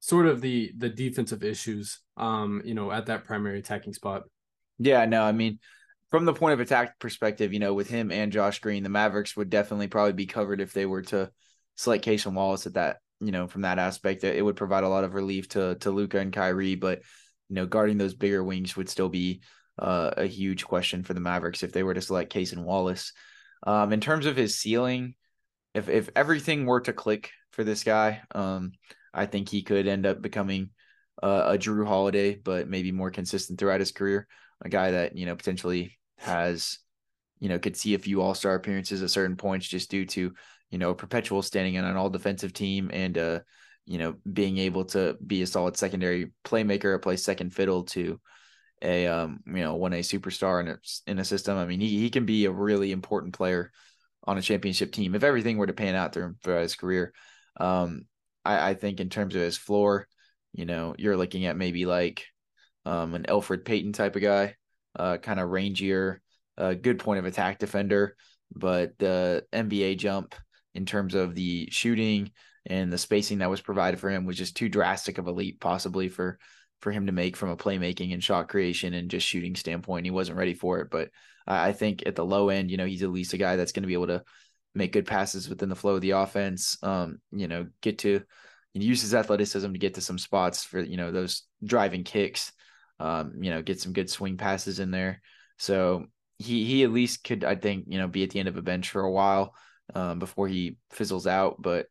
sort 0.00 0.26
of 0.26 0.40
the 0.40 0.72
the 0.76 0.88
defensive 0.88 1.44
issues, 1.44 2.00
um, 2.16 2.62
you 2.64 2.74
know, 2.74 2.90
at 2.90 3.06
that 3.06 3.24
primary 3.24 3.58
attacking 3.58 3.92
spot. 3.92 4.24
Yeah, 4.78 5.04
no, 5.04 5.22
I 5.22 5.32
mean, 5.32 5.60
from 6.10 6.24
the 6.24 6.32
point 6.32 6.54
of 6.54 6.60
attack 6.60 6.98
perspective, 6.98 7.52
you 7.52 7.60
know, 7.60 7.74
with 7.74 7.88
him 7.88 8.10
and 8.10 8.32
Josh 8.32 8.58
Green, 8.58 8.82
the 8.82 8.88
Mavericks 8.88 9.36
would 9.36 9.50
definitely 9.50 9.88
probably 9.88 10.14
be 10.14 10.26
covered 10.26 10.60
if 10.60 10.72
they 10.72 10.86
were 10.86 11.02
to 11.02 11.30
select 11.76 12.04
Cason 12.04 12.34
Wallace 12.34 12.66
at 12.66 12.74
that, 12.74 12.98
you 13.20 13.30
know, 13.30 13.46
from 13.46 13.62
that 13.62 13.78
aspect. 13.78 14.24
It 14.24 14.44
would 14.44 14.56
provide 14.56 14.84
a 14.84 14.88
lot 14.88 15.04
of 15.04 15.14
relief 15.14 15.48
to 15.50 15.76
to 15.76 15.90
Luka 15.90 16.18
and 16.18 16.32
Kyrie, 16.32 16.74
but 16.74 17.02
you 17.48 17.56
know, 17.56 17.66
guarding 17.66 17.98
those 17.98 18.14
bigger 18.14 18.42
wings 18.42 18.76
would 18.76 18.88
still 18.88 19.10
be 19.10 19.42
uh, 19.82 20.14
a 20.16 20.26
huge 20.26 20.64
question 20.64 21.02
for 21.02 21.12
the 21.12 21.20
Mavericks 21.20 21.64
if 21.64 21.72
they 21.72 21.82
were 21.82 21.92
to 21.92 22.00
select 22.00 22.32
Cason 22.32 22.62
Wallace. 22.62 23.12
Um, 23.66 23.92
in 23.92 24.00
terms 24.00 24.26
of 24.26 24.36
his 24.36 24.56
ceiling, 24.56 25.14
if 25.74 25.88
if 25.88 26.08
everything 26.14 26.66
were 26.66 26.80
to 26.82 26.92
click 26.92 27.32
for 27.50 27.64
this 27.64 27.82
guy, 27.82 28.22
um, 28.34 28.72
I 29.12 29.26
think 29.26 29.48
he 29.48 29.62
could 29.62 29.88
end 29.88 30.06
up 30.06 30.22
becoming 30.22 30.70
uh, 31.22 31.54
a 31.54 31.58
Jrue 31.58 31.86
Holiday, 31.86 32.36
but 32.36 32.68
maybe 32.68 32.92
more 32.92 33.10
consistent 33.10 33.58
throughout 33.58 33.80
his 33.80 33.90
career. 33.92 34.28
A 34.64 34.68
guy 34.68 34.92
that 34.92 35.16
you 35.16 35.26
know 35.26 35.34
potentially 35.34 35.98
has, 36.18 36.78
you 37.40 37.48
know, 37.48 37.58
could 37.58 37.76
see 37.76 37.94
a 37.94 37.98
few 37.98 38.22
All 38.22 38.34
Star 38.34 38.54
appearances 38.54 39.02
at 39.02 39.10
certain 39.10 39.36
points 39.36 39.66
just 39.66 39.90
due 39.90 40.06
to 40.06 40.32
you 40.70 40.78
know 40.78 40.94
perpetual 40.94 41.42
standing 41.42 41.76
on 41.76 41.84
an 41.84 41.96
all 41.96 42.08
defensive 42.08 42.52
team 42.52 42.88
and 42.92 43.18
uh, 43.18 43.40
you 43.84 43.98
know 43.98 44.14
being 44.32 44.58
able 44.58 44.84
to 44.84 45.16
be 45.26 45.42
a 45.42 45.46
solid 45.46 45.76
secondary 45.76 46.30
playmaker, 46.44 46.84
or 46.84 46.98
play 47.00 47.16
second 47.16 47.52
fiddle 47.52 47.82
to 47.82 48.20
a 48.82 49.06
um, 49.06 49.40
you 49.46 49.54
know 49.54 49.76
one 49.76 49.92
A 49.92 50.00
superstar 50.00 50.60
in 50.60 50.68
a 50.68 50.78
in 51.06 51.18
a 51.18 51.24
system. 51.24 51.56
I 51.56 51.66
mean, 51.66 51.80
he 51.80 51.98
he 51.98 52.10
can 52.10 52.26
be 52.26 52.44
a 52.44 52.50
really 52.50 52.92
important 52.92 53.34
player 53.34 53.70
on 54.24 54.38
a 54.38 54.42
championship 54.42 54.92
team 54.92 55.14
if 55.14 55.24
everything 55.24 55.56
were 55.56 55.66
to 55.66 55.72
pan 55.72 55.94
out 55.94 56.12
through 56.12 56.34
throughout 56.42 56.62
his 56.62 56.74
career. 56.74 57.12
Um, 57.58 58.06
I, 58.44 58.70
I 58.70 58.74
think 58.74 59.00
in 59.00 59.08
terms 59.08 59.34
of 59.34 59.42
his 59.42 59.56
floor, 59.56 60.08
you 60.52 60.64
know, 60.64 60.94
you're 60.98 61.16
looking 61.16 61.46
at 61.46 61.56
maybe 61.56 61.86
like 61.86 62.26
um, 62.84 63.14
an 63.14 63.24
Elfrid 63.24 63.64
Payton 63.64 63.92
type 63.92 64.16
of 64.16 64.22
guy, 64.22 64.56
uh, 64.98 65.18
kind 65.18 65.40
of 65.40 65.48
rangier, 65.48 66.18
uh, 66.58 66.74
good 66.74 66.98
point 66.98 67.18
of 67.18 67.24
attack 67.24 67.58
defender, 67.58 68.16
but 68.54 68.98
the 68.98 69.44
NBA 69.52 69.96
jump 69.96 70.34
in 70.74 70.86
terms 70.86 71.14
of 71.14 71.34
the 71.34 71.68
shooting 71.70 72.30
and 72.66 72.92
the 72.92 72.98
spacing 72.98 73.38
that 73.38 73.50
was 73.50 73.60
provided 73.60 73.98
for 73.98 74.10
him 74.10 74.24
was 74.24 74.36
just 74.36 74.56
too 74.56 74.68
drastic 74.68 75.18
of 75.18 75.26
a 75.26 75.32
leap, 75.32 75.60
possibly 75.60 76.08
for 76.08 76.38
for 76.82 76.92
him 76.92 77.06
to 77.06 77.12
make 77.12 77.36
from 77.36 77.48
a 77.48 77.56
playmaking 77.56 78.12
and 78.12 78.22
shot 78.22 78.48
creation 78.48 78.92
and 78.92 79.10
just 79.10 79.26
shooting 79.26 79.54
standpoint. 79.54 80.04
He 80.04 80.10
wasn't 80.10 80.36
ready 80.36 80.52
for 80.52 80.80
it, 80.80 80.90
but 80.90 81.08
I 81.46 81.72
think 81.72 82.02
at 82.06 82.16
the 82.16 82.24
low 82.24 82.50
end, 82.50 82.70
you 82.70 82.76
know, 82.76 82.84
he's 82.86 83.02
at 83.02 83.10
least 83.10 83.32
a 83.32 83.38
guy 83.38 83.56
that's 83.56 83.72
going 83.72 83.82
to 83.82 83.88
be 83.88 83.94
able 83.94 84.08
to 84.08 84.22
make 84.74 84.92
good 84.92 85.06
passes 85.06 85.48
within 85.48 85.68
the 85.68 85.76
flow 85.76 85.94
of 85.94 86.00
the 86.00 86.12
offense. 86.12 86.76
Um, 86.82 87.18
you 87.30 87.48
know, 87.48 87.66
get 87.80 87.98
to 88.00 88.22
use 88.74 89.00
his 89.00 89.14
athleticism 89.14 89.72
to 89.72 89.78
get 89.78 89.94
to 89.94 90.00
some 90.00 90.18
spots 90.18 90.64
for 90.64 90.80
you 90.80 90.96
know 90.96 91.12
those 91.12 91.44
driving 91.64 92.04
kicks. 92.04 92.52
Um, 93.00 93.34
you 93.40 93.50
know, 93.50 93.62
get 93.62 93.80
some 93.80 93.92
good 93.92 94.10
swing 94.10 94.36
passes 94.36 94.78
in 94.78 94.90
there. 94.90 95.20
So 95.58 96.06
he 96.38 96.64
he 96.64 96.84
at 96.84 96.92
least 96.92 97.24
could 97.24 97.44
I 97.44 97.56
think 97.56 97.86
you 97.88 97.98
know 97.98 98.08
be 98.08 98.22
at 98.22 98.30
the 98.30 98.38
end 98.38 98.48
of 98.48 98.56
a 98.56 98.62
bench 98.62 98.90
for 98.90 99.02
a 99.02 99.10
while 99.10 99.54
um, 99.94 100.18
before 100.18 100.48
he 100.48 100.76
fizzles 100.90 101.26
out. 101.26 101.60
But 101.60 101.86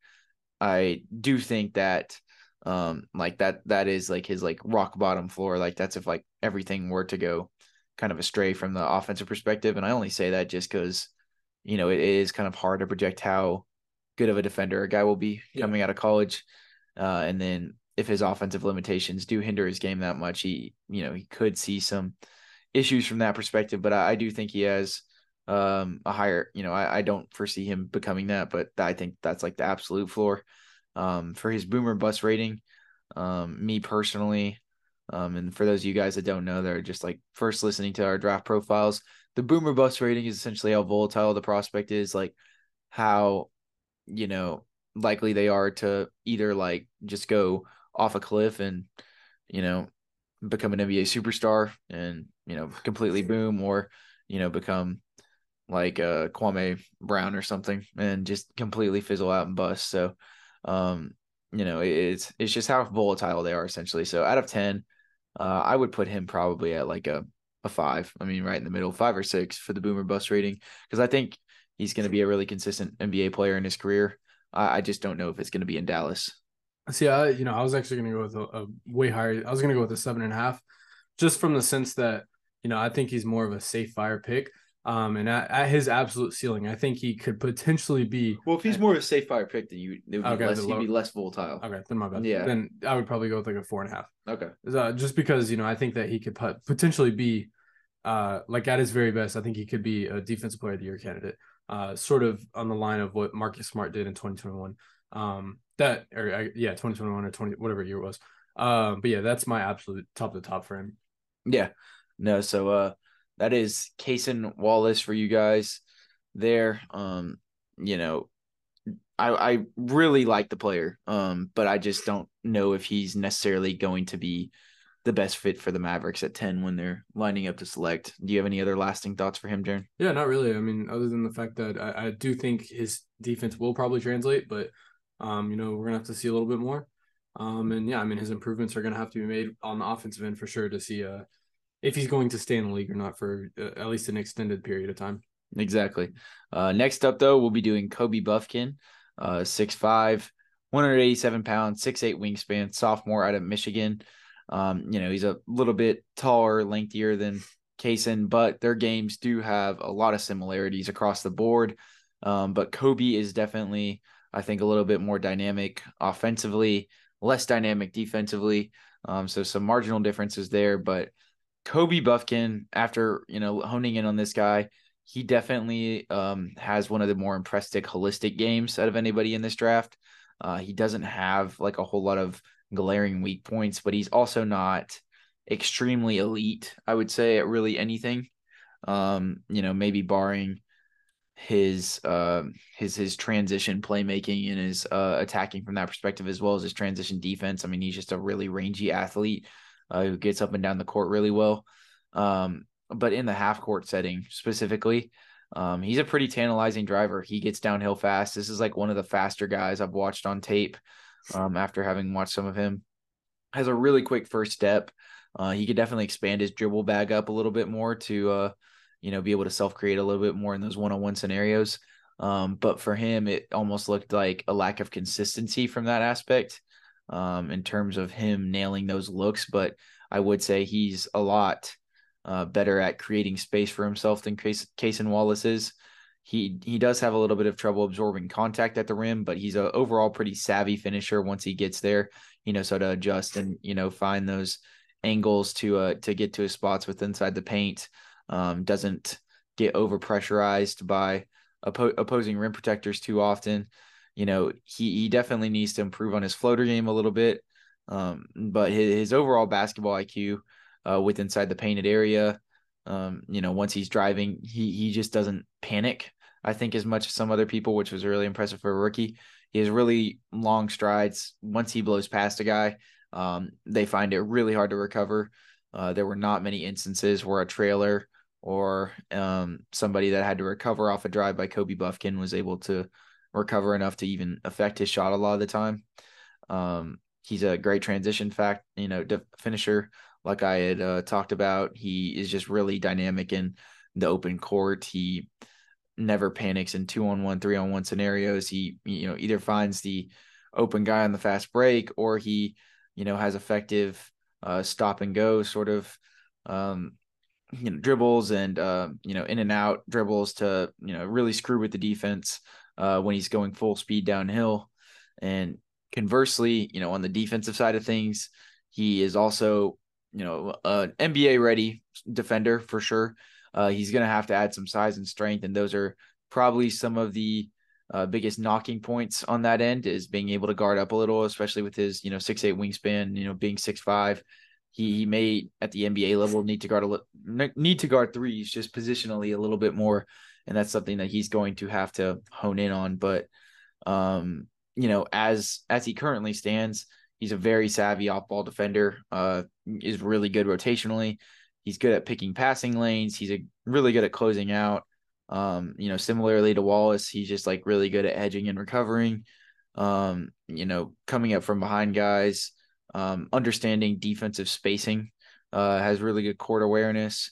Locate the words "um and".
35.11-35.55, 84.83-85.29, 137.39-137.89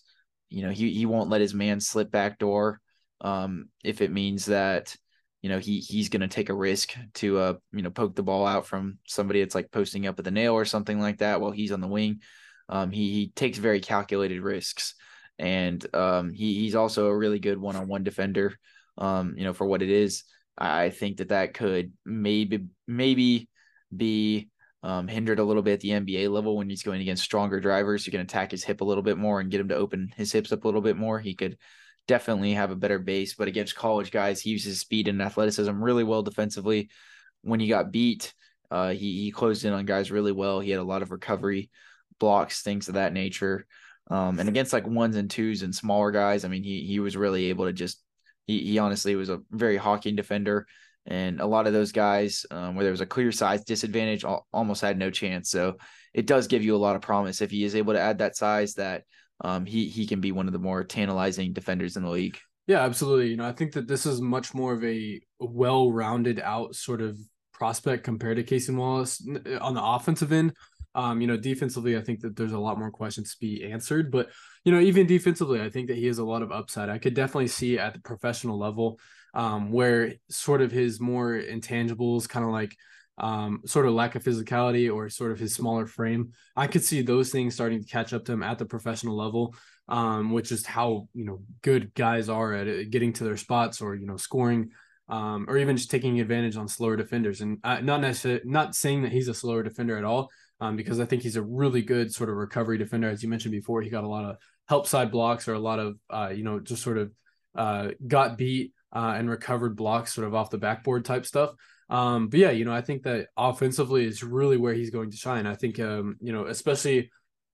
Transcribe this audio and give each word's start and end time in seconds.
You 0.50 0.64
know, 0.64 0.72
he 0.72 0.94
he 0.94 1.06
won't 1.06 1.30
let 1.30 1.42
his 1.42 1.54
man 1.54 1.80
slip 1.80 2.12
back 2.12 2.40
door. 2.40 2.80
Um, 3.22 3.70
if 3.84 4.02
it 4.02 4.12
means 4.12 4.46
that, 4.46 4.96
you 5.42 5.50
know, 5.50 5.60
he 5.60 5.80
he's 5.80 6.10
gonna 6.10 6.28
take 6.28 6.50
a 6.50 6.54
risk 6.54 6.96
to 7.16 7.38
uh, 7.38 7.54
you 7.72 7.82
know, 7.82 7.90
poke 7.90 8.16
the 8.16 8.24
ball 8.24 8.46
out 8.46 8.68
from 8.68 9.00
somebody 9.08 9.42
that's 9.42 9.56
like 9.56 9.72
posting 9.72 10.08
up 10.08 10.20
at 10.20 10.26
the 10.26 10.32
nail 10.32 10.54
or 10.54 10.66
something 10.66 11.00
like 11.00 11.20
that 11.20 11.42
while 11.42 11.52
he's 11.52 11.72
on 11.72 11.82
the 11.82 11.88
wing. 11.88 12.22
Um, 12.70 12.92
he, 12.92 13.12
he 13.12 13.32
takes 13.36 13.58
very 13.58 13.80
calculated 13.80 14.42
risks, 14.42 14.94
and 15.40 15.84
um, 15.96 16.32
he, 16.34 16.56
he's 16.56 16.76
also 16.76 17.08
a 17.08 17.18
really 17.18 17.40
good 17.40 17.60
one 17.60 17.76
on 17.76 17.88
one 17.88 18.04
defender. 18.04 18.56
Um, 18.98 19.36
you 19.38 19.44
know, 19.44 19.54
for 19.54 19.66
what 19.66 19.82
it 19.82 19.90
is, 19.90 20.24
I 20.58 20.90
think 20.90 21.18
that 21.18 21.30
that 21.30 21.54
could 21.54 21.94
maybe 22.06 22.68
maybe 22.86 23.50
be 23.96 24.50
um, 24.84 25.08
hindered 25.08 25.40
a 25.40 25.44
little 25.44 25.64
bit 25.64 25.74
at 25.74 25.80
the 25.82 25.92
NBA 25.92 26.30
level 26.30 26.58
when 26.58 26.70
he's 26.70 26.84
going 26.84 27.02
against 27.02 27.24
stronger 27.24 27.60
drivers 27.60 28.06
who 28.06 28.12
can 28.12 28.22
attack 28.22 28.52
his 28.52 28.64
hip 28.64 28.82
a 28.82 28.86
little 28.86 29.04
bit 29.04 29.18
more 29.18 29.40
and 29.40 29.52
get 29.52 29.60
him 29.60 29.70
to 29.70 29.76
open 29.76 30.10
his 30.16 30.32
hips 30.32 30.52
up 30.52 30.64
a 30.64 30.68
little 30.68 30.82
bit 30.82 30.98
more. 30.98 31.20
He 31.20 31.36
could 31.36 31.58
definitely 32.10 32.56
have 32.56 32.72
a 32.72 32.76
better 32.76 32.98
base, 32.98 33.36
but 33.36 33.48
against 33.48 33.76
college 33.76 34.10
guys, 34.10 34.42
he 34.42 34.50
uses 34.50 34.80
speed 34.80 35.08
and 35.08 35.22
athleticism 35.22 35.72
really 35.72 36.04
well 36.04 36.24
defensively. 36.24 36.90
When 37.44 37.60
he 37.60 37.68
got 37.68 37.92
beat, 37.92 38.34
uh, 38.72 38.90
he 38.90 39.22
he 39.22 39.32
closed 39.32 39.64
in 39.64 39.74
on 39.74 39.86
guys 39.86 40.12
really 40.12 40.32
well. 40.32 40.60
He 40.60 40.72
had 40.72 40.80
a 40.80 40.84
lot 40.84 41.04
of 41.04 41.12
recovery 41.12 41.70
blocks, 42.20 42.64
things 42.64 42.88
of 42.88 42.96
that 42.96 43.14
nature. 43.14 43.68
Um, 44.10 44.40
and 44.40 44.50
against 44.50 44.74
like 44.74 44.88
ones 44.88 45.16
and 45.16 45.30
twos 45.30 45.62
and 45.62 45.74
smaller 45.74 46.10
guys, 46.10 46.44
I 46.44 46.48
mean, 46.48 46.64
he 46.64 46.82
he 46.82 47.00
was 47.00 47.16
really 47.16 47.46
able 47.46 47.66
to 47.66 47.74
just 47.74 48.04
he 48.48 48.60
he 48.64 48.80
honestly 48.80 49.16
was 49.16 49.30
a 49.30 49.42
very 49.52 49.78
hawking 49.78 50.16
defender. 50.16 50.66
And 51.06 51.40
a 51.40 51.46
lot 51.46 51.68
of 51.68 51.74
those 51.74 51.92
guys, 51.92 52.46
um, 52.52 52.76
where 52.76 52.84
there 52.84 52.92
was 52.92 53.02
a 53.02 53.06
clear 53.06 53.32
size 53.32 53.64
disadvantage, 53.64 54.26
almost 54.52 54.82
had 54.82 54.98
no 54.98 55.12
chance. 55.12 55.50
So 55.50 55.78
it 56.14 56.26
does 56.26 56.48
give 56.48 56.64
you 56.64 56.76
a 56.76 56.84
lot 56.86 56.96
of 56.96 57.02
promise 57.04 57.42
if 57.42 57.52
he 57.52 57.64
is 57.64 57.76
able 57.76 57.94
to 57.94 58.02
add 58.02 58.18
that 58.18 58.36
size 58.36 58.74
that 58.76 59.04
um, 59.42 59.66
he 59.66 59.88
he 59.88 60.06
can 60.06 60.22
be 60.22 60.32
one 60.32 60.48
of 60.48 60.54
the 60.54 60.60
more 60.60 60.84
tantalizing 60.84 61.54
defenders 61.54 61.98
in 61.98 62.04
the 62.04 62.10
league. 62.10 62.38
Yeah, 62.68 62.82
absolutely. 62.82 63.30
You 63.30 63.38
know, 63.38 63.48
I 63.48 63.52
think 63.52 63.74
that 63.74 63.88
this 63.88 64.06
is 64.06 64.22
much 64.22 64.54
more 64.54 64.74
of 64.74 64.84
a 64.84 65.20
well-rounded 65.40 66.40
out 66.40 66.76
sort 66.76 67.02
of 67.02 67.18
prospect 67.52 68.04
compared 68.04 68.38
to 68.38 68.44
Cason 68.44 68.76
Wallace 68.76 69.26
on 69.60 69.74
the 69.74 69.84
offensive 69.84 70.32
end. 70.32 70.54
Um, 70.96 71.20
you 71.22 71.28
know, 71.28 71.38
defensively, 71.38 71.98
I 71.98 72.02
think 72.02 72.20
that 72.22 72.36
there's 72.36 72.52
a 72.52 72.60
lot 72.60 72.78
more 72.78 72.92
questions 72.92 73.32
to 73.32 73.40
be 73.40 73.64
answered. 73.72 74.12
But, 74.12 74.30
you 74.66 74.72
know, 74.72 74.80
even 74.80 75.08
defensively, 75.08 75.62
I 75.62 75.70
think 75.70 75.88
that 75.88 75.98
he 75.98 76.08
has 76.08 76.20
a 76.20 76.24
lot 76.24 76.42
of 76.42 76.52
upside. 76.52 76.90
I 76.90 76.98
could 76.98 77.14
definitely 77.14 77.48
see 77.48 77.80
at 77.80 77.94
the 77.94 78.02
professional 78.02 78.60
level 78.60 79.00
um, 79.34 79.72
where 79.72 80.14
sort 80.30 80.62
of 80.62 80.72
his 80.72 81.00
more 81.00 81.40
intangibles, 81.40 82.30
kind 82.30 82.46
of 82.46 82.52
like 82.52 82.76
um, 83.20 83.62
sort 83.66 83.86
of 83.86 83.94
lack 83.94 84.16
of 84.16 84.24
physicality 84.24 84.94
or 84.94 85.10
sort 85.10 85.32
of 85.32 85.40
his 85.40 85.54
smaller 85.54 85.86
frame, 85.86 86.32
I 86.56 86.68
could 86.68 86.84
see 86.84 87.02
those 87.02 87.30
things 87.32 87.54
starting 87.54 87.84
to 87.84 87.90
catch 87.90 88.14
up 88.14 88.26
to 88.26 88.34
him 88.34 88.44
at 88.44 88.58
the 88.58 88.66
professional 88.66 89.16
level, 89.16 89.56
um, 89.88 90.32
which 90.32 90.52
is 90.52 90.66
how, 90.66 91.08
you 91.14 91.26
know, 91.26 91.42
good 91.62 91.94
guys 91.94 92.30
are 92.30 92.54
at 92.54 92.68
it, 92.68 92.90
getting 92.90 93.14
to 93.14 93.24
their 93.24 93.38
spots 93.38 93.82
or, 93.82 93.96
you 93.96 94.06
know, 94.06 94.18
scoring. 94.18 94.72
Um, 95.12 95.48
or 95.48 95.58
even 95.58 95.76
just 95.76 95.90
taking 95.90 96.20
advantage 96.20 96.56
on 96.56 96.68
slower 96.68 96.96
defenders, 96.96 97.42
and 97.42 97.58
uh, 97.64 97.80
not 97.82 98.00
necessarily 98.00 98.42
not 98.46 98.76
saying 98.76 99.02
that 99.02 99.12
he's 99.12 99.28
a 99.28 99.34
slower 99.34 99.64
defender 99.64 99.98
at 99.98 100.04
all, 100.04 100.30
um, 100.62 100.76
because 100.76 101.00
I 101.00 101.06
think 101.06 101.24
he's 101.24 101.36
a 101.36 101.42
really 101.42 101.82
good 101.82 102.14
sort 102.14 102.30
of 102.30 102.36
recovery 102.36 102.78
defender. 102.78 103.10
As 103.10 103.24
you 103.24 103.28
mentioned 103.28 103.54
before, 103.54 103.82
he 103.82 103.90
got 103.90 104.04
a 104.04 104.08
lot 104.08 104.26
of 104.26 104.36
help 104.68 104.86
side 104.86 105.10
blocks 105.10 105.48
or 105.48 105.56
a 105.56 105.60
lot 105.60 105.80
of, 105.80 105.98
uh, 106.12 106.32
you 106.32 106.44
know, 106.44 106.60
just 106.60 106.84
sort 106.84 107.00
of 107.00 107.12
uh, 107.56 107.88
got 108.08 108.38
beat 108.38 108.72
uh, 108.94 109.16
and 109.18 109.28
recovered 109.28 109.76
blocks 109.76 110.14
sort 110.14 110.28
of 110.28 110.36
off 110.36 110.52
the 110.52 110.60
backboard 110.60 111.06
type 111.06 111.26
stuff. 111.26 111.56
Um, 111.90 112.28
but 112.28 112.40
yeah, 112.40 112.52
you 112.52 112.66
know, 112.66 112.74
I 112.74 112.82
think 112.82 113.04
that 113.04 113.28
offensively 113.36 114.06
is 114.06 114.24
really 114.24 114.58
where 114.58 114.74
he's 114.74 114.92
going 114.92 115.12
to 115.12 115.18
shine. 115.18 115.48
I 115.48 115.56
think, 115.56 115.80
um, 115.80 116.18
you 116.22 116.32
know, 116.32 116.46
especially 116.46 117.10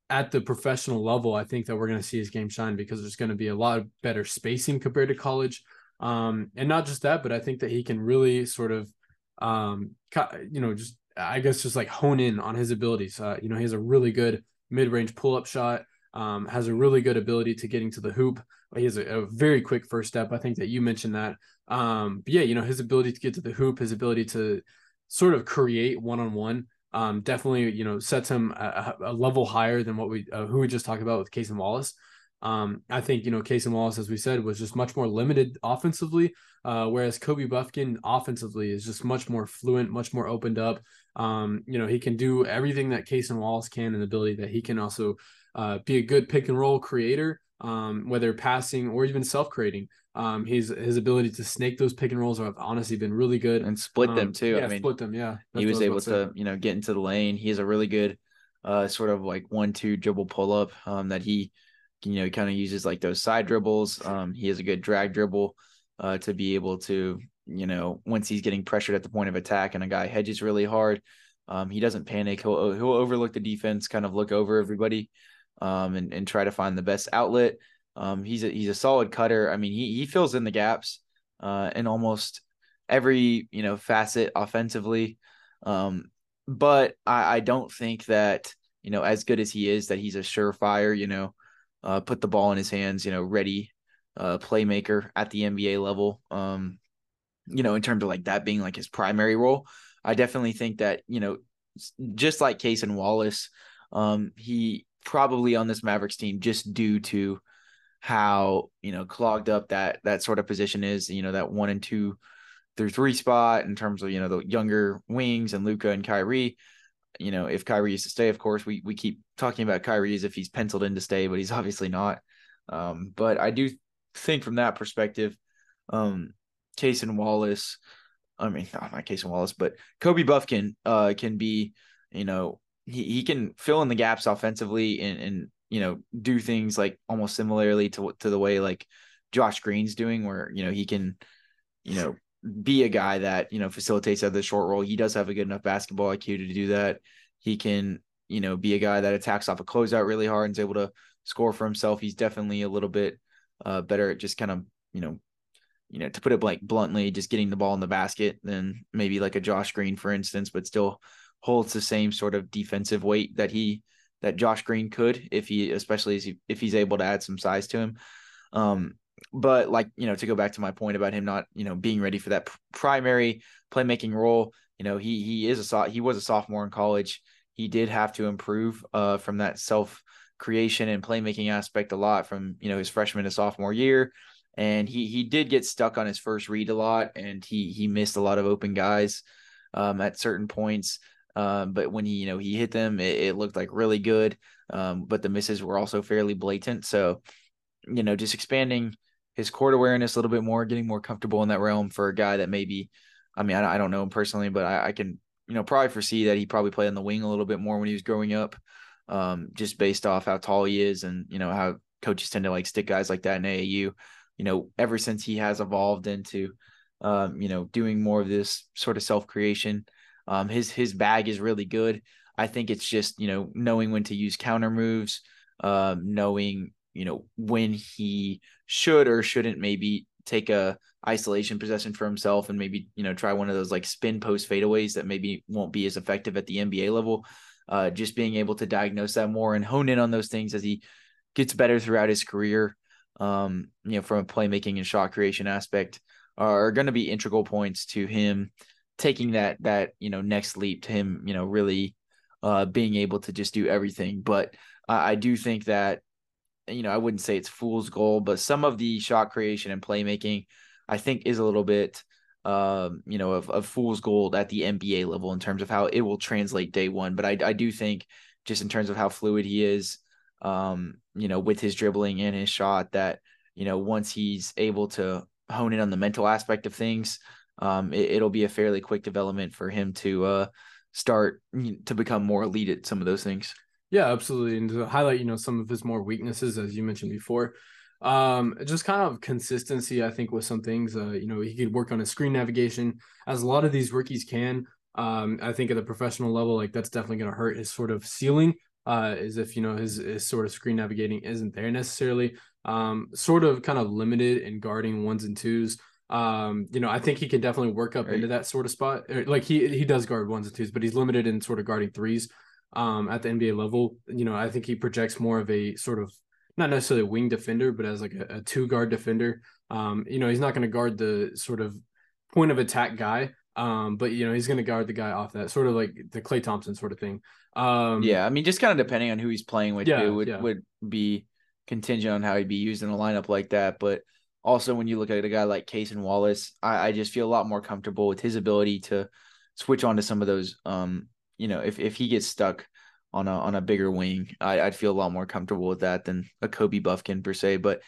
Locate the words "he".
7.72-7.84, 13.56-13.64, 18.76-18.84, 41.88-42.00, 44.52-44.62, 55.54-55.66, 57.36-57.50, 61.22-61.52, 64.34-64.48, 71.70-71.80, 79.72-79.94, 79.96-80.06, 89.52-89.70, 104.38-104.85, 132.86-133.04, 133.04-133.24, 140.72-140.86, 144.82-144.96, 147.40-147.58, 163.52-163.82, 165.48-165.72, 174.98-175.22, 175.24-175.48, 175.90-176.02, 177.54-177.68, 184.88-185.08, 185.08-185.24, 187.44-187.72, 187.72-187.88, 192.06-192.14, 192.38-192.56, 206.38-206.46, 207.88-207.94, 210.64-210.82, 215.24-215.38, 227.74-228.42, 240.62-240.84, 269.46-269.66, 291.42-291.56, 307.18-307.28, 309.44-309.68, 309.68-309.86, 314.66-314.76, 341.96-342.08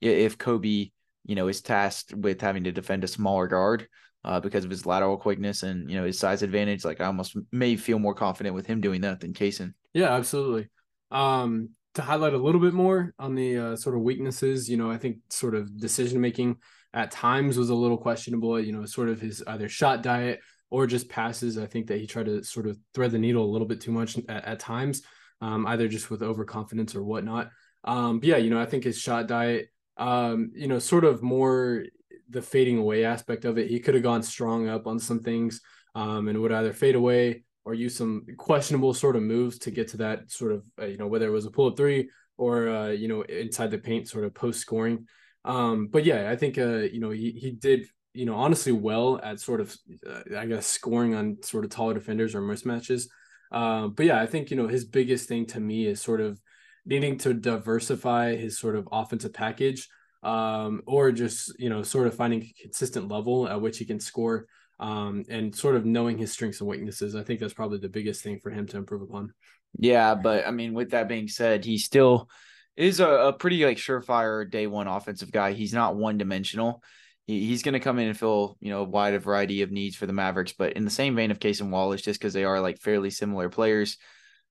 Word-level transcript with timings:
if 0.00 0.38
Kobe, 0.38 0.90
you 1.24 1.34
know, 1.34 1.48
is 1.48 1.62
tasked 1.62 2.14
with 2.14 2.40
having 2.40 2.64
to 2.64 2.72
defend 2.72 3.04
a 3.04 3.08
smaller 3.08 3.48
guard, 3.48 3.88
uh, 4.24 4.40
because 4.40 4.64
of 4.64 4.70
his 4.70 4.86
lateral 4.86 5.16
quickness 5.16 5.62
and 5.62 5.90
you 5.90 5.96
know 5.96 6.04
his 6.04 6.18
size 6.18 6.42
advantage. 6.42 6.84
Like 6.84 7.00
I 7.00 7.06
almost 7.06 7.36
may 7.50 7.76
feel 7.76 7.98
more 7.98 8.14
confident 8.14 8.54
with 8.54 8.66
him 8.66 8.80
doing 8.80 9.00
that 9.02 9.20
than 9.20 9.32
Cason. 9.32 9.74
Yeah, 9.92 10.12
absolutely. 10.14 10.68
Um, 11.10 11.70
to 11.94 12.02
highlight 12.02 12.32
a 12.32 12.38
little 12.38 12.60
bit 12.60 12.72
more 12.72 13.14
on 13.18 13.34
the 13.34 13.58
uh, 13.58 13.76
sort 13.76 13.94
of 13.94 14.02
weaknesses, 14.02 14.68
you 14.68 14.76
know, 14.76 14.90
I 14.90 14.96
think 14.96 15.18
sort 15.30 15.54
of 15.54 15.78
decision 15.78 16.20
making 16.20 16.56
at 16.94 17.10
times 17.10 17.58
was 17.58 17.70
a 17.70 17.74
little 17.74 17.98
questionable. 17.98 18.58
You 18.60 18.72
know, 18.72 18.84
sort 18.86 19.08
of 19.08 19.20
his 19.20 19.42
either 19.46 19.68
shot 19.68 20.02
diet 20.02 20.40
or 20.70 20.86
just 20.86 21.08
passes. 21.08 21.58
I 21.58 21.66
think 21.66 21.86
that 21.88 22.00
he 22.00 22.06
tried 22.06 22.26
to 22.26 22.42
sort 22.42 22.66
of 22.66 22.78
thread 22.94 23.10
the 23.10 23.18
needle 23.18 23.44
a 23.44 23.52
little 23.52 23.66
bit 23.66 23.80
too 23.80 23.92
much 23.92 24.16
at, 24.28 24.44
at 24.44 24.58
times, 24.58 25.02
um, 25.40 25.66
either 25.66 25.86
just 25.88 26.10
with 26.10 26.22
overconfidence 26.22 26.94
or 26.94 27.02
whatnot. 27.02 27.50
Um, 27.84 28.20
but 28.20 28.28
yeah, 28.28 28.36
you 28.36 28.50
know, 28.50 28.60
I 28.60 28.66
think 28.66 28.84
his 28.84 28.98
shot 28.98 29.26
diet, 29.26 29.68
um, 29.96 30.52
you 30.54 30.68
know, 30.68 30.78
sort 30.78 31.04
of 31.04 31.22
more 31.22 31.84
the 32.30 32.42
fading 32.42 32.78
away 32.78 33.04
aspect 33.04 33.44
of 33.44 33.58
it. 33.58 33.68
He 33.68 33.80
could 33.80 33.94
have 33.94 34.02
gone 34.02 34.22
strong 34.22 34.68
up 34.68 34.86
on 34.86 34.98
some 34.98 35.20
things 35.20 35.60
um, 35.94 36.28
and 36.28 36.40
would 36.40 36.52
either 36.52 36.72
fade 36.72 36.94
away 36.94 37.44
or 37.64 37.74
use 37.74 37.96
some 37.96 38.26
questionable 38.36 38.92
sort 38.92 39.16
of 39.16 39.22
moves 39.22 39.58
to 39.58 39.70
get 39.70 39.88
to 39.88 39.96
that 39.98 40.30
sort 40.30 40.52
of 40.52 40.64
uh, 40.80 40.86
you 40.86 40.96
know 40.96 41.06
whether 41.06 41.26
it 41.26 41.30
was 41.30 41.46
a 41.46 41.50
pull 41.50 41.68
up 41.68 41.76
three 41.76 42.08
or 42.36 42.68
uh, 42.68 42.88
you 42.88 43.08
know 43.08 43.22
inside 43.22 43.70
the 43.70 43.78
paint 43.78 44.08
sort 44.08 44.24
of 44.24 44.34
post 44.34 44.60
scoring. 44.60 45.06
Um, 45.44 45.88
but 45.88 46.04
yeah, 46.04 46.30
I 46.30 46.36
think 46.36 46.58
uh, 46.58 46.80
you 46.80 47.00
know 47.00 47.10
he 47.10 47.30
he 47.32 47.52
did 47.52 47.86
you 48.14 48.26
know 48.26 48.34
honestly 48.34 48.72
well 48.72 49.20
at 49.22 49.40
sort 49.40 49.60
of 49.60 49.76
uh, 50.08 50.36
I 50.36 50.46
guess 50.46 50.66
scoring 50.66 51.14
on 51.14 51.38
sort 51.42 51.64
of 51.64 51.70
taller 51.70 51.94
defenders 51.94 52.34
or 52.34 52.42
mismatches. 52.42 53.08
Um, 53.50 53.92
but 53.92 54.06
yeah, 54.06 54.20
I 54.20 54.26
think 54.26 54.50
you 54.50 54.56
know 54.56 54.68
his 54.68 54.84
biggest 54.84 55.28
thing 55.28 55.46
to 55.46 55.60
me 55.60 55.86
is 55.86 56.00
sort 56.00 56.20
of 56.20 56.40
needing 56.84 57.18
to 57.18 57.34
diversify 57.34 58.34
his 58.34 58.58
sort 58.58 58.76
of 58.76 58.88
offensive 58.90 59.32
package, 59.32 59.88
um, 60.22 60.82
or 60.86 61.12
just 61.12 61.52
you 61.58 61.68
know 61.68 61.82
sort 61.82 62.06
of 62.06 62.14
finding 62.14 62.42
a 62.42 62.62
consistent 62.62 63.08
level 63.08 63.48
at 63.48 63.60
which 63.60 63.78
he 63.78 63.84
can 63.84 64.00
score, 64.00 64.46
um, 64.80 65.24
and 65.28 65.54
sort 65.54 65.76
of 65.76 65.84
knowing 65.84 66.18
his 66.18 66.32
strengths 66.32 66.60
and 66.60 66.68
weaknesses. 66.68 67.14
I 67.14 67.22
think 67.22 67.40
that's 67.40 67.54
probably 67.54 67.78
the 67.78 67.88
biggest 67.88 68.22
thing 68.22 68.40
for 68.40 68.50
him 68.50 68.66
to 68.68 68.76
improve 68.76 69.02
upon. 69.02 69.32
Yeah, 69.78 70.14
but 70.14 70.46
I 70.46 70.50
mean, 70.50 70.74
with 70.74 70.90
that 70.90 71.08
being 71.08 71.28
said, 71.28 71.64
he 71.64 71.78
still 71.78 72.28
is 72.76 73.00
a, 73.00 73.08
a 73.08 73.32
pretty 73.32 73.64
like 73.64 73.78
surefire 73.78 74.50
day 74.50 74.66
one 74.66 74.86
offensive 74.86 75.32
guy. 75.32 75.52
He's 75.52 75.72
not 75.72 75.96
one 75.96 76.18
dimensional 76.18 76.82
he, 77.26 77.46
he's 77.46 77.62
going 77.62 77.74
to 77.74 77.80
come 77.80 77.98
in 77.98 78.08
and 78.08 78.18
fill 78.18 78.56
you 78.60 78.70
know 78.70 78.82
a 78.82 78.88
wide 78.88 79.20
variety 79.22 79.62
of 79.62 79.70
needs 79.70 79.96
for 79.96 80.06
the 80.06 80.12
Mavericks. 80.12 80.52
But 80.52 80.74
in 80.74 80.84
the 80.84 80.90
same 80.90 81.14
vein 81.16 81.30
of 81.30 81.38
Cason 81.38 81.70
Wallace, 81.70 82.02
just 82.02 82.20
because 82.20 82.34
they 82.34 82.44
are 82.44 82.60
like 82.60 82.78
fairly 82.78 83.10
similar 83.10 83.48
players, 83.48 83.98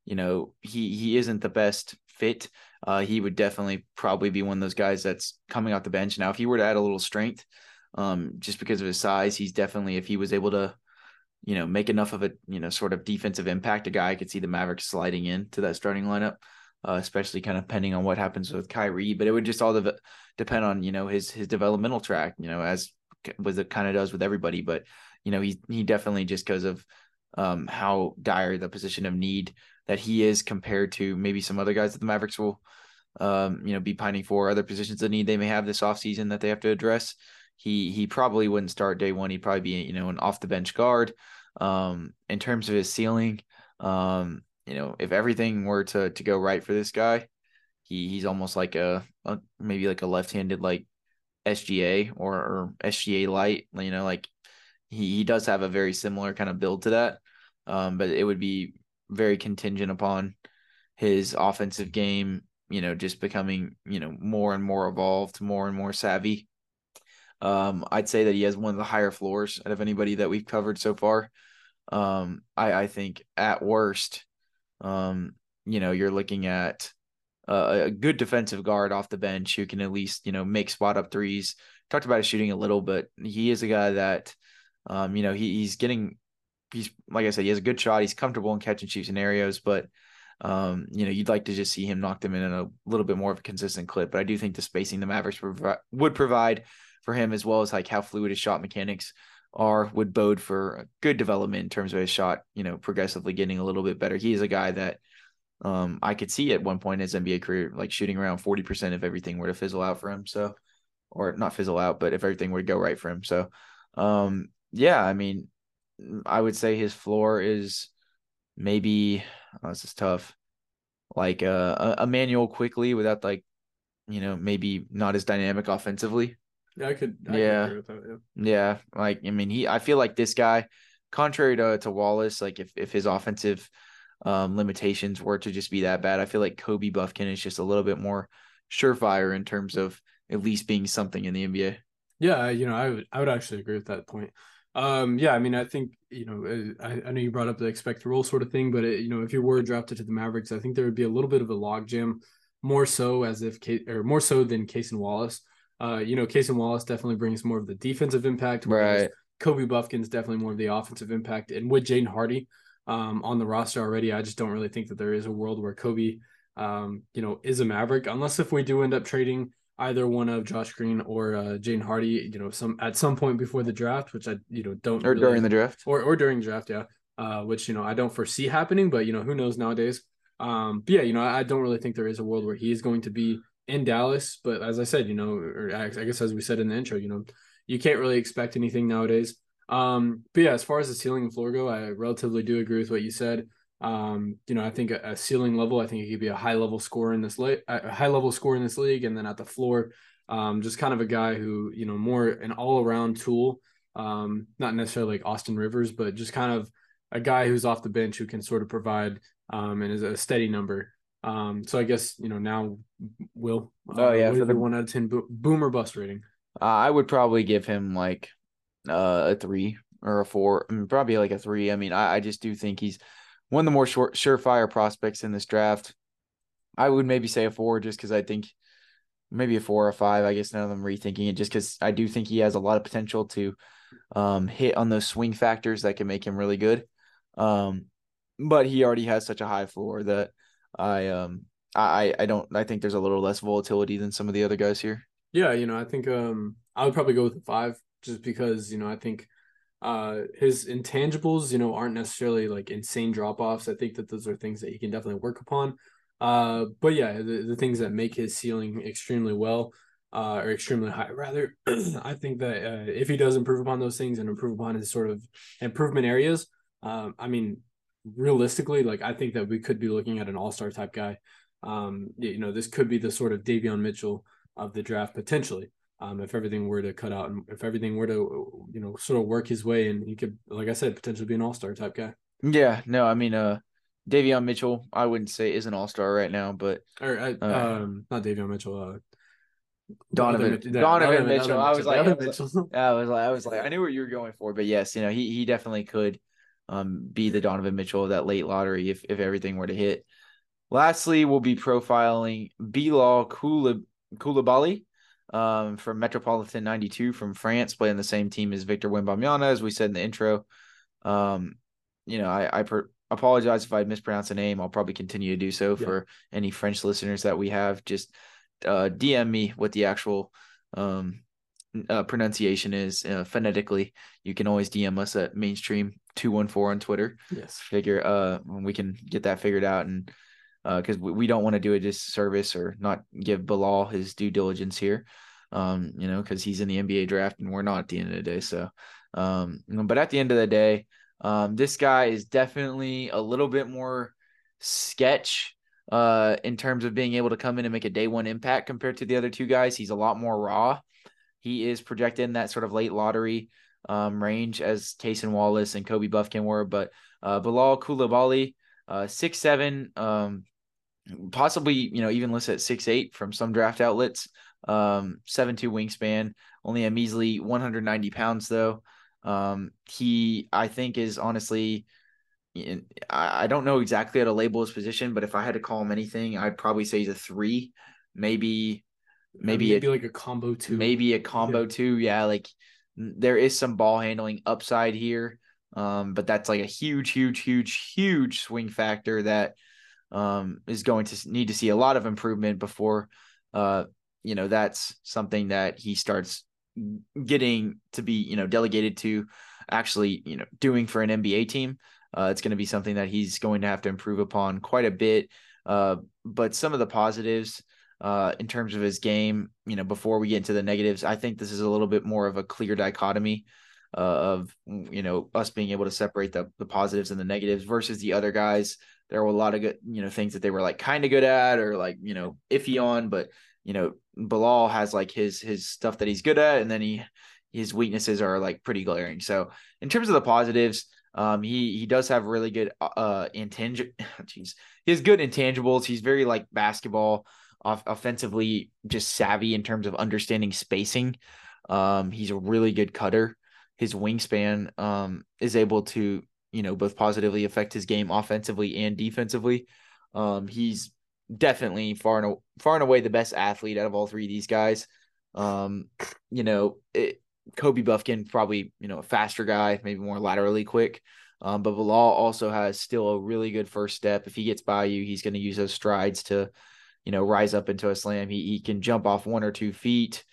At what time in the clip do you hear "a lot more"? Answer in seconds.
349.89-350.39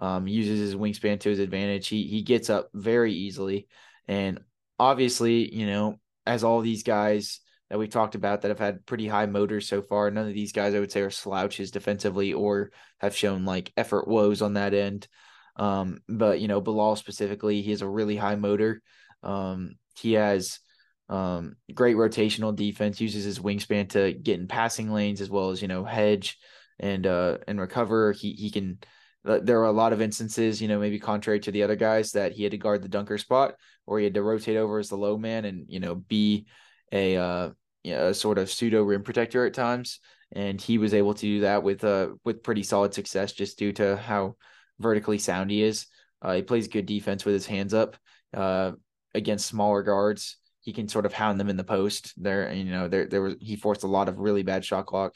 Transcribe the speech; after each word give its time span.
Um, 0.00 0.28
uses 0.28 0.60
his 0.60 0.76
wingspan 0.76 1.18
to 1.20 1.30
his 1.30 1.40
advantage. 1.40 1.88
He 1.88 2.04
he 2.04 2.22
gets 2.22 2.50
up 2.50 2.68
very 2.72 3.12
easily, 3.12 3.66
and 4.06 4.40
obviously, 4.78 5.52
you 5.54 5.66
know, 5.66 5.98
as 6.26 6.44
all 6.44 6.60
these 6.60 6.82
guys 6.82 7.40
that 7.70 7.78
we've 7.78 7.90
talked 7.90 8.14
about 8.14 8.42
that 8.42 8.48
have 8.48 8.58
had 8.58 8.86
pretty 8.86 9.08
high 9.08 9.26
motors 9.26 9.68
so 9.68 9.82
far, 9.82 10.10
none 10.10 10.28
of 10.28 10.34
these 10.34 10.52
guys 10.52 10.74
I 10.74 10.80
would 10.80 10.92
say 10.92 11.00
are 11.02 11.10
slouches 11.10 11.70
defensively 11.70 12.32
or 12.32 12.70
have 13.00 13.14
shown 13.16 13.44
like 13.44 13.72
effort 13.76 14.08
woes 14.08 14.40
on 14.40 14.54
that 14.54 14.72
end. 14.72 15.08
Um, 15.56 15.98
but 16.08 16.40
you 16.40 16.48
know, 16.48 16.60
Bilal 16.60 16.96
specifically, 16.96 17.62
he 17.62 17.70
has 17.72 17.82
a 17.82 17.88
really 17.88 18.16
high 18.16 18.36
motor. 18.36 18.80
Um, 19.22 19.72
he 19.96 20.12
has 20.12 20.60
um, 21.08 21.56
great 21.74 21.96
rotational 21.96 22.54
defense, 22.54 23.00
uses 23.00 23.24
his 23.24 23.38
wingspan 23.38 23.88
to 23.90 24.12
get 24.12 24.38
in 24.38 24.48
passing 24.48 24.92
lanes 24.92 25.20
as 25.20 25.30
well 25.30 25.50
as, 25.50 25.62
you 25.62 25.68
know, 25.68 25.84
hedge 25.84 26.38
and 26.80 27.06
uh 27.06 27.38
and 27.48 27.60
recover. 27.60 28.12
He 28.12 28.32
he 28.32 28.50
can 28.50 28.78
uh, 29.26 29.40
there 29.42 29.60
are 29.60 29.66
a 29.66 29.72
lot 29.72 29.92
of 29.92 30.00
instances, 30.00 30.62
you 30.62 30.68
know, 30.68 30.78
maybe 30.78 30.98
contrary 30.98 31.40
to 31.40 31.50
the 31.50 31.62
other 31.62 31.76
guys, 31.76 32.12
that 32.12 32.32
he 32.32 32.42
had 32.44 32.52
to 32.52 32.58
guard 32.58 32.82
the 32.82 32.88
dunker 32.88 33.18
spot 33.18 33.54
or 33.86 33.98
he 33.98 34.04
had 34.04 34.14
to 34.14 34.22
rotate 34.22 34.56
over 34.56 34.78
as 34.78 34.88
the 34.88 34.96
low 34.96 35.18
man 35.18 35.44
and, 35.44 35.66
you 35.68 35.80
know, 35.80 35.94
be 35.94 36.46
a, 36.92 37.16
uh, 37.16 37.50
you 37.82 37.94
know, 37.94 38.08
a 38.08 38.14
sort 38.14 38.38
of 38.38 38.50
pseudo 38.50 38.82
rim 38.82 39.02
protector 39.02 39.44
at 39.44 39.54
times. 39.54 40.00
And 40.32 40.60
he 40.60 40.78
was 40.78 40.94
able 40.94 41.14
to 41.14 41.20
do 41.20 41.40
that 41.40 41.62
with, 41.62 41.84
uh, 41.84 42.10
with 42.24 42.42
pretty 42.42 42.62
solid 42.62 42.94
success 42.94 43.32
just 43.32 43.58
due 43.58 43.72
to 43.72 43.96
how 43.96 44.36
vertically 44.78 45.18
sound 45.18 45.50
he 45.50 45.62
is. 45.62 45.86
Uh, 46.20 46.34
he 46.34 46.42
plays 46.42 46.68
good 46.68 46.86
defense 46.86 47.24
with 47.24 47.34
his 47.34 47.46
hands 47.46 47.74
up 47.74 47.96
uh, 48.34 48.72
against 49.14 49.46
smaller 49.46 49.82
guards. 49.82 50.36
He 50.68 50.74
can 50.74 50.88
sort 50.88 51.06
of 51.06 51.12
hound 51.14 51.40
them 51.40 51.48
in 51.48 51.56
the 51.56 51.64
post 51.64 52.12
there. 52.22 52.52
You 52.52 52.64
know, 52.64 52.88
there, 52.88 53.06
there 53.06 53.22
was, 53.22 53.36
he 53.40 53.56
forced 53.56 53.84
a 53.84 53.88
lot 53.88 54.08
of 54.08 54.18
really 54.18 54.42
bad 54.42 54.64
shot 54.64 54.84
clock 54.84 55.14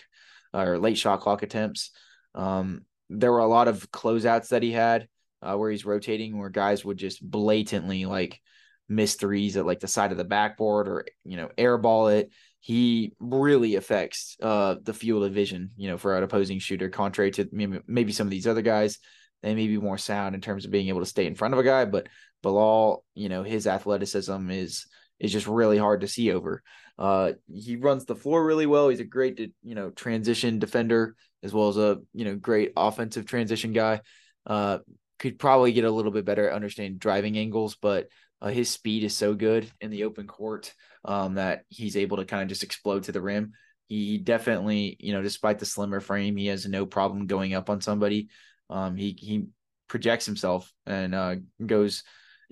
or 0.55 0.79
late 0.79 0.97
shot 0.97 1.21
clock 1.21 1.43
attempts. 1.43 1.91
Um, 2.35 2.87
there 3.11 3.31
were 3.31 3.41
a 3.41 3.47
lot 3.47 3.69
of 3.69 3.91
closeouts 3.91 4.49
that 4.49 4.63
he 4.63 4.73
had 4.73 5.09
uh, 5.43 5.57
where 5.57 5.71
he's 5.71 5.85
rotating, 5.85 6.39
where 6.39 6.49
guys 6.49 6.85
would 6.85 6.97
just 6.97 7.23
blatantly 7.23 8.07
like 8.07 8.41
miss 8.89 9.17
threes 9.17 9.57
at 9.57 9.67
like 9.67 9.81
the 9.81 9.89
side 9.89 10.13
of 10.13 10.19
the 10.19 10.25
backboard 10.25 10.89
or 10.89 11.05
you 11.25 11.37
know 11.37 11.51
airball 11.59 12.15
it. 12.15 12.31
He 12.61 13.13
really 13.19 13.75
affects 13.75 14.37
uh, 14.41 14.77
the 14.83 14.95
field 14.95 15.25
of 15.25 15.33
vision, 15.33 15.73
you 15.77 15.89
know, 15.89 15.99
for 15.99 16.17
an 16.17 16.23
opposing 16.23 16.61
shooter, 16.61 16.89
contrary 16.89 17.33
to 17.33 17.49
maybe, 17.53 17.81
maybe 17.87 18.13
some 18.13 18.27
of 18.27 18.31
these 18.31 18.47
other 18.47 18.63
guys 18.63 18.99
they 19.43 19.55
may 19.55 19.67
be 19.67 19.79
more 19.79 19.99
sound 19.99 20.35
in 20.35 20.41
terms 20.41 20.65
of 20.65 20.71
being 20.71 20.89
able 20.89 21.01
to 21.01 21.07
stay 21.07 21.27
in 21.27 21.35
front 21.35 21.55
of 21.55 21.61
a 21.61 21.65
guy. 21.65 21.85
But 21.85 22.09
Bilal, 22.43 23.05
you 23.15 23.29
know, 23.29 23.43
his 23.43 23.67
athleticism 23.67 24.51
is 24.51 24.87
is 25.23 25.33
just 25.33 25.47
really 25.47 25.79
hard 25.79 26.03
to 26.03 26.09
see 26.09 26.31
over. 26.33 26.63
Uh, 26.99 27.33
he 27.51 27.77
runs 27.77 28.05
the 28.05 28.17
floor 28.17 28.45
really 28.45 28.67
well. 28.67 28.91
He's 28.91 29.01
a 29.01 29.05
great, 29.05 29.39
you 29.63 29.75
know, 29.75 29.91
transition 29.91 30.59
defender 30.59 31.15
as 31.43 31.53
well 31.53 31.69
as 31.69 31.77
a 31.77 31.99
you 32.13 32.25
know 32.25 32.37
great 32.37 32.73
offensive 32.77 33.25
transition 33.25 33.73
guy. 33.73 34.01
Uh, 34.47 34.79
could 35.19 35.39
probably 35.39 35.73
get 35.73 35.85
a 35.85 35.91
little 35.91 36.11
bit 36.11 36.25
better 36.25 36.49
at 36.49 36.55
understanding 36.55 36.99
driving 36.99 37.39
angles, 37.39 37.77
but 37.81 38.09
uh, 38.41 38.49
his 38.49 38.69
speed 38.69 39.05
is 39.05 39.17
so 39.17 39.35
good 39.35 39.71
in 39.81 39.91
the 39.91 40.05
open 40.05 40.27
court 40.27 40.75
um, 41.05 41.35
that 41.35 41.63
he's 41.69 41.97
able 41.97 42.17
to 42.17 42.25
kind 42.25 42.43
of 42.43 42.49
just 42.49 42.65
explode 42.65 43.05
to 43.05 43.13
the 43.13 43.21
rim. 43.21 43.53
He 43.87 44.19
definitely, 44.19 44.97
you 44.99 45.13
know, 45.13 45.23
despite 45.23 45.61
the 45.61 45.67
slimmer 45.67 46.01
frame, 46.01 46.37
he 46.37 46.49
has 46.49 46.67
no 46.67 46.87
problem 46.87 47.27
going 47.27 47.55
up 47.55 47.71
on 47.71 47.81
somebody. 47.81 48.29
Um, 48.69 48.97
he 48.97 49.17
he 49.19 49.47
projects 49.89 50.27
himself 50.27 50.73
and 50.87 51.15
uh, 51.15 51.37
goes 51.65 52.03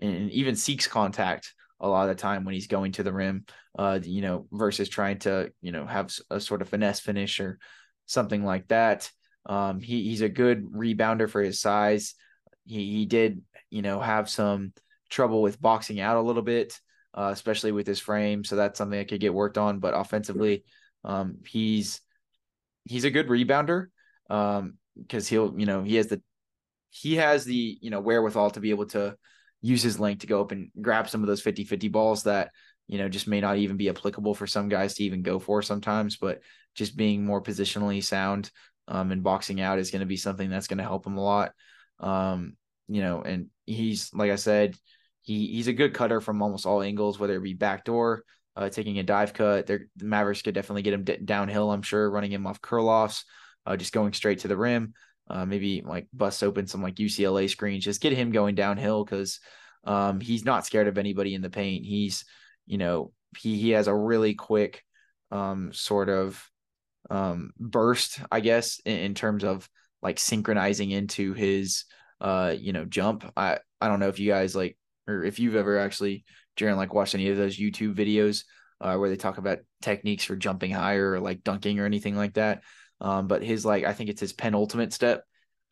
and 0.01 0.31
even 0.31 0.55
seeks 0.55 0.87
contact 0.87 1.55
a 1.81 1.89
lot 1.89 2.09
of 2.09 2.17
the 2.17 2.21
time 2.21 2.45
when 2.45 2.55
he's 2.55 2.67
going 2.67 2.93
to 2.93 3.03
the 3.03 3.13
rim. 3.13 3.45
Uh, 3.79 4.01
you 4.03 4.21
know, 4.21 4.47
versus 4.53 4.89
trying 4.89 5.19
to 5.21 5.53
you 5.61 5.73
know 5.73 5.87
have 5.87 6.13
a 6.31 6.41
sort 6.41 6.63
of 6.63 6.69
finesse 6.69 7.01
finish 7.01 7.41
or 7.41 7.59
something 8.07 8.45
like 8.45 8.69
that. 8.69 9.11
Um, 9.47 9.81
he 9.81 10.05
he's 10.05 10.21
a 10.21 10.29
good 10.29 10.65
rebounder 10.65 11.29
for 11.29 11.43
his 11.43 11.61
size. 11.61 12.15
He 12.67 12.99
he 12.99 13.07
did 13.07 13.43
you 13.71 13.83
know 13.83 14.01
have 14.01 14.29
some 14.29 14.73
trouble 15.09 15.43
with 15.43 15.61
boxing 15.61 16.01
out 16.01 16.17
a 16.17 16.23
little 16.23 16.43
bit, 16.43 16.79
uh, 17.15 17.31
especially 17.33 17.73
with 17.73 17.87
his 17.87 18.01
frame. 18.01 18.45
So 18.45 18.57
that's 18.57 18.79
something 18.79 18.99
that 18.99 19.09
could 19.09 19.21
get 19.21 19.35
worked 19.35 19.59
on. 19.59 19.79
But 19.79 19.95
offensively, 19.95 20.65
um, 21.05 21.39
he's 21.47 22.01
he's 22.85 23.05
a 23.05 23.11
good 23.11 23.29
rebounder 23.29 23.87
um, 24.29 24.75
because 24.97 25.29
he'll 25.29 25.59
you 25.59 25.67
know 25.67 25.83
he 25.83 25.97
has 25.97 26.09
the 26.09 26.23
he 26.91 27.17
has 27.17 27.45
the 27.45 27.79
you 27.81 27.91
know 27.91 28.01
wherewithal 28.01 28.51
to 28.51 28.61
be 28.61 28.71
able 28.71 28.87
to 28.87 29.17
use 29.63 29.83
his 29.83 30.01
length 30.01 30.21
to 30.21 30.27
go 30.27 30.41
up 30.41 30.53
and 30.53 30.71
grab 30.81 31.09
some 31.09 31.23
of 31.23 31.27
those 31.27 31.43
50-50 31.43 31.91
balls 31.91 32.23
that 32.25 32.51
you 32.87 32.99
know 32.99 33.09
just 33.09 33.29
may 33.29 33.41
not 33.41 33.59
even 33.59 33.77
be 33.77 33.89
applicable 33.89 34.35
for 34.35 34.47
some 34.47 34.69
guys 34.69 34.95
to 34.95 35.05
even 35.05 35.23
go 35.23 35.39
for 35.39 35.63
sometimes 35.63 36.17
but 36.17 36.41
just 36.75 36.97
being 36.97 37.25
more 37.25 37.43
positionally 37.43 38.03
sound 38.03 38.51
um, 38.89 39.13
and 39.13 39.23
boxing 39.23 39.61
out 39.61 39.79
is 39.79 39.91
going 39.91 40.01
to 40.01 40.07
be 40.07 40.17
something 40.17 40.51
that's 40.51 40.67
going 40.67 40.79
to 40.79 40.85
help 40.85 41.07
him 41.07 41.17
a 41.17 41.23
lot 41.23 41.53
um, 42.01 42.57
you 42.89 43.03
know 43.03 43.23
and 43.23 43.47
he's 43.67 44.13
like 44.15 44.31
i 44.31 44.37
said 44.37 44.77
he 45.23 45.47
he's 45.47 45.69
a 45.69 45.73
good 45.73 45.95
cutter 45.95 46.21
from 46.21 46.43
almost 46.43 46.67
all 46.67 46.83
angles, 46.83 47.19
whether 47.19 47.37
it 47.37 47.43
be 47.43 47.55
backdoor, 47.55 48.25
uh, 48.57 48.69
taking 48.69 48.99
a 48.99 49.03
dive 49.03 49.35
cut. 49.35 49.67
the 49.67 49.87
Mavericks 49.99 50.43
could 50.43 50.55
definitely 50.55 50.83
get 50.83 50.95
him 50.95 51.05
d- 51.05 51.19
downhill. 51.25 51.71
I'm 51.71 51.83
sure 51.83 52.11
running 52.11 52.33
him 52.33 52.47
off 52.47 52.61
curl 52.61 52.89
offs, 52.89 53.25
uh, 53.67 53.77
just 53.77 53.93
going 53.93 54.13
straight 54.13 54.41
to 54.41 54.49
the 54.49 54.57
rim. 54.57 54.95
Uh, 55.31 55.47
maybe 55.47 55.83
like 55.87 56.09
bust 56.13 56.43
open 56.43 56.67
some 56.67 56.83
like 56.83 56.97
UCLA 56.97 57.49
screens, 57.49 57.85
just 57.85 58.01
get 58.01 58.13
him 58.13 58.33
going 58.33 58.57
downhill 58.57 59.05
because 59.05 59.39
um, 59.85 60.21
he's 60.21 60.45
not 60.45 60.67
scared 60.67 60.89
of 60.89 60.99
anybody 60.99 61.35
in 61.35 61.43
the 61.43 61.51
paint. 61.51 61.87
He's, 61.87 62.25
you 62.67 62.79
know, 62.79 63.13
he 63.39 63.57
he 63.57 63.71
has 63.71 63.87
a 63.87 63.95
really 63.95 64.35
quick 64.35 64.85
um, 65.31 65.73
sort 65.73 66.09
of 66.09 66.45
um, 67.11 67.53
burst, 67.59 68.21
I 68.31 68.41
guess, 68.41 68.81
in, 68.85 68.99
in 68.99 69.15
terms 69.15 69.45
of 69.45 69.69
like 70.03 70.19
synchronizing 70.19 70.91
into 70.91 71.33
his 71.33 71.85
uh, 72.21 72.55
you 72.59 72.73
know, 72.73 72.85
jump. 72.85 73.31
I 73.37 73.59
I 73.81 73.89
don't 73.89 74.01
know 74.01 74.09
if 74.09 74.19
you 74.19 74.31
guys 74.31 74.55
like 74.55 74.77
or 75.07 75.25
if 75.25 75.39
you've 75.39 75.57
ever 75.57 75.79
actually, 75.79 76.25
Jaren, 76.57 76.77
like 76.77 76.93
watched 76.93 77.15
any 77.15 77.29
of 77.29 77.37
those 77.37 77.57
YouTube 77.57 77.95
videos 77.95 78.45
uh, 78.81 78.97
where 78.97 79.09
they 79.09 79.17
talk 79.17 79.39
about 79.39 79.59
techniques 79.83 80.25
for 80.25 80.37
jumping 80.37 80.73
higher 80.73 81.13
or 81.13 81.21
like 81.21 81.45
dunking 81.45 81.79
or 81.79 81.87
anything 81.87 82.17
like 82.17 82.35
that. 82.35 82.63
Um, 83.01 83.27
but 83.27 83.43
his 83.43 83.65
like, 83.65 83.85
I 83.85 83.93
think 83.93 84.11
it's 84.11 84.21
his 84.21 84.33
penultimate 84.33 84.93
step 84.93 85.25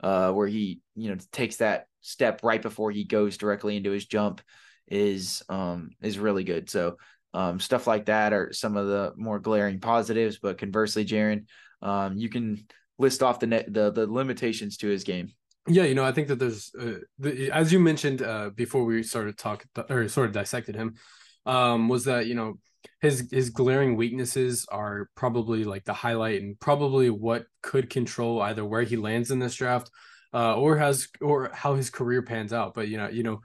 uh, 0.02 0.32
where 0.32 0.46
he, 0.46 0.80
you 0.94 1.10
know, 1.10 1.16
takes 1.32 1.56
that 1.56 1.86
step 2.00 2.40
right 2.42 2.62
before 2.62 2.90
he 2.90 3.04
goes 3.04 3.36
directly 3.36 3.76
into 3.76 3.90
his 3.90 4.06
jump 4.06 4.40
is 4.90 5.42
um 5.48 5.90
is 6.00 6.18
really 6.18 6.44
good. 6.44 6.70
So 6.70 6.96
um 7.34 7.60
stuff 7.60 7.86
like 7.86 8.06
that 8.06 8.32
are 8.32 8.52
some 8.52 8.76
of 8.76 8.86
the 8.86 9.12
more 9.16 9.38
glaring 9.38 9.80
positives. 9.80 10.38
But 10.38 10.58
conversely, 10.58 11.04
Jaren, 11.04 11.44
um, 11.82 12.16
you 12.16 12.28
can 12.28 12.66
list 12.98 13.22
off 13.22 13.40
the 13.40 13.46
net 13.46 13.72
the 13.72 13.90
the 13.90 14.06
limitations 14.06 14.78
to 14.78 14.88
his 14.88 15.04
game. 15.04 15.32
Yeah, 15.66 15.84
you 15.84 15.94
know, 15.94 16.04
I 16.04 16.12
think 16.12 16.28
that 16.28 16.38
there's, 16.38 16.72
uh, 16.80 17.00
the, 17.18 17.50
as 17.50 17.70
you 17.70 17.78
mentioned 17.78 18.22
uh, 18.22 18.48
before 18.48 18.84
we 18.84 19.02
started 19.02 19.36
talking 19.36 19.68
or 19.90 20.08
sort 20.08 20.28
of 20.28 20.32
dissected 20.32 20.74
him, 20.74 20.94
um, 21.44 21.90
was 21.90 22.06
that 22.06 22.26
you 22.26 22.34
know 22.34 22.58
his 23.00 23.28
his 23.30 23.50
glaring 23.50 23.96
weaknesses 23.96 24.66
are 24.70 25.08
probably 25.14 25.64
like 25.64 25.84
the 25.84 25.92
highlight 25.92 26.42
and 26.42 26.58
probably 26.58 27.10
what 27.10 27.46
could 27.62 27.90
control 27.90 28.40
either 28.42 28.64
where 28.64 28.82
he 28.82 28.96
lands 28.96 29.30
in 29.30 29.38
this 29.38 29.54
draft, 29.54 29.90
uh, 30.34 30.56
or 30.56 30.76
has 30.76 31.08
or 31.20 31.50
how 31.52 31.74
his 31.74 31.90
career 31.90 32.22
pans 32.22 32.52
out. 32.52 32.74
But 32.74 32.88
you 32.88 32.96
know, 32.96 33.08
you 33.08 33.22
know, 33.22 33.40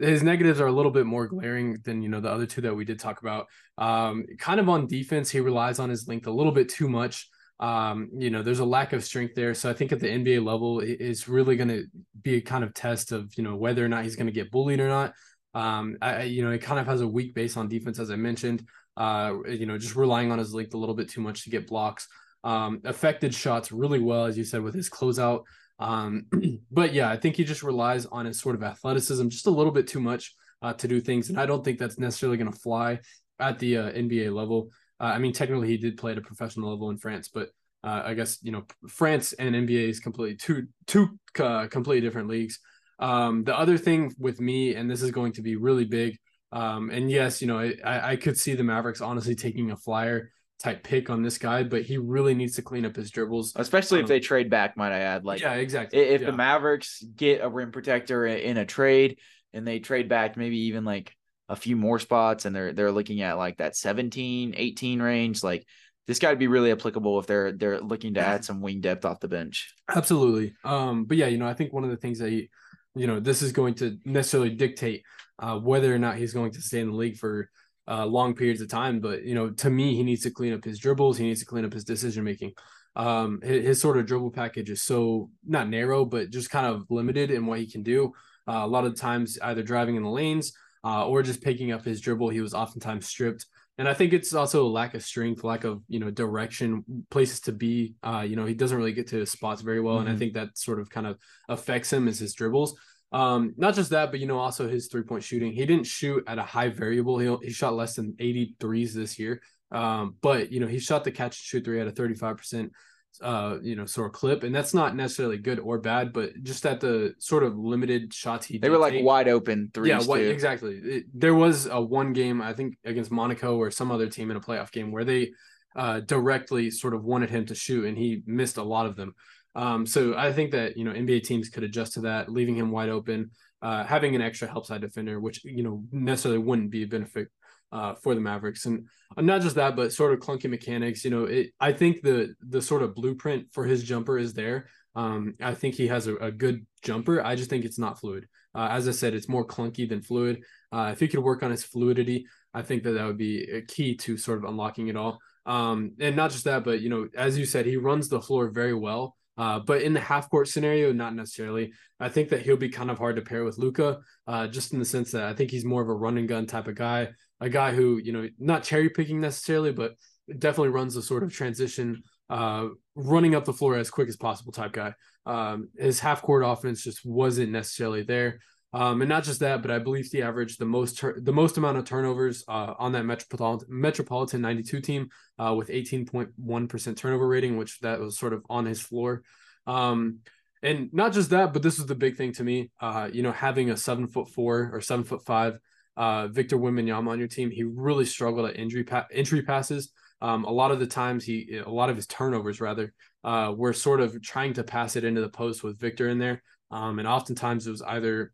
his 0.00 0.22
negatives 0.22 0.60
are 0.60 0.66
a 0.66 0.72
little 0.72 0.92
bit 0.92 1.06
more 1.06 1.26
glaring 1.26 1.78
than 1.84 2.02
you 2.02 2.08
know 2.08 2.20
the 2.20 2.30
other 2.30 2.46
two 2.46 2.60
that 2.62 2.74
we 2.74 2.84
did 2.84 2.98
talk 2.98 3.20
about. 3.20 3.46
Um, 3.78 4.24
kind 4.38 4.60
of 4.60 4.68
on 4.68 4.86
defense, 4.86 5.30
he 5.30 5.40
relies 5.40 5.78
on 5.78 5.90
his 5.90 6.06
length 6.08 6.26
a 6.26 6.32
little 6.32 6.52
bit 6.52 6.68
too 6.68 6.88
much. 6.88 7.28
Um, 7.62 8.10
you 8.16 8.30
know, 8.30 8.42
there's 8.42 8.58
a 8.58 8.64
lack 8.64 8.92
of 8.92 9.04
strength 9.04 9.36
there. 9.36 9.54
So 9.54 9.70
I 9.70 9.72
think 9.72 9.92
at 9.92 10.00
the 10.00 10.08
NBA 10.08 10.44
level, 10.44 10.80
it's 10.80 11.28
really 11.28 11.54
going 11.54 11.68
to 11.68 11.84
be 12.20 12.34
a 12.34 12.40
kind 12.40 12.64
of 12.64 12.74
test 12.74 13.12
of, 13.12 13.32
you 13.38 13.44
know, 13.44 13.54
whether 13.54 13.84
or 13.84 13.88
not 13.88 14.02
he's 14.02 14.16
going 14.16 14.26
to 14.26 14.32
get 14.32 14.50
bullied 14.50 14.80
or 14.80 14.88
not. 14.88 15.12
Um, 15.54 15.96
I, 16.00 16.22
you 16.22 16.42
know, 16.42 16.50
it 16.50 16.62
kind 16.62 16.80
of 16.80 16.86
has 16.86 17.00
a 17.00 17.08
weak 17.08 17.34
base 17.34 17.56
on 17.56 17.68
defense, 17.68 17.98
as 17.98 18.10
I 18.10 18.16
mentioned, 18.16 18.66
uh, 18.96 19.34
you 19.48 19.66
know, 19.66 19.78
just 19.78 19.96
relying 19.96 20.32
on 20.32 20.38
his 20.38 20.54
length 20.54 20.74
a 20.74 20.78
little 20.78 20.94
bit 20.94 21.08
too 21.08 21.20
much 21.20 21.44
to 21.44 21.50
get 21.50 21.66
blocks. 21.66 22.08
Um, 22.44 22.80
affected 22.84 23.34
shots 23.34 23.70
really 23.70 24.00
well, 24.00 24.24
as 24.24 24.36
you 24.36 24.44
said, 24.44 24.62
with 24.62 24.74
his 24.74 24.90
closeout. 24.90 25.44
Um, 25.78 26.26
but 26.70 26.92
yeah, 26.92 27.10
I 27.10 27.16
think 27.16 27.36
he 27.36 27.44
just 27.44 27.62
relies 27.62 28.06
on 28.06 28.26
his 28.26 28.40
sort 28.40 28.54
of 28.54 28.62
athleticism 28.62 29.28
just 29.28 29.46
a 29.46 29.50
little 29.50 29.72
bit 29.72 29.86
too 29.86 30.00
much 30.00 30.34
uh, 30.62 30.72
to 30.74 30.88
do 30.88 31.00
things. 31.00 31.28
And 31.28 31.38
I 31.38 31.46
don't 31.46 31.64
think 31.64 31.78
that's 31.78 31.98
necessarily 31.98 32.38
going 32.38 32.52
to 32.52 32.58
fly 32.58 33.00
at 33.38 33.58
the 33.58 33.76
uh, 33.78 33.92
NBA 33.92 34.34
level. 34.34 34.70
Uh, 35.00 35.04
I 35.06 35.18
mean, 35.18 35.32
technically, 35.32 35.68
he 35.68 35.76
did 35.76 35.98
play 35.98 36.12
at 36.12 36.18
a 36.18 36.22
professional 36.22 36.70
level 36.70 36.90
in 36.90 36.98
France, 36.98 37.28
but 37.28 37.50
uh, 37.84 38.02
I 38.04 38.14
guess 38.14 38.38
you 38.42 38.52
know 38.52 38.64
France 38.88 39.32
and 39.32 39.54
NBA 39.54 39.88
is 39.88 39.98
completely 39.98 40.36
two 40.36 40.68
two 40.86 41.18
uh, 41.40 41.66
completely 41.66 42.06
different 42.06 42.28
leagues. 42.28 42.60
Um, 42.98 43.44
the 43.44 43.58
other 43.58 43.78
thing 43.78 44.14
with 44.18 44.40
me, 44.40 44.74
and 44.74 44.90
this 44.90 45.02
is 45.02 45.10
going 45.10 45.32
to 45.32 45.42
be 45.42 45.56
really 45.56 45.84
big, 45.84 46.18
um, 46.52 46.90
and 46.90 47.10
yes, 47.10 47.40
you 47.40 47.48
know, 47.48 47.58
I, 47.58 48.12
I 48.12 48.16
could 48.16 48.38
see 48.38 48.54
the 48.54 48.62
Mavericks 48.62 49.00
honestly 49.00 49.34
taking 49.34 49.70
a 49.70 49.76
flyer 49.76 50.30
type 50.62 50.82
pick 50.82 51.10
on 51.10 51.22
this 51.22 51.38
guy, 51.38 51.62
but 51.62 51.82
he 51.82 51.98
really 51.98 52.34
needs 52.34 52.56
to 52.56 52.62
clean 52.62 52.84
up 52.84 52.94
his 52.94 53.10
dribbles, 53.10 53.54
especially 53.56 53.98
um, 53.98 54.04
if 54.04 54.08
they 54.08 54.20
trade 54.20 54.50
back. 54.50 54.76
Might 54.76 54.92
I 54.92 55.00
add? 55.00 55.24
Like, 55.24 55.40
yeah, 55.40 55.54
exactly. 55.54 55.98
If 55.98 56.20
yeah. 56.20 56.30
the 56.30 56.36
Mavericks 56.36 57.02
get 57.16 57.40
a 57.42 57.48
rim 57.48 57.72
protector 57.72 58.26
in 58.26 58.56
a 58.56 58.66
trade 58.66 59.18
and 59.52 59.66
they 59.66 59.80
trade 59.80 60.08
back, 60.08 60.36
maybe 60.36 60.58
even 60.66 60.84
like 60.84 61.16
a 61.48 61.56
few 61.56 61.76
more 61.76 61.98
spots 61.98 62.44
and 62.44 62.56
they're 62.56 62.72
they're 62.72 62.92
looking 62.92 63.20
at 63.20 63.36
like 63.36 63.58
that 63.58 63.76
17 63.76 64.54
18 64.56 65.02
range 65.02 65.44
like 65.44 65.66
this 66.06 66.18
guy 66.18 66.30
would 66.30 66.38
be 66.38 66.46
really 66.46 66.72
applicable 66.72 67.18
if 67.18 67.26
they're 67.26 67.52
they're 67.52 67.80
looking 67.80 68.14
to 68.14 68.20
add 68.20 68.42
some 68.42 68.62
wing 68.62 68.80
depth 68.80 69.04
off 69.04 69.20
the 69.20 69.28
bench 69.28 69.74
absolutely 69.94 70.54
um 70.64 71.04
but 71.04 71.18
yeah 71.18 71.26
you 71.26 71.36
know 71.36 71.46
i 71.46 71.52
think 71.52 71.70
one 71.72 71.84
of 71.84 71.90
the 71.90 71.96
things 71.96 72.20
that 72.20 72.30
he, 72.30 72.48
you 72.94 73.06
know 73.06 73.20
this 73.20 73.42
is 73.42 73.52
going 73.52 73.74
to 73.74 73.98
necessarily 74.04 74.50
dictate 74.50 75.02
uh 75.38 75.58
whether 75.58 75.94
or 75.94 75.98
not 75.98 76.16
he's 76.16 76.34
going 76.34 76.52
to 76.52 76.60
stay 76.60 76.80
in 76.80 76.88
the 76.88 76.96
league 76.96 77.16
for 77.16 77.48
uh 77.88 78.04
long 78.06 78.34
periods 78.34 78.60
of 78.60 78.68
time 78.68 79.00
but 79.00 79.22
you 79.24 79.34
know 79.34 79.50
to 79.50 79.70
me 79.70 79.94
he 79.94 80.02
needs 80.02 80.22
to 80.22 80.30
clean 80.30 80.52
up 80.52 80.64
his 80.64 80.78
dribbles 80.78 81.18
he 81.18 81.24
needs 81.24 81.40
to 81.40 81.46
clean 81.46 81.64
up 81.64 81.72
his 81.72 81.84
decision 81.84 82.24
making 82.24 82.52
um 82.94 83.40
his, 83.42 83.64
his, 83.64 83.80
sort 83.80 83.96
of 83.96 84.04
dribble 84.04 84.30
package 84.30 84.68
is 84.68 84.82
so 84.82 85.30
not 85.46 85.68
narrow 85.68 86.04
but 86.04 86.30
just 86.30 86.50
kind 86.50 86.66
of 86.66 86.84
limited 86.90 87.30
in 87.30 87.46
what 87.46 87.58
he 87.58 87.66
can 87.66 87.82
do 87.82 88.12
uh, 88.48 88.60
a 88.62 88.66
lot 88.66 88.84
of 88.84 88.96
times 88.96 89.38
either 89.42 89.62
driving 89.62 89.96
in 89.96 90.02
the 90.02 90.10
lanes 90.10 90.52
uh, 90.84 91.06
or 91.06 91.22
just 91.22 91.42
picking 91.42 91.72
up 91.72 91.84
his 91.84 92.00
dribble. 92.00 92.28
He 92.30 92.40
was 92.40 92.54
oftentimes 92.54 93.06
stripped. 93.06 93.46
And 93.78 93.88
I 93.88 93.94
think 93.94 94.12
it's 94.12 94.34
also 94.34 94.66
a 94.66 94.68
lack 94.68 94.94
of 94.94 95.02
strength, 95.02 95.44
lack 95.44 95.64
of 95.64 95.82
you 95.88 95.98
know 95.98 96.10
direction, 96.10 96.84
places 97.10 97.40
to 97.42 97.52
be. 97.52 97.94
Uh, 98.02 98.24
you 98.26 98.36
know, 98.36 98.44
he 98.44 98.54
doesn't 98.54 98.76
really 98.76 98.92
get 98.92 99.08
to 99.08 99.16
his 99.16 99.30
spots 99.30 99.62
very 99.62 99.80
well, 99.80 99.94
mm-hmm. 99.94 100.00
and 100.00 100.08
I 100.08 100.12
mm-hmm. 100.12 100.18
think 100.18 100.34
that 100.34 100.58
sort 100.58 100.80
of 100.80 100.90
kind 100.90 101.06
of 101.06 101.18
affects 101.48 101.92
him 101.92 102.06
as 102.06 102.18
his 102.18 102.34
dribbles. 102.34 102.78
Um, 103.12 103.54
not 103.56 103.74
just 103.74 103.90
that, 103.90 104.10
but 104.10 104.20
you 104.20 104.26
know, 104.26 104.38
also 104.38 104.68
his 104.68 104.88
three 104.88 105.02
point 105.02 105.22
shooting. 105.22 105.52
He 105.52 105.66
didn't 105.66 105.86
shoot 105.86 106.24
at 106.26 106.38
a 106.38 106.42
high 106.42 106.68
variable. 106.68 107.18
He 107.18 107.46
he 107.46 107.52
shot 107.52 107.74
less 107.74 107.94
than 107.94 108.12
83s 108.14 108.92
this 108.92 109.18
year. 109.18 109.42
Um, 109.70 110.16
but 110.20 110.52
you 110.52 110.60
know, 110.60 110.66
he 110.66 110.78
shot 110.78 111.04
the 111.04 111.10
catch 111.10 111.38
and 111.38 111.44
shoot 111.44 111.64
three 111.64 111.80
at 111.80 111.86
a 111.86 111.92
35 111.92 112.36
percent 112.36 112.72
uh, 113.20 113.58
you 113.62 113.76
know, 113.76 113.86
sort 113.86 114.06
of 114.06 114.12
clip, 114.12 114.42
and 114.42 114.54
that's 114.54 114.72
not 114.72 114.96
necessarily 114.96 115.36
good 115.36 115.58
or 115.58 115.78
bad, 115.78 116.12
but 116.12 116.30
just 116.42 116.64
at 116.64 116.80
the 116.80 117.14
sort 117.18 117.42
of 117.42 117.56
limited 117.56 118.12
shots 118.12 118.46
he 118.46 118.58
they 118.58 118.70
were 118.70 118.78
like 118.78 118.92
take, 118.92 119.04
wide 119.04 119.28
open 119.28 119.70
three. 119.74 119.90
Yeah, 119.90 120.02
what, 120.02 120.20
exactly. 120.20 120.76
It, 120.76 121.04
there 121.12 121.34
was 121.34 121.66
a 121.66 121.80
one 121.80 122.12
game 122.12 122.40
I 122.40 122.52
think 122.52 122.76
against 122.84 123.10
Monaco 123.10 123.56
or 123.56 123.70
some 123.70 123.90
other 123.90 124.08
team 124.08 124.30
in 124.30 124.36
a 124.36 124.40
playoff 124.40 124.72
game 124.72 124.92
where 124.92 125.04
they 125.04 125.32
uh, 125.76 126.00
directly 126.00 126.70
sort 126.70 126.94
of 126.94 127.04
wanted 127.04 127.30
him 127.30 127.46
to 127.46 127.54
shoot, 127.54 127.84
and 127.84 127.98
he 127.98 128.22
missed 128.26 128.56
a 128.56 128.62
lot 128.62 128.86
of 128.86 128.96
them. 128.96 129.14
Um, 129.54 129.86
so 129.86 130.16
I 130.16 130.32
think 130.32 130.52
that 130.52 130.76
you 130.76 130.84
know 130.84 130.92
NBA 130.92 131.24
teams 131.24 131.48
could 131.48 131.64
adjust 131.64 131.94
to 131.94 132.00
that, 132.02 132.30
leaving 132.30 132.56
him 132.56 132.70
wide 132.70 132.88
open, 132.88 133.30
uh, 133.60 133.84
having 133.84 134.14
an 134.14 134.22
extra 134.22 134.48
help 134.48 134.66
side 134.66 134.80
defender, 134.80 135.20
which 135.20 135.44
you 135.44 135.62
know 135.62 135.84
necessarily 135.92 136.38
wouldn't 136.38 136.70
be 136.70 136.84
a 136.84 136.86
benefit 136.86 137.28
uh, 137.72 137.94
for 137.94 138.14
the 138.14 138.20
Mavericks, 138.20 138.66
and 138.66 138.86
not 139.16 139.42
just 139.42 139.56
that, 139.56 139.74
but 139.74 139.92
sort 139.92 140.12
of 140.12 140.20
clunky 140.20 140.48
mechanics. 140.48 141.04
You 141.04 141.10
know, 141.10 141.24
it, 141.24 141.50
I 141.58 141.72
think 141.72 142.02
the 142.02 142.34
the 142.46 142.62
sort 142.62 142.82
of 142.82 142.94
blueprint 142.94 143.52
for 143.52 143.64
his 143.64 143.82
jumper 143.82 144.18
is 144.18 144.34
there. 144.34 144.68
Um, 144.94 145.34
I 145.40 145.54
think 145.54 145.74
he 145.74 145.88
has 145.88 146.06
a, 146.06 146.16
a, 146.16 146.30
good 146.30 146.66
jumper. 146.82 147.24
I 147.24 147.34
just 147.34 147.48
think 147.48 147.64
it's 147.64 147.78
not 147.78 147.98
fluid. 147.98 148.28
Uh, 148.54 148.68
as 148.70 148.86
I 148.86 148.90
said, 148.90 149.14
it's 149.14 149.28
more 149.28 149.46
clunky 149.46 149.88
than 149.88 150.02
fluid. 150.02 150.42
Uh, 150.70 150.90
if 150.92 151.00
he 151.00 151.08
could 151.08 151.20
work 151.20 151.42
on 151.42 151.50
his 151.50 151.64
fluidity, 151.64 152.26
I 152.52 152.60
think 152.60 152.82
that 152.82 152.92
that 152.92 153.06
would 153.06 153.16
be 153.16 153.44
a 153.44 153.62
key 153.62 153.96
to 153.96 154.18
sort 154.18 154.36
of 154.36 154.44
unlocking 154.44 154.88
it 154.88 154.96
all. 154.96 155.18
Um, 155.46 155.92
and 155.98 156.14
not 156.14 156.30
just 156.30 156.44
that, 156.44 156.62
but 156.62 156.82
you 156.82 156.90
know, 156.90 157.08
as 157.16 157.38
you 157.38 157.46
said, 157.46 157.64
he 157.64 157.78
runs 157.78 158.08
the 158.08 158.20
floor 158.20 158.50
very 158.50 158.74
well. 158.74 159.16
Uh, 159.38 159.58
but 159.58 159.82
in 159.82 159.94
the 159.94 160.00
half 160.00 160.28
court 160.28 160.46
scenario, 160.46 160.92
not 160.92 161.14
necessarily. 161.14 161.72
I 161.98 162.08
think 162.08 162.28
that 162.28 162.42
he'll 162.42 162.56
be 162.56 162.68
kind 162.68 162.90
of 162.90 162.98
hard 162.98 163.16
to 163.16 163.22
pair 163.22 163.44
with 163.44 163.58
Luka, 163.58 164.00
uh, 164.26 164.46
just 164.46 164.72
in 164.72 164.78
the 164.78 164.84
sense 164.84 165.10
that 165.12 165.24
I 165.24 165.32
think 165.32 165.50
he's 165.50 165.64
more 165.64 165.80
of 165.80 165.88
a 165.88 165.94
run 165.94 166.18
and 166.18 166.28
gun 166.28 166.46
type 166.46 166.68
of 166.68 166.74
guy, 166.74 167.08
a 167.42 167.50
guy 167.50 167.72
who 167.72 167.98
you 167.98 168.12
know 168.12 168.28
not 168.38 168.62
cherry 168.62 168.88
picking 168.88 169.20
necessarily, 169.20 169.72
but 169.72 169.94
definitely 170.38 170.70
runs 170.70 170.96
a 170.96 171.02
sort 171.02 171.24
of 171.24 171.32
transition, 171.32 172.02
uh, 172.30 172.68
running 172.94 173.34
up 173.34 173.44
the 173.44 173.52
floor 173.52 173.76
as 173.76 173.90
quick 173.90 174.08
as 174.08 174.16
possible 174.16 174.52
type 174.52 174.72
guy. 174.72 174.94
Um, 175.26 175.68
his 175.76 176.00
half 176.00 176.22
court 176.22 176.44
offense 176.46 176.84
just 176.84 177.04
wasn't 177.04 177.52
necessarily 177.52 178.02
there. 178.02 178.38
Um, 178.74 179.02
and 179.02 179.08
not 179.08 179.24
just 179.24 179.40
that, 179.40 179.60
but 179.60 179.70
I 179.70 179.80
believe 179.80 180.06
he 180.10 180.22
averaged 180.22 180.58
the 180.58 180.64
most 180.64 180.96
tur- 180.96 181.20
the 181.20 181.32
most 181.32 181.58
amount 181.58 181.76
of 181.76 181.84
turnovers 181.84 182.42
uh, 182.48 182.74
on 182.78 182.92
that 182.92 183.04
Metropolitan 183.04 183.68
Metropolitan 183.68 184.40
92 184.40 184.80
team 184.80 185.08
uh, 185.38 185.54
with 185.54 185.68
18.1 185.68 186.68
percent 186.68 186.96
turnover 186.96 187.26
rating, 187.26 187.58
which 187.58 187.80
that 187.80 188.00
was 188.00 188.18
sort 188.18 188.32
of 188.32 188.42
on 188.48 188.64
his 188.64 188.80
floor. 188.80 189.24
Um, 189.66 190.20
and 190.62 190.90
not 190.92 191.12
just 191.12 191.30
that, 191.30 191.52
but 191.52 191.62
this 191.62 191.78
was 191.78 191.88
the 191.88 191.94
big 191.96 192.16
thing 192.16 192.32
to 192.34 192.44
me. 192.44 192.70
Uh, 192.80 193.10
you 193.12 193.22
know, 193.22 193.32
having 193.32 193.70
a 193.70 193.76
seven 193.76 194.06
foot 194.06 194.30
four 194.30 194.70
or 194.72 194.80
seven 194.80 195.04
foot 195.04 195.24
five 195.26 195.58
uh, 195.96 196.28
Victor 196.28 196.56
Wembanyama 196.56 197.08
on 197.08 197.18
your 197.18 197.28
team, 197.28 197.50
he 197.50 197.64
really 197.64 198.04
struggled 198.04 198.48
at 198.48 198.56
injury 198.56 198.84
pa- 198.84 199.06
entry 199.12 199.42
passes. 199.42 199.92
Um, 200.20 200.44
a 200.44 200.50
lot 200.50 200.70
of 200.70 200.78
the 200.78 200.86
times 200.86 201.24
he, 201.24 201.60
a 201.64 201.68
lot 201.68 201.90
of 201.90 201.96
his 201.96 202.06
turnovers 202.06 202.60
rather, 202.60 202.92
uh, 203.24 203.52
were 203.56 203.72
sort 203.72 204.00
of 204.00 204.22
trying 204.22 204.52
to 204.54 204.64
pass 204.64 204.96
it 204.96 205.04
into 205.04 205.20
the 205.20 205.28
post 205.28 205.64
with 205.64 205.80
Victor 205.80 206.08
in 206.08 206.18
there. 206.18 206.42
Um, 206.70 206.98
and 206.98 207.08
oftentimes 207.08 207.66
it 207.66 207.70
was 207.72 207.82
either 207.82 208.32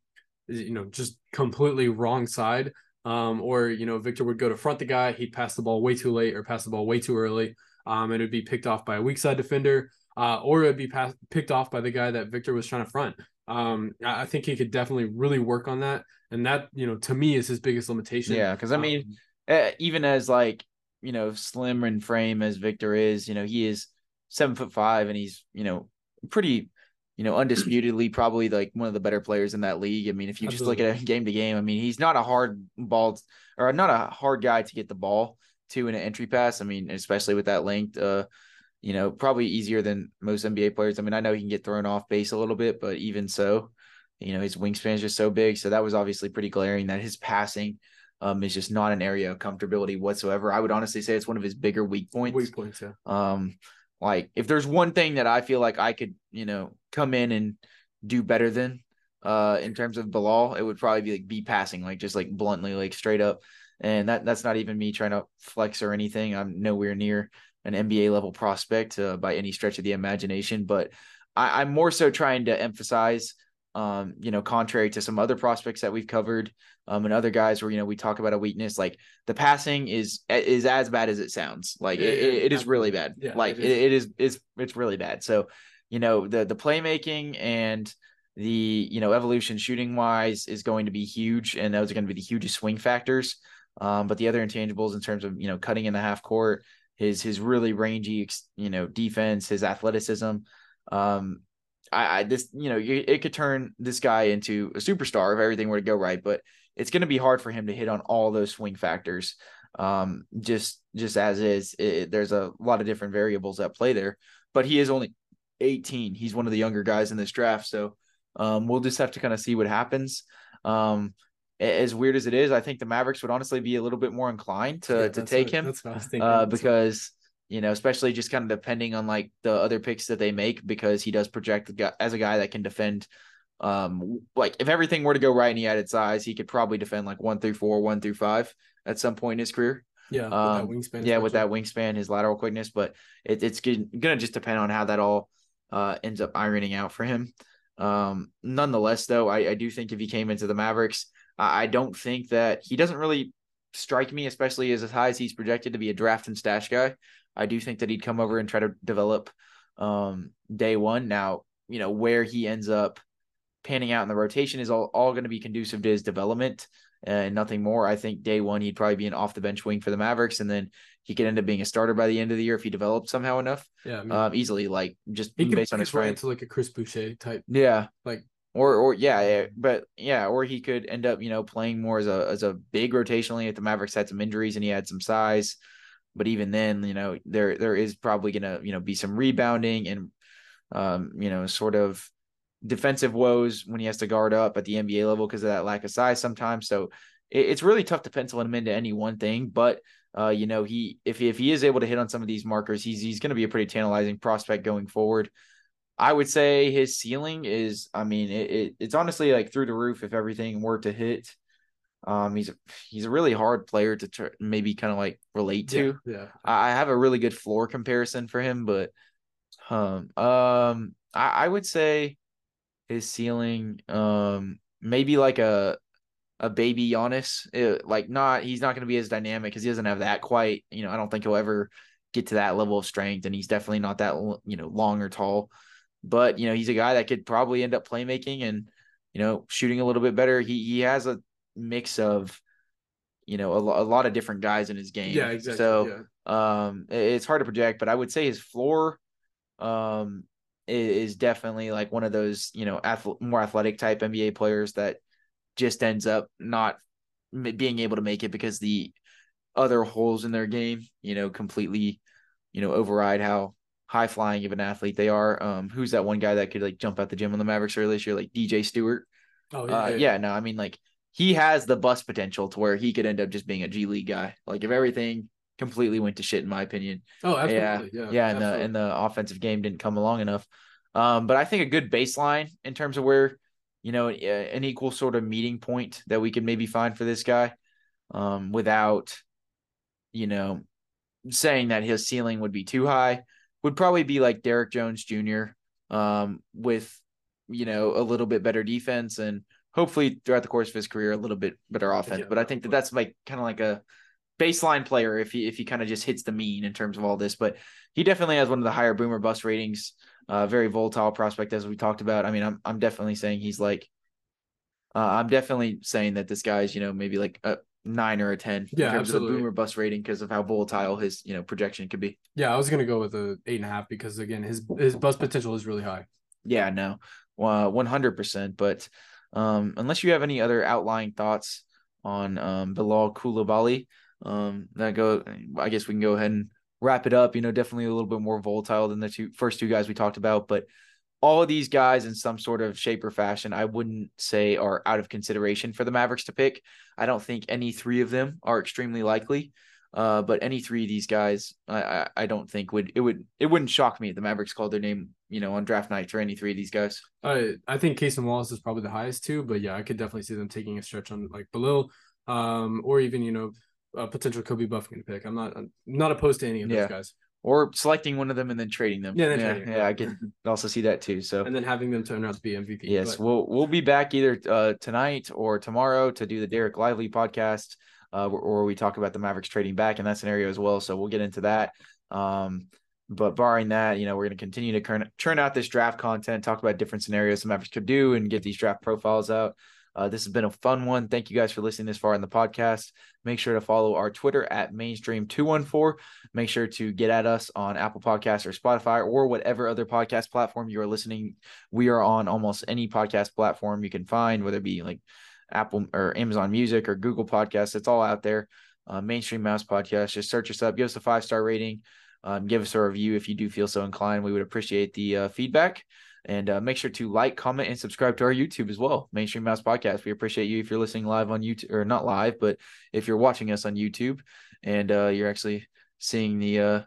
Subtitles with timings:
[0.49, 2.73] you know, just completely wrong side.
[3.05, 5.83] Um, or, you know, Victor would go to front the guy, he'd pass the ball
[5.83, 7.55] way too late or pass the ball way too early.
[7.87, 10.89] Um, and it'd be picked off by a weak side defender, uh, or it'd be
[10.89, 13.17] pass- picked off by the guy that Victor was trying to front.
[13.49, 16.05] Um, I think he could definitely really work on that.
[16.31, 18.37] And that, you know, to me is his biggest limitation.
[18.37, 18.55] Yeah.
[18.55, 19.17] Cause I mean,
[19.49, 20.65] um, even as like,
[21.01, 23.87] you know, slim in frame as Victor is, you know, he is
[24.29, 25.89] seven foot five and he's, you know,
[26.29, 26.71] pretty
[27.19, 30.09] you know, undisputedly probably like one of the better players in that league.
[30.09, 30.77] I mean, if you Absolutely.
[30.77, 33.21] just look at it game to game, I mean, he's not a hard ball
[33.59, 35.37] or not a hard guy to get the ball
[35.71, 36.61] to in an entry pass.
[36.61, 38.27] I mean, especially with that length, uh,
[38.81, 40.99] you know, probably easier than most NBA players.
[40.99, 43.29] I mean, I know he can get thrown off base a little bit, but even
[43.29, 43.71] so,
[44.21, 45.57] you know, his wingspan is just so big.
[45.57, 47.79] So that was obviously pretty glaring that his passing
[48.21, 50.53] um, is just not an area of comfortability whatsoever.
[50.53, 52.35] I would honestly say it's one of his bigger weak points.
[52.35, 52.93] Weak points, yeah.
[53.07, 53.59] Um,
[54.01, 57.33] like if there's one thing that I feel like I could, you know, come in
[57.33, 57.55] and
[58.07, 58.81] do better than
[59.25, 62.31] uh in terms of Bilal, it would probably be like be passing, like just like
[62.31, 63.41] bluntly, like straight up.
[63.81, 66.37] And that that's not even me trying to flex or anything.
[66.37, 67.31] I'm nowhere near
[67.65, 70.91] an NBA level prospect uh, by any stretch of the imagination, but
[71.37, 73.35] I, I'm more so trying to emphasize
[73.75, 76.51] um, you know, contrary to some other prospects that we've covered,
[76.89, 79.87] um, and other guys where you know we talk about a weakness, like the passing
[79.87, 81.77] is is as bad as it sounds.
[81.79, 83.15] Like it, it, it is really bad.
[83.19, 83.79] Yeah, like it is.
[83.79, 85.23] it is it's it's really bad.
[85.23, 85.47] So,
[85.91, 87.93] you know, the the playmaking and
[88.37, 92.07] the you know evolution shooting wise is going to be huge, and those are going
[92.07, 93.37] to be the hugest swing factors.
[93.81, 96.65] Um, but the other intangibles in terms of you know cutting in the half court,
[96.99, 100.37] his his really rangy you know defense, his athleticism,
[100.93, 101.41] um,
[101.93, 105.69] I, I this you know it could turn this guy into a superstar if everything
[105.69, 106.43] were to go right, but
[106.77, 109.37] it's going to be hard for him to hit on all those swing factors.
[109.79, 114.19] Um, just just as is, it, there's a lot of different variables at play there.
[114.55, 115.13] But he is only
[115.61, 116.15] 18.
[116.15, 117.97] He's one of the younger guys in this draft, so
[118.37, 120.25] um, we'll just have to kind of see what happens.
[120.65, 121.15] Um,
[121.61, 124.13] as weird as it is, I think the Mavericks would honestly be a little bit
[124.13, 127.13] more inclined to yeah, to take what, him uh, because
[127.49, 130.65] you know, especially just kind of depending on like the other picks that they make
[130.67, 133.07] because he does project as a guy that can defend.
[133.61, 136.47] Um, like if everything were to go right and he had added size, he could
[136.47, 138.55] probably defend like one through four, one through five
[138.87, 139.85] at some point in his career.
[140.11, 141.05] Yeah, um, wingspan.
[141.05, 142.95] Yeah, with that wingspan, his lateral quickness, but
[143.25, 145.29] it, it's gonna just depend on how that all
[145.73, 147.33] uh, ends up ironing out for him.
[147.79, 151.07] Um, nonetheless, though, I, I do think if he came into the Mavericks,
[151.39, 153.33] I, don't think that he doesn't really
[153.75, 156.95] strike me, especially as high as he's projected to be a draft and stash guy.
[157.37, 159.31] I do think that he'd come over and try to develop
[159.77, 161.09] um, day one.
[161.09, 162.99] Now, you know, where he ends up
[163.63, 166.67] panning out in the rotation is all, all going to be conducive to his development
[167.05, 167.87] and nothing more.
[167.87, 170.41] I think day one, he'd probably be an off the bench wing for the Mavericks,
[170.41, 170.71] and then
[171.03, 172.71] he could end up being a starter by the end of the year if he
[172.71, 173.67] developed somehow enough.
[173.85, 176.21] Yeah, I mean, um, easily, like just he based on his strength.
[176.21, 177.45] to like a Chris Boucher type.
[177.47, 178.25] Yeah, like
[178.55, 182.07] or or yeah, but yeah, or he could end up you know playing more as
[182.07, 185.01] a as a big rotationally if the Mavericks had some injuries and he had some
[185.01, 185.57] size.
[186.17, 189.87] But even then, you know, there there is probably gonna, you know, be some rebounding
[189.89, 190.11] and
[190.73, 192.07] um, you know, sort of
[192.67, 195.65] defensive woes when he has to guard up at the NBA level because of that
[195.65, 196.67] lack of size sometimes.
[196.67, 196.91] So
[197.31, 199.49] it, it's really tough to pencil him into any one thing.
[199.49, 199.81] But
[200.19, 202.45] uh, you know, he if if he is able to hit on some of these
[202.45, 205.31] markers, he's he's going to be a pretty tantalizing prospect going forward.
[205.99, 209.75] I would say his ceiling is, I mean, it, it, it's honestly like through the
[209.75, 211.35] roof if everything were to hit.
[212.07, 212.55] Um, he's a,
[212.89, 215.99] he's a really hard player to tr- maybe kind of like relate to.
[216.07, 216.27] Yeah, yeah.
[216.45, 218.91] I, have a really good floor comparison for him, but
[219.69, 222.17] um, um, I, I would say
[222.89, 225.79] his ceiling, um, maybe like a
[226.41, 227.49] a baby Giannis.
[227.53, 230.21] It, like not, he's not going to be as dynamic because he doesn't have that
[230.21, 230.65] quite.
[230.71, 231.69] You know, I don't think he'll ever
[232.13, 235.09] get to that level of strength, and he's definitely not that you know long or
[235.09, 235.51] tall.
[236.09, 238.69] But you know he's a guy that could probably end up playmaking and
[239.13, 240.41] you know shooting a little bit better.
[240.41, 241.21] He he has a
[241.57, 242.41] mix of
[243.27, 245.15] you know a, a lot of different guys in his game.
[245.15, 245.59] Yeah, exactly.
[245.59, 246.67] So yeah.
[246.67, 248.99] um, it's hard to project, but I would say his floor
[249.59, 250.25] um
[250.69, 254.99] is, definitely like one of those you know ath- more athletic type NBA players that
[255.57, 256.79] just ends up not
[257.33, 258.93] being able to make it because the
[259.57, 262.01] other holes in their game, you know, completely,
[262.53, 263.55] you know, override how
[263.89, 265.43] high flying of an athlete they are.
[265.43, 267.77] Um, who's that one guy that could like jump out the gym on the Mavericks
[267.77, 269.07] earlier this year, like DJ Stewart?
[269.53, 270.17] Oh yeah, uh, yeah, yeah.
[270.19, 270.79] No, I mean like
[271.13, 273.87] he has the bust potential to where he could end up just being a G
[273.87, 274.35] League guy.
[274.47, 275.29] Like if everything
[275.59, 277.03] completely went to shit, in my opinion.
[277.25, 277.99] Oh, absolutely.
[277.99, 280.47] Yeah, yeah, yeah and the and the offensive game didn't come along enough.
[280.95, 283.39] Um, but I think a good baseline in terms of where
[283.83, 287.23] you know an equal sort of meeting point that we could maybe find for this
[287.23, 287.55] guy,
[288.13, 289.17] um, without
[290.13, 290.61] you know
[291.31, 293.23] saying that his ceiling would be too high,
[293.69, 295.45] would probably be like Derrick Jones Jr.
[295.91, 296.99] Um, with
[297.51, 299.43] you know a little bit better defense and
[299.73, 302.25] hopefully throughout the course of his career a little bit better offense.
[302.27, 303.83] But I think that that's like kind of like a
[304.41, 307.05] baseline player if he if he kind of just hits the mean in terms of
[307.05, 307.37] all this.
[307.37, 307.57] But
[307.93, 309.93] he definitely has one of the higher boom or bust ratings.
[310.31, 312.25] Uh, very volatile prospect as we talked about.
[312.25, 313.87] I mean, I'm I'm definitely saying he's like,
[314.95, 318.37] uh, I'm definitely saying that this guy's you know maybe like a nine or a
[318.37, 319.29] ten yeah, in terms absolutely.
[319.29, 322.01] of the boom or bust rating because of how volatile his you know projection could
[322.01, 322.19] be.
[322.35, 324.97] Yeah, I was gonna go with a eight and a half because again his his
[324.97, 326.07] bust potential is really high.
[326.45, 326.97] Yeah, no,
[327.37, 328.57] one hundred percent.
[328.57, 328.89] But
[329.33, 331.63] um, unless you have any other outlying thoughts
[332.05, 333.87] on um, Bilal Coulibaly,
[334.25, 335.23] um, that go.
[335.57, 336.47] I guess we can go ahead and
[336.81, 337.35] wrap it up.
[337.35, 339.95] You know, definitely a little bit more volatile than the two first two guys we
[339.95, 340.65] talked about, but
[341.21, 344.83] all of these guys in some sort of shape or fashion, I wouldn't say are
[344.87, 346.63] out of consideration for the Mavericks to pick.
[346.97, 349.53] I don't think any three of them are extremely likely.
[349.95, 353.25] Uh, but any three of these guys, I, I, I don't think would it would
[353.41, 356.11] it wouldn't shock me if the Mavericks called their name, you know, on draft night
[356.11, 357.01] for any three of these guys.
[357.23, 360.25] I I think Cason Wallace is probably the highest too, but yeah, I could definitely
[360.25, 361.91] see them taking a stretch on like Bilal,
[362.27, 363.53] um, or even you know
[363.97, 365.25] a potential Kobe Bufkin pick.
[365.25, 366.89] I'm not I'm not opposed to any of those yeah.
[366.89, 367.15] guys.
[367.45, 369.17] Or selecting one of them and then trading them.
[369.17, 371.23] Yeah, yeah, yeah, I can also see that too.
[371.23, 372.81] So and then having them turn out to be MVP.
[372.83, 373.25] Yes, but...
[373.25, 377.77] we'll we'll be back either uh, tonight or tomorrow to do the Dereck Lively podcast,
[378.13, 380.81] uh, or we talk about the Mavericks trading back in that scenario as well.
[380.81, 381.73] So we'll get into that.
[382.11, 382.67] Um,
[383.09, 385.99] but barring that, you know, we're going to continue to churn, churn out this draft
[385.99, 389.55] content, talk about different scenarios the Mavericks could do, and get these draft profiles out.
[389.95, 391.09] Uh, this has been a fun one.
[391.09, 392.93] Thank you guys for listening this far in the podcast.
[393.25, 395.95] Make sure to follow our Twitter at mainstream214.
[396.35, 400.31] Make sure to get at us on Apple Podcasts or Spotify or whatever other podcast
[400.31, 401.35] platform you are listening.
[401.71, 405.01] We are on almost any podcast platform you can find, whether it be like
[405.51, 407.75] Apple or Amazon Music or Google Podcasts.
[407.75, 408.49] It's all out there.
[408.87, 410.13] Uh, Mainstream Mouse Podcast.
[410.13, 410.77] Just search us up.
[410.77, 411.83] Give us a five star rating.
[412.25, 414.25] Um, give us a review if you do feel so inclined.
[414.25, 415.85] We would appreciate the uh, feedback.
[416.25, 419.45] And uh, make sure to like, comment, and subscribe to our YouTube as well, Mainstream
[419.45, 420.05] Mouse Podcast.
[420.05, 422.59] We appreciate you if you're listening live on YouTube, or not live, but
[422.93, 424.21] if you're watching us on YouTube
[424.63, 425.67] and uh, you're actually
[425.99, 426.81] seeing the uh,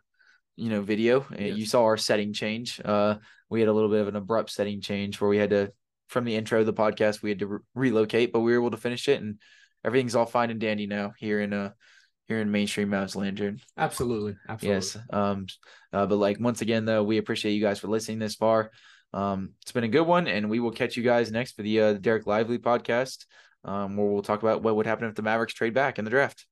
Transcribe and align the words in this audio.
you 0.57 0.69
know 0.69 0.81
video, 0.81 1.25
yes. 1.37 1.57
you 1.57 1.65
saw 1.65 1.83
our 1.83 1.97
setting 1.97 2.33
change. 2.33 2.79
Uh, 2.83 3.15
we 3.49 3.61
had 3.61 3.69
a 3.69 3.73
little 3.73 3.89
bit 3.89 4.01
of 4.01 4.07
an 4.07 4.15
abrupt 4.15 4.51
setting 4.51 4.81
change 4.81 5.19
where 5.19 5.29
we 5.29 5.37
had 5.37 5.49
to, 5.49 5.71
from 6.07 6.25
the 6.25 6.35
intro 6.35 6.59
of 6.59 6.65
the 6.65 6.73
podcast, 6.73 7.21
we 7.21 7.29
had 7.29 7.39
to 7.39 7.47
re- 7.47 7.59
relocate, 7.73 8.31
but 8.31 8.41
we 8.41 8.51
were 8.51 8.59
able 8.59 8.71
to 8.71 8.77
finish 8.77 9.07
it, 9.07 9.21
and 9.21 9.39
everything's 9.83 10.15
all 10.15 10.25
fine 10.25 10.51
and 10.51 10.59
dandy 10.59 10.87
now 10.87 11.13
here 11.17 11.41
in 11.41 11.53
uh 11.53 11.71
here 12.27 12.39
in 12.39 12.51
mainstream 12.51 12.89
Mouse 12.89 13.15
Lantern. 13.15 13.59
Absolutely, 13.77 14.37
absolutely. 14.47 14.75
Yes. 14.75 14.97
Um. 15.09 15.47
Uh, 15.91 16.05
but 16.05 16.17
like 16.17 16.39
once 16.39 16.61
again, 16.61 16.85
though, 16.85 17.03
we 17.03 17.17
appreciate 17.17 17.53
you 17.53 17.61
guys 17.61 17.79
for 17.79 17.87
listening 17.87 18.19
this 18.19 18.35
far. 18.35 18.71
Um, 19.13 19.51
it's 19.61 19.71
been 19.71 19.83
a 19.83 19.89
good 19.89 20.07
one, 20.07 20.27
and 20.27 20.49
we 20.49 20.59
will 20.59 20.71
catch 20.71 20.97
you 20.97 21.03
guys 21.03 21.31
next 21.31 21.53
for 21.53 21.63
the 21.63 21.81
uh, 21.81 21.93
Dereck 21.95 22.25
Lively 22.25 22.57
podcast, 22.57 23.25
um, 23.65 23.97
where 23.97 24.07
we'll 24.07 24.21
talk 24.21 24.41
about 24.41 24.63
what 24.63 24.75
would 24.75 24.85
happen 24.85 25.07
if 25.07 25.15
the 25.15 25.21
Mavericks 25.21 25.53
trade 25.53 25.73
back 25.73 25.99
in 25.99 26.05
the 26.05 26.11
draft. 26.11 26.45